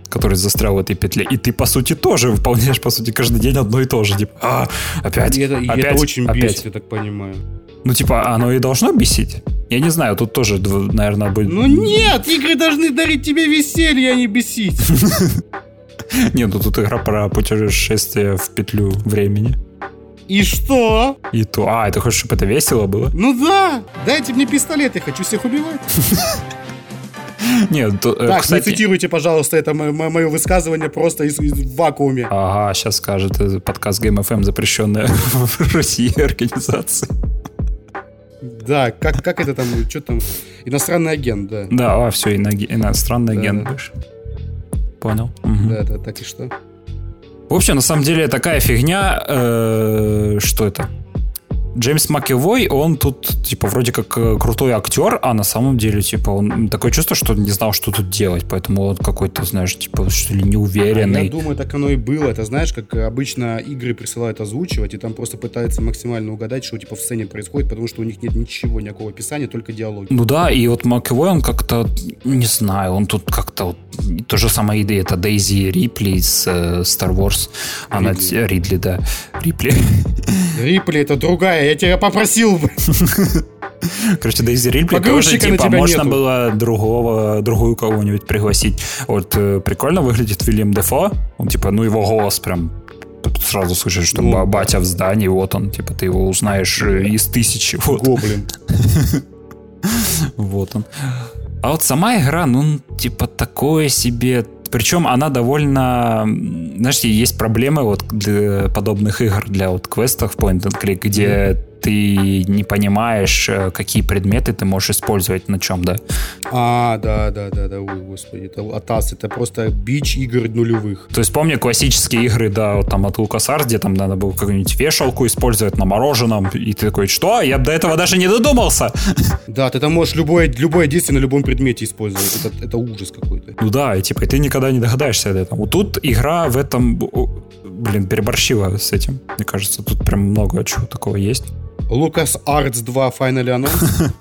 [0.10, 3.58] который застрял в этой петле, и ты, по сути, тоже выполняешь, по сути, каждый день
[3.58, 4.18] одно и то же.
[4.18, 4.68] Типа, а,
[5.04, 6.44] опять, и это, опять, это очень опять.
[6.44, 7.36] бесит, я так понимаю.
[7.84, 9.44] Ну, типа, оно и должно бесить.
[9.70, 11.50] Я не знаю, тут тоже, наверное, будет...
[11.50, 14.80] Ну нет, игры должны дарить тебе веселье, а не бесить.
[16.34, 19.58] Нет, ну тут игра про путешествие в петлю времени.
[20.28, 21.18] И что?
[21.32, 21.68] И то.
[21.70, 23.10] А, ты хочешь, чтобы это весело было?
[23.14, 23.84] Ну да!
[24.06, 25.80] Дайте мне пистолет, я хочу всех убивать.
[27.70, 28.70] Нет, то, э, так, кстати...
[28.70, 32.28] не цитируйте, пожалуйста, это мое высказывание просто из, из в вакууме.
[32.30, 37.10] Ага, сейчас скажет это подкаст Game FM, запрещенная в России организация.
[38.42, 40.20] Да, как, как это там, что там,
[40.66, 41.68] иностранный агент, да.
[41.72, 43.70] Да, а, все, иностранный да, агент да.
[43.72, 43.92] будешь.
[45.00, 45.30] Понял.
[45.44, 45.70] Угу.
[45.70, 46.50] Да, да, так и что.
[47.50, 50.90] В общем, на самом деле такая фигня, э, что это?
[51.78, 56.32] Джеймс Макэвой, он тут, типа, вроде как э, крутой актер, а на самом деле, типа,
[56.32, 60.34] он такое чувство, что не знал, что тут делать, поэтому он какой-то, знаешь, типа, что
[60.34, 61.22] ли, неуверенный.
[61.22, 62.30] А я думаю, так оно и было.
[62.30, 66.96] Это, знаешь, как обычно игры присылают озвучивать, и там просто пытаются максимально угадать, что, типа,
[66.96, 70.08] в сцене происходит, потому что у них нет ничего, никакого описания, только диалоги.
[70.10, 71.88] Ну да, и вот Макэвой, он как-то,
[72.24, 73.78] не знаю, он тут как-то вот,
[74.28, 77.50] то же самое идея, это Дейзи Рипли из э, Star Wars.
[77.90, 78.48] Она, Ридли.
[78.48, 79.00] Ридли, да.
[79.42, 79.74] Рипли.
[80.62, 82.72] Рипли это другая я тебя попросил бы.
[84.22, 86.10] Короче, Дейзи Рипли тоже, типа, можно нету.
[86.10, 88.82] было другого, другую кого-нибудь пригласить.
[89.08, 91.12] Вот э, прикольно выглядит Вильям Дефо.
[91.38, 92.72] Он, типа, ну, его голос прям
[93.42, 97.26] сразу слышишь, что ну, батя в здании, вот он, типа, ты его узнаешь э, из
[97.26, 97.78] тысячи.
[97.86, 98.02] Вот.
[98.02, 98.48] Гоблин.
[100.38, 100.86] вот он.
[101.62, 106.24] А вот сама игра, ну, типа, такое себе причем она довольно...
[106.78, 112.44] Знаешь, есть проблемы вот для подобных игр, для вот квестов point and click, где ты
[112.44, 115.96] не понимаешь, э, какие предметы ты можешь использовать на чем, да?
[116.52, 121.08] А, да, да, да, да, ой, господи, это Атас, это просто бич игр нулевых.
[121.14, 124.80] То есть помню классические игры, да, вот там от LucasArts, где там надо было какую-нибудь
[124.80, 127.42] вешалку использовать на мороженом, и ты такой, что?
[127.42, 128.92] Я до этого даже не додумался.
[129.48, 133.54] Да, ты там можешь любое, любое действие на любом предмете использовать, это, это ужас какой-то.
[133.62, 135.60] Ну да, и типа, и ты никогда не догадаешься до этого.
[135.60, 137.00] Вот тут игра в этом,
[137.64, 141.46] блин, переборщила с этим, мне кажется, тут прям много чего такого есть.
[141.90, 144.12] Лукас Артс 2 Final Announce.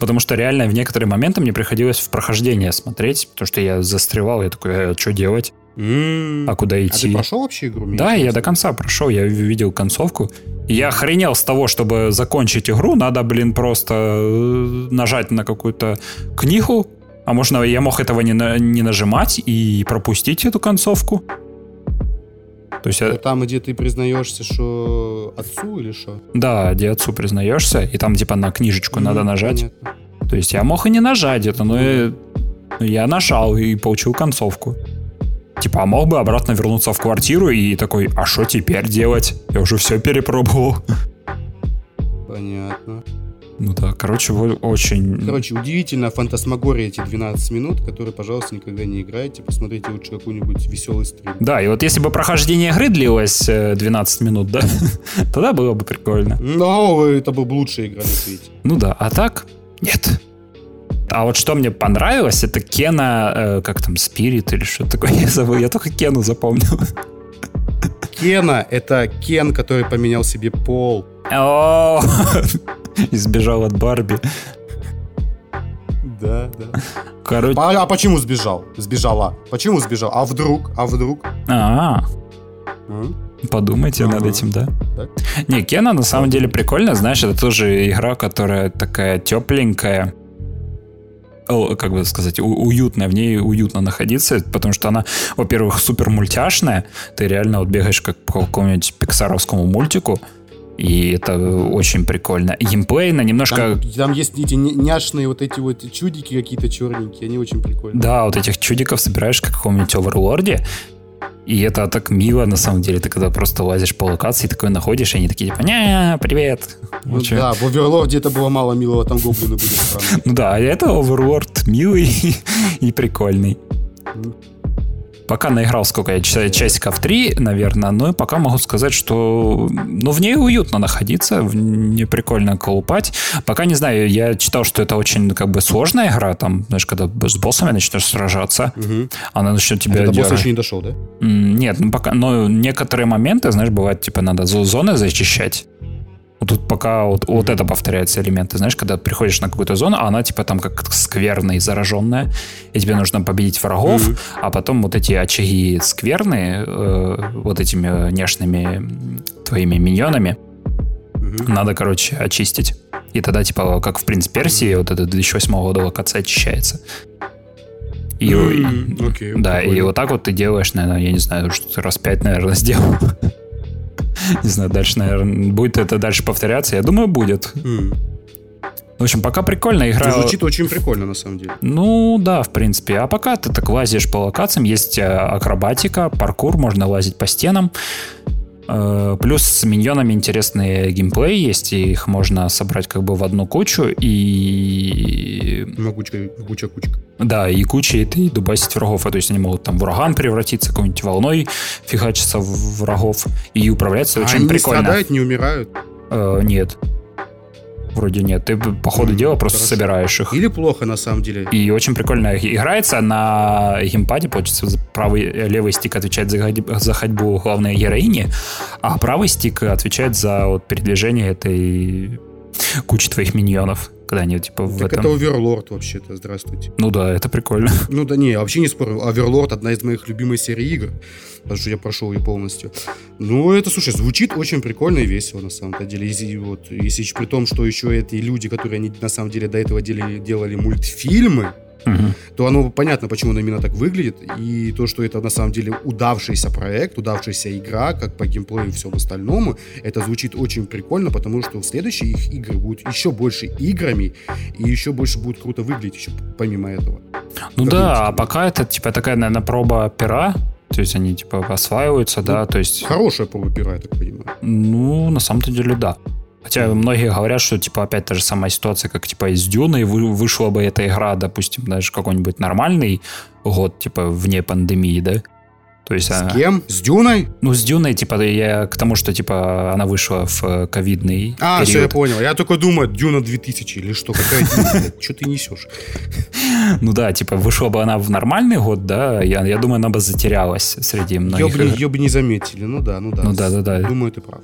[0.00, 4.42] потому что реально в некоторые моменты мне приходилось в прохождение смотреть, потому что я застревал,
[4.42, 5.52] я такой, а что делать?
[5.76, 7.08] А куда идти?
[7.08, 7.86] А ты прошел вообще игру?
[7.94, 10.30] Да, я до конца прошел, я видел концовку.
[10.68, 15.98] Я охренел с того, чтобы закончить игру, надо, блин, просто э, нажать на какую-то
[16.36, 16.86] книгу,
[17.26, 21.24] а можно я мог этого не, на, не нажимать и пропустить эту концовку.
[22.82, 26.20] То есть это там, где ты признаешься, что отцу или что?
[26.34, 29.60] Да, где отцу признаешься, и там типа на книжечку mm, надо нажать.
[29.60, 30.28] Понятно.
[30.28, 32.12] То есть я мог и не нажать это, но я,
[32.78, 34.76] я нажал и получил концовку.
[35.60, 39.34] Типа, а мог бы обратно вернуться в квартиру и такой, а что теперь делать?
[39.50, 40.76] Я уже все перепробовал.
[42.28, 43.02] Понятно.
[43.60, 45.20] Ну да, короче, очень...
[45.26, 49.42] Короче, удивительно фантасмагория эти 12 минут, которые, пожалуйста, никогда не играйте.
[49.42, 51.34] Посмотрите лучше какой-нибудь веселый стрим.
[51.40, 54.60] Да, и вот если бы прохождение игры длилось 12 э, минут, да,
[55.34, 56.38] тогда было бы прикольно.
[56.40, 58.50] Ну, это была бы лучшая игра на свете.
[58.64, 59.46] Ну да, а так
[59.82, 60.08] нет.
[61.10, 65.28] А вот что мне понравилось, это Кена, э, как там, Спирит или что такое, я
[65.28, 66.80] забыл, я только Кену запомнил.
[68.18, 71.04] Кена— это Кен, который поменял себе пол.
[71.30, 72.00] О,
[73.10, 74.18] избежал от Барби.
[76.20, 76.80] Да, да.
[77.24, 77.58] Короче...
[77.58, 78.64] А, а почему сбежал?
[78.76, 79.36] Сбежала.
[79.50, 80.10] Почему сбежал?
[80.12, 80.72] А вдруг?
[80.76, 81.24] А вдруг?
[81.48, 82.04] А,
[83.50, 84.66] Подумайте над этим, да?
[84.96, 85.10] Так.
[85.48, 90.14] Не, Кена на самом деле прикольно, знаешь, это тоже игра, которая такая тепленькая,
[91.46, 95.04] как бы сказать, уютная, в ней уютно находиться, потому что она,
[95.36, 96.84] во-первых, супер мультяшная,
[97.16, 100.20] ты реально вот бегаешь как по какому-нибудь пиксаровскому мультику,
[100.80, 102.56] и это очень прикольно.
[102.58, 103.56] Геймплейно немножко...
[103.56, 108.00] Там, там есть эти няшные вот эти вот чудики какие-то черненькие, они очень прикольные.
[108.00, 110.64] Да, вот этих чудиков собираешь как в каком-нибудь оверлорде,
[111.44, 112.98] и это так мило, на самом деле.
[112.98, 116.78] Ты когда просто лазишь по локации, такой находишь, и они такие, типа, ня, привет.
[117.04, 120.22] Ну, ну да, в Оверлорде это было мало милого, там гоблины были странные.
[120.24, 122.08] Ну да, а это Оверлорд милый
[122.80, 123.58] и прикольный.
[125.30, 130.34] Пока наиграл сколько я, часиков три, наверное, но пока могу сказать, что ну, в ней
[130.34, 133.12] уютно находиться, в ней прикольно колупать.
[133.44, 137.08] Пока не знаю, я читал, что это очень как бы сложная игра, там, знаешь, когда
[137.28, 139.08] с боссами начнешь сражаться, угу.
[139.32, 140.02] она начнет тебя...
[140.02, 140.94] А до босса еще не дошел, да?
[141.20, 145.64] Нет, ну пока, но некоторые моменты, знаешь, бывает, типа, надо зоны зачищать.
[146.40, 148.56] Вот тут пока вот, вот это повторяется элементы.
[148.56, 152.32] Знаешь, когда приходишь на какую-то зону, а она типа там как скверная и зараженная,
[152.72, 154.18] и тебе нужно победить врагов, mm-hmm.
[154.40, 160.38] а потом вот эти очаги скверные, э, вот этими нежными твоими миньонами,
[161.14, 161.52] mm-hmm.
[161.52, 162.74] надо, короче, очистить.
[163.12, 166.80] И тогда, типа, как в «Принц Персии», вот это 2008 года локация очищается.
[168.18, 168.96] И, mm-hmm.
[168.98, 169.78] okay, да, прикольно.
[169.78, 172.96] и вот так вот ты делаешь, наверное, я не знаю, что раз пять, наверное, сделал.
[174.42, 176.76] Не знаю, дальше, наверное, будет это дальше повторяться.
[176.76, 177.52] Я думаю, будет.
[178.98, 180.10] В общем, пока прикольно игра.
[180.10, 181.52] Звучит очень прикольно, на самом деле.
[181.62, 182.98] Ну, да, в принципе.
[182.98, 187.70] А пока ты так лазишь по локациям, есть э, акробатика, паркур, можно лазить по стенам.
[188.72, 193.44] Э, плюс с миньонами интересные геймплей есть, и их можно собрать как бы в одну
[193.44, 195.66] кучу и...
[195.76, 197.00] Могучая, куча кучка.
[197.18, 199.02] Да, и куча и дубасить врагов.
[199.02, 201.48] То есть они могут там в ураган превратиться, какой-нибудь волной
[201.84, 204.78] фигачиться в врагов и управляться а очень они прикольно.
[204.78, 205.70] Они страдают, не умирают?
[206.10, 206.78] Э, нет.
[207.94, 208.44] Вроде нет.
[208.44, 209.74] Ты по ходу mm, дела просто хорошо.
[209.74, 210.34] собираешь их.
[210.34, 211.48] Или плохо, на самом деле.
[211.52, 213.00] И очень прикольно играется.
[213.00, 218.28] На геймпаде, получается, правый, левый стик отвечает за, за ходьбу главной героини,
[218.80, 222.20] а правый стик отвечает за вот, передвижение этой
[222.86, 225.06] кучи твоих миньонов когда они типа в так этом...
[225.06, 226.72] это Оверлорд вообще-то, здравствуйте.
[226.78, 227.70] Ну да, это прикольно.
[227.88, 229.06] Ну да не, вообще не спорю.
[229.06, 230.90] Оверлорд одна из моих любимых серий игр,
[231.42, 232.72] потому что я прошел ее полностью.
[233.20, 236.08] Ну это, слушай, звучит очень прикольно и весело на самом деле.
[236.08, 239.58] Если, вот, если при том, что еще эти люди, которые они на самом деле до
[239.58, 241.52] этого делали, делали мультфильмы,
[241.86, 242.14] угу.
[242.36, 244.16] то оно понятно, почему оно именно так выглядит.
[244.38, 248.70] И то, что это на самом деле удавшийся проект, удавшаяся игра, как по геймплею и
[248.70, 253.46] всем остальному, это звучит очень прикольно, потому что в следующие их игры будут еще больше
[253.46, 254.14] играми,
[254.58, 257.00] и еще больше будет круто выглядеть еще помимо этого.
[257.56, 260.34] Ну как да, а пока это типа такая, наверное, проба пера,
[260.68, 262.84] то есть они типа осваиваются, ну, да, то есть...
[262.84, 264.24] Хорошая проба пера, я так понимаю.
[264.42, 265.96] Ну, на самом деле, да.
[266.42, 270.50] Хотя многие говорят, что, типа, опять та же самая ситуация, как, типа, из Дюны вышла
[270.50, 273.02] бы эта игра, допустим, даже какой-нибудь нормальный
[273.44, 275.22] год, типа, вне пандемии, да?
[275.90, 276.30] То есть, с она...
[276.30, 276.62] кем?
[276.68, 277.28] С Дюной?
[277.40, 281.58] Ну, с Дюной, типа, я к тому, что, типа, она вышла в э, ковидный А,
[281.58, 281.68] период.
[281.68, 282.20] все, я понял.
[282.20, 284.92] Я только думаю, Дюна 2000 или что, какая Дюна?
[285.00, 285.66] Что ты несешь?
[286.80, 289.98] Ну да, типа, вышла бы она в нормальный год, да, я, я думаю, она бы
[289.98, 291.58] затерялась среди многих.
[291.58, 293.22] Ее бы не заметили, ну да, ну да.
[293.24, 293.88] Ну да, да, да.
[293.88, 294.40] Думаю, ты прав.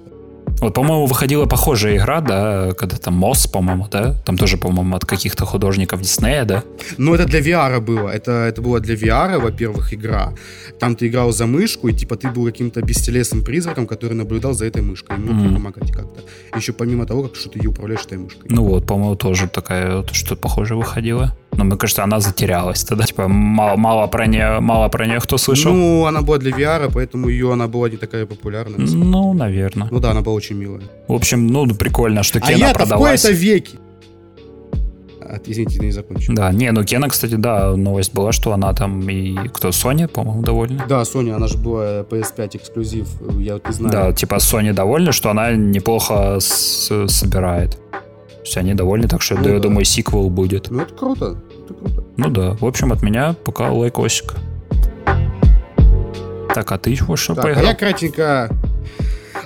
[0.60, 4.14] Вот, по-моему, выходила похожая игра, да, когда там Мосс, по-моему, да?
[4.24, 6.64] Там тоже, по-моему, от каких-то художников Диснея, да?
[6.98, 8.08] Ну, это для VR было.
[8.08, 10.32] Это, это было для VR, во-первых, игра.
[10.80, 14.66] Там ты играл за мышку, и типа ты был каким-то бестелесным призраком, который наблюдал за
[14.66, 15.16] этой мышкой.
[15.16, 15.54] И мог mm-hmm.
[15.54, 16.20] помогать как-то.
[16.56, 18.46] Еще помимо того, как что ты ее управляешь этой мышкой.
[18.48, 21.36] Ну вот, по-моему, тоже такая вот что-то похожее выходило.
[21.56, 23.04] Но мне кажется, она затерялась тогда.
[23.04, 25.72] Типа, мало, мало, про нее, мало про нее кто слышал.
[25.72, 28.78] Ну, она была для VR, поэтому ее она была не такая популярная.
[28.78, 29.88] Ну, наверное.
[29.90, 30.82] Ну да, она была очень милая.
[31.08, 33.24] В общем, ну, прикольно, что Кена а продалась.
[33.24, 33.78] А я в веки
[35.44, 36.34] извините, не закончил.
[36.34, 40.42] Да, не, ну Кена, кстати, да, новость была, что она там и кто, Sony, по-моему,
[40.42, 40.84] довольна.
[40.88, 43.08] Да, Sony, она же была PS5 эксклюзив,
[43.38, 43.92] я вот не знаю.
[43.92, 47.78] Да, типа Sony довольна, что она неплохо с- собирает.
[47.90, 49.60] То есть они довольны, так что ну, я да.
[49.60, 50.70] думаю, сиквел будет.
[50.70, 51.36] Ну это круто,
[51.66, 52.04] это круто.
[52.16, 54.34] Ну да, в общем, от меня пока лайкосик.
[56.54, 57.64] Так, а ты еще что так, поиграл?
[57.64, 58.50] А я кратенько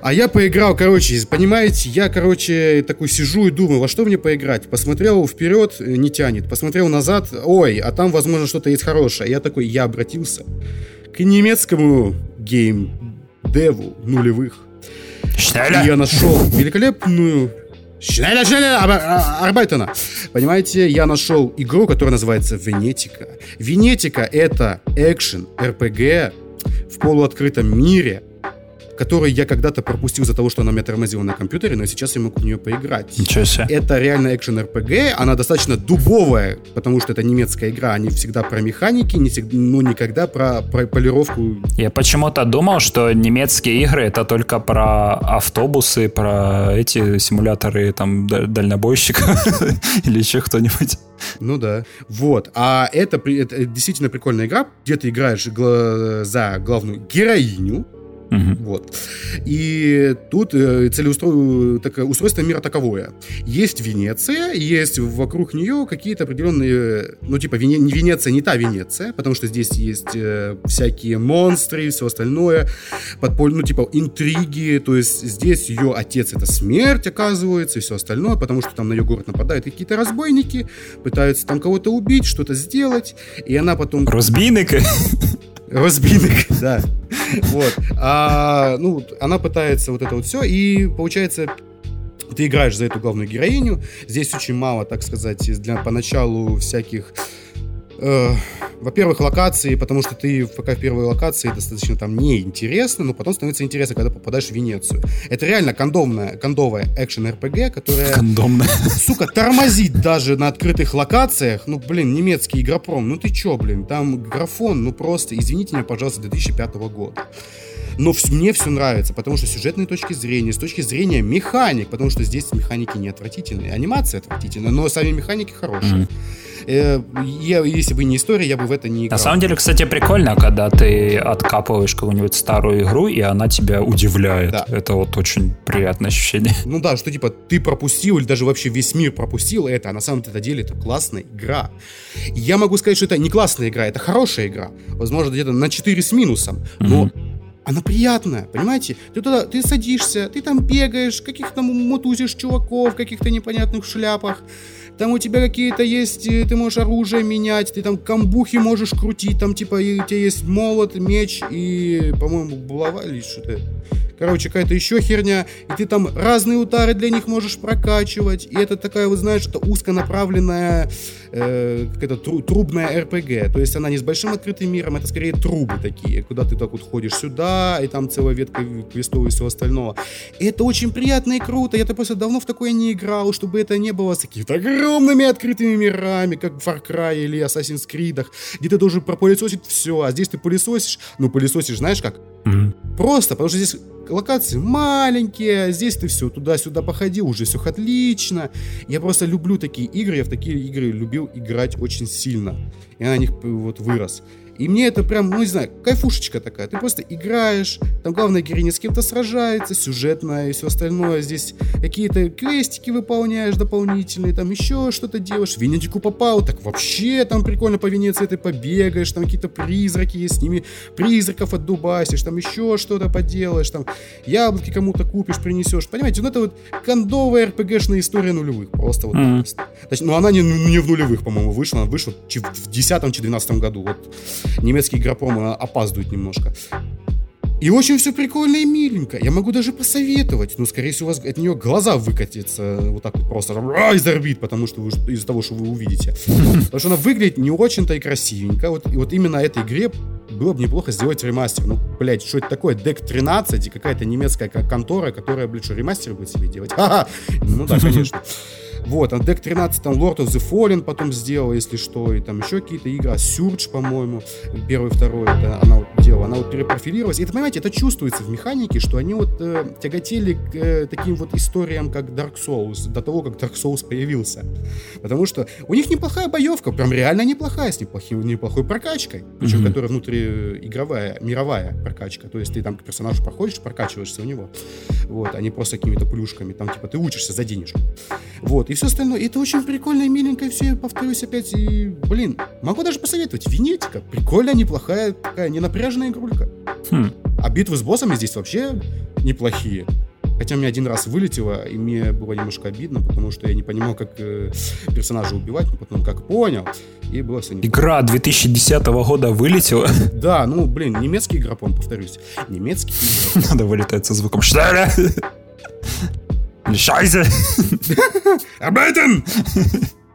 [0.03, 4.69] а я поиграл, короче, понимаете, я, короче, такой сижу и думаю, во что мне поиграть?
[4.69, 6.49] Посмотрел вперед, э, не тянет.
[6.49, 9.31] Посмотрел назад, ой, а там, возможно, что-то есть хорошее.
[9.31, 10.45] Я такой, я обратился
[11.15, 14.59] к немецкому гейм-деву нулевых.
[15.37, 15.83] Шнеля.
[15.83, 17.51] И я нашел великолепную
[18.01, 18.79] Шнеля, шнеля,
[19.43, 19.93] Арбайтона.
[20.33, 23.29] Понимаете, я нашел игру, которая называется Венетика.
[23.59, 26.33] Венетика— это экшен, РПГ
[26.91, 28.23] в полуоткрытом мире,
[29.01, 32.21] который я когда-то пропустил из-за того, что она меня тормозила на компьютере, но сейчас я
[32.21, 33.19] могу в нее поиграть.
[33.19, 33.65] Ничего себе.
[33.71, 38.61] Это реально экшен RPG, она достаточно дубовая, потому что это немецкая игра, они всегда про
[38.61, 41.57] механики, не всегда, ну никогда про, про полировку.
[41.79, 49.23] Я почему-то думал, что немецкие игры это только про автобусы, про эти симуляторы там дальнобойщика
[50.05, 50.99] или еще кто-нибудь.
[51.41, 51.85] Ну да.
[52.09, 52.51] Вот.
[52.55, 57.87] А это, это действительно прикольная игра, где ты играешь гла- за главную героиню,
[58.31, 58.65] Угу.
[58.65, 58.97] Вот.
[59.45, 63.11] И тут э, целеустройство, так, устройство мира таковое.
[63.45, 69.13] Есть Венеция, есть вокруг нее какие-то определенные, ну, типа, Вене, не Венеция, не та Венеция,
[69.13, 72.69] потому что здесь есть э, всякие монстры и все остальное,
[73.21, 78.37] подполь, ну, типа, интриги, то есть здесь ее отец это смерть, оказывается, и все остальное,
[78.37, 80.69] потому что там на ее город нападают какие-то разбойники,
[81.03, 84.07] пытаются там кого-то убить, что-то сделать, и она потом...
[84.07, 84.71] Разбийник?
[85.71, 86.81] Разбинок, да.
[87.45, 87.79] Вот.
[87.97, 91.47] А, ну, она пытается вот это вот все, и получается,
[92.35, 93.81] ты играешь за эту главную героиню.
[94.09, 97.13] Здесь очень мало, так сказать, для поначалу всяких
[98.01, 98.35] э,
[98.81, 103.63] во-первых, локации, потому что ты пока в первой локации достаточно там неинтересно, но потом становится
[103.63, 105.03] интересно, когда попадаешь в Венецию.
[105.29, 108.69] Это реально кондомная, кондовая экшен-РПГ, которая, кондомная.
[108.89, 111.63] сука, тормозит даже на открытых локациях.
[111.67, 116.23] Ну, блин, немецкий игропром, ну ты чё, блин, там графон, ну просто, извините меня, пожалуйста,
[116.23, 117.23] 2005 года.
[118.01, 122.09] Но мне все нравится, потому что с сюжетной точки зрения, с точки зрения механик, потому
[122.09, 126.09] что здесь механики не отвратительные, анимация отвратительная, но сами механики хорошие.
[126.67, 127.27] Mm-hmm.
[127.41, 129.19] Я, если бы не история, я бы в это не играл.
[129.19, 134.53] На самом деле, кстати, прикольно, когда ты откапываешь какую-нибудь старую игру, и она тебя удивляет.
[134.53, 134.65] Да.
[134.69, 136.55] Это вот очень приятное ощущение.
[136.65, 140.01] Ну да, что типа ты пропустил, или даже вообще весь мир пропустил это, а на
[140.01, 141.71] самом деле это классная игра.
[142.35, 144.71] Я могу сказать, что это не классная игра, это хорошая игра.
[144.89, 146.65] Возможно, где-то на 4 с минусом.
[146.79, 147.31] Но mm-hmm
[147.71, 148.97] она приятная, понимаете?
[149.15, 154.43] Ты туда, ты садишься, ты там бегаешь, каких-то мотузишь чуваков, каких-то непонятных шляпах
[155.01, 159.55] там у тебя какие-то есть, ты можешь оружие менять, ты там камбухи можешь крутить, там
[159.55, 163.59] типа у тебя есть молот, меч и, по-моему, булава или что-то.
[164.21, 168.77] Короче, какая-то еще херня, и ты там разные удары для них можешь прокачивать, и это
[168.77, 170.91] такая, вот знаешь, это узконаправленная,
[171.33, 175.33] э, какая-то тру- трубная РПГ, то есть она не с большим открытым миром, это скорее
[175.33, 178.63] трубы такие, куда ты так вот ходишь сюда, и там целая ветка
[178.93, 179.97] квестов и всего остального.
[180.39, 183.79] И это очень приятно и круто, я-то просто давно в такое не играл, чтобы это
[183.79, 184.53] не было с какими-то
[184.91, 188.27] огромными открытыми мирами, как в Far Cry или Assassin's Creed,
[188.59, 192.21] где ты должен пропылесосить все, а здесь ты пылесосишь, ну пылесосишь, знаешь как?
[192.45, 192.97] Mm-hmm.
[192.97, 193.77] Просто, потому что здесь
[194.09, 198.51] локации маленькие, здесь ты все туда-сюда походил, уже все отлично.
[198.89, 202.57] Я просто люблю такие игры, я в такие игры любил играть очень сильно.
[202.99, 204.23] Я на них вот вырос.
[204.59, 206.69] И мне это прям, ну не знаю, кайфушечка такая.
[206.69, 211.23] Ты просто играешь, там главная героиня с кем-то сражается, сюжетная и все остальное.
[211.23, 215.55] Здесь какие-то квестики выполняешь дополнительные, там еще что-то делаешь.
[215.55, 220.37] В Венедику попал, так вообще там прикольно по Венеции ты побегаешь, там какие-то призраки есть,
[220.37, 220.65] с ними
[220.97, 223.87] призраков отдубасишь, там еще что-то поделаешь, там
[224.27, 225.89] яблоки кому-то купишь, принесешь.
[225.89, 228.71] Понимаете, ну это вот кондовая РПГшная история нулевых.
[228.71, 229.17] Просто вот.
[229.17, 229.61] Mm-hmm.
[229.89, 233.83] Точнее, ну она не, не в нулевых, по-моему, вышла, она вышла в 10-12 году.
[233.83, 234.15] Вот
[234.59, 236.53] немецкий игропром опаздывает немножко.
[237.61, 239.19] И очень все прикольно и миленько.
[239.21, 240.59] Я могу даже посоветовать.
[240.59, 243.53] Но, скорее всего, у вас от нее глаза выкатятся вот так вот просто
[243.95, 246.15] из орбит, потому что вы, из-за того, что вы увидите.
[246.27, 248.71] Потому что она выглядит не очень-то и красивенько.
[248.71, 249.91] Вот, и вот именно этой игре
[250.31, 251.67] было бы неплохо сделать ремастер.
[251.67, 252.75] Ну, блядь, что это такое?
[252.75, 256.73] Deck 13 и какая-то немецкая контора, которая, блядь, что ремастер будет себе делать?
[256.73, 257.09] Ха-ха!
[257.43, 258.23] Ну да, конечно.
[258.87, 262.41] Вот, а Deck 13 там Lord of the Fallen потом сделал, если что, и там
[262.41, 263.11] еще какие-то игры.
[263.13, 264.23] Surge, по-моему,
[264.69, 266.27] первый, второй, это она вот делала.
[266.27, 267.19] Она вот перепрофилировалась.
[267.19, 271.15] И это, понимаете, это чувствуется в механике, что они вот э, тяготели к э, таким
[271.17, 274.45] вот историям, как Dark Souls, до того, как Dark Souls появился.
[275.03, 279.25] Потому что у них неплохая боевка, прям реально неплохая, с неплохим, неплохой прокачкой.
[279.39, 279.67] Причем, mm-hmm.
[279.67, 282.29] которая внутриигровая, мировая прокачка.
[282.29, 284.51] То есть ты там к персонажу проходишь, прокачиваешься у него.
[285.05, 286.53] Вот, а не просто какими-то плюшками.
[286.53, 287.81] Там, типа, ты учишься за денежку.
[288.41, 289.19] Вот, и все остальное.
[289.19, 291.53] И это очень прикольно и миленько все, я повторюсь опять.
[291.55, 293.49] И, блин, могу даже посоветовать.
[293.49, 294.01] Венетика.
[294.13, 296.49] Прикольная, неплохая, такая ненапряженная игрулька.
[296.89, 297.11] Хм.
[297.43, 298.81] А битвы с боссами здесь вообще
[299.25, 299.87] неплохие.
[300.39, 303.97] Хотя мне один раз вылетело, и мне было немножко обидно, потому что я не понимал,
[303.97, 304.53] как э,
[304.95, 306.65] персонажа убивать, но потом как понял,
[307.13, 309.89] и было все Игра 2010 года вылетела?
[310.15, 312.21] Да, ну, блин, немецкий игра, по повторюсь.
[312.49, 312.95] Немецкий
[313.35, 313.49] игра.
[313.51, 314.61] Надо вылетать со звуком «Что
[316.75, 317.23] Шайзе!
[318.61, 319.25] Arbeiten!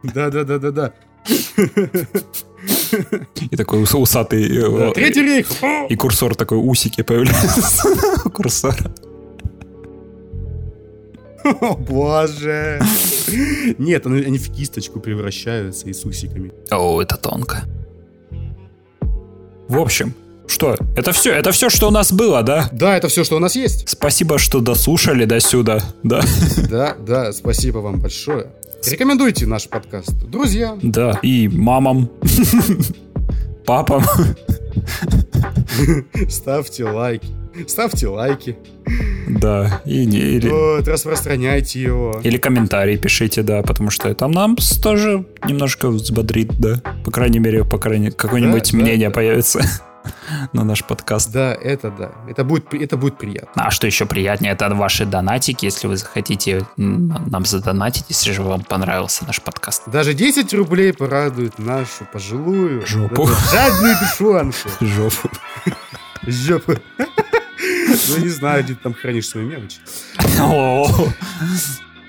[0.02, 0.92] Да-да-да-да-да.
[3.50, 4.46] И такой усатый...
[4.46, 5.48] Э, да, третий рейх!
[5.88, 7.88] И курсор такой, усики появляются.
[8.30, 8.76] Курсор.
[11.44, 12.80] О, боже.
[13.78, 16.52] Нет, они в кисточку превращаются и с усиками.
[16.70, 17.64] О, это тонко.
[19.68, 20.14] В общем,
[20.46, 20.76] что?
[20.96, 22.68] Это все, это все, что у нас было, да?
[22.72, 23.88] Да, это все, что у нас есть.
[23.88, 26.22] Спасибо, что дослушали до сюда, да?
[26.70, 28.46] Да, да, спасибо вам большое.
[28.86, 30.78] Рекомендуйте наш подкаст друзьям.
[30.82, 32.10] Да, и мамам,
[33.66, 34.04] папам.
[36.28, 37.28] Ставьте лайки.
[37.66, 38.56] Ставьте лайки.
[39.28, 40.48] Да, и, или...
[40.48, 42.20] Вот, распространяйте его.
[42.22, 46.80] Или комментарии пишите, да, потому что это нам тоже немножко взбодрит, да.
[47.04, 49.60] По крайней мере, по крайней какое-нибудь да, мнение да, появится
[50.52, 51.30] на наш подкаст.
[51.32, 52.12] Да, это да.
[52.28, 53.66] Это будет, это будет приятно.
[53.66, 58.62] А что еще приятнее, это ваши донатики, если вы захотите нам задонатить, если же вам
[58.62, 59.82] понравился наш подкаст.
[59.86, 63.28] Даже 10 рублей порадует нашу пожилую, жопу.
[63.52, 64.56] жадную душонку.
[64.80, 65.30] Жопу.
[66.26, 66.74] Жопу.
[68.08, 69.78] Ну, не знаю, где ты там хранишь свою мелочь.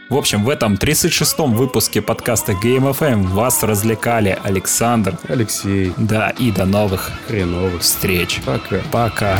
[0.10, 5.92] В общем, в этом 36-м выпуске подкаста Game FM вас развлекали Александр, Алексей.
[5.98, 8.40] Да, и до новых хреновых встреч.
[8.46, 8.80] Пока.
[8.90, 9.40] Пока.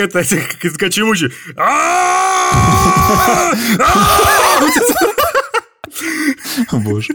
[0.00, 1.30] это, из Качемучи.
[6.72, 7.14] Боже.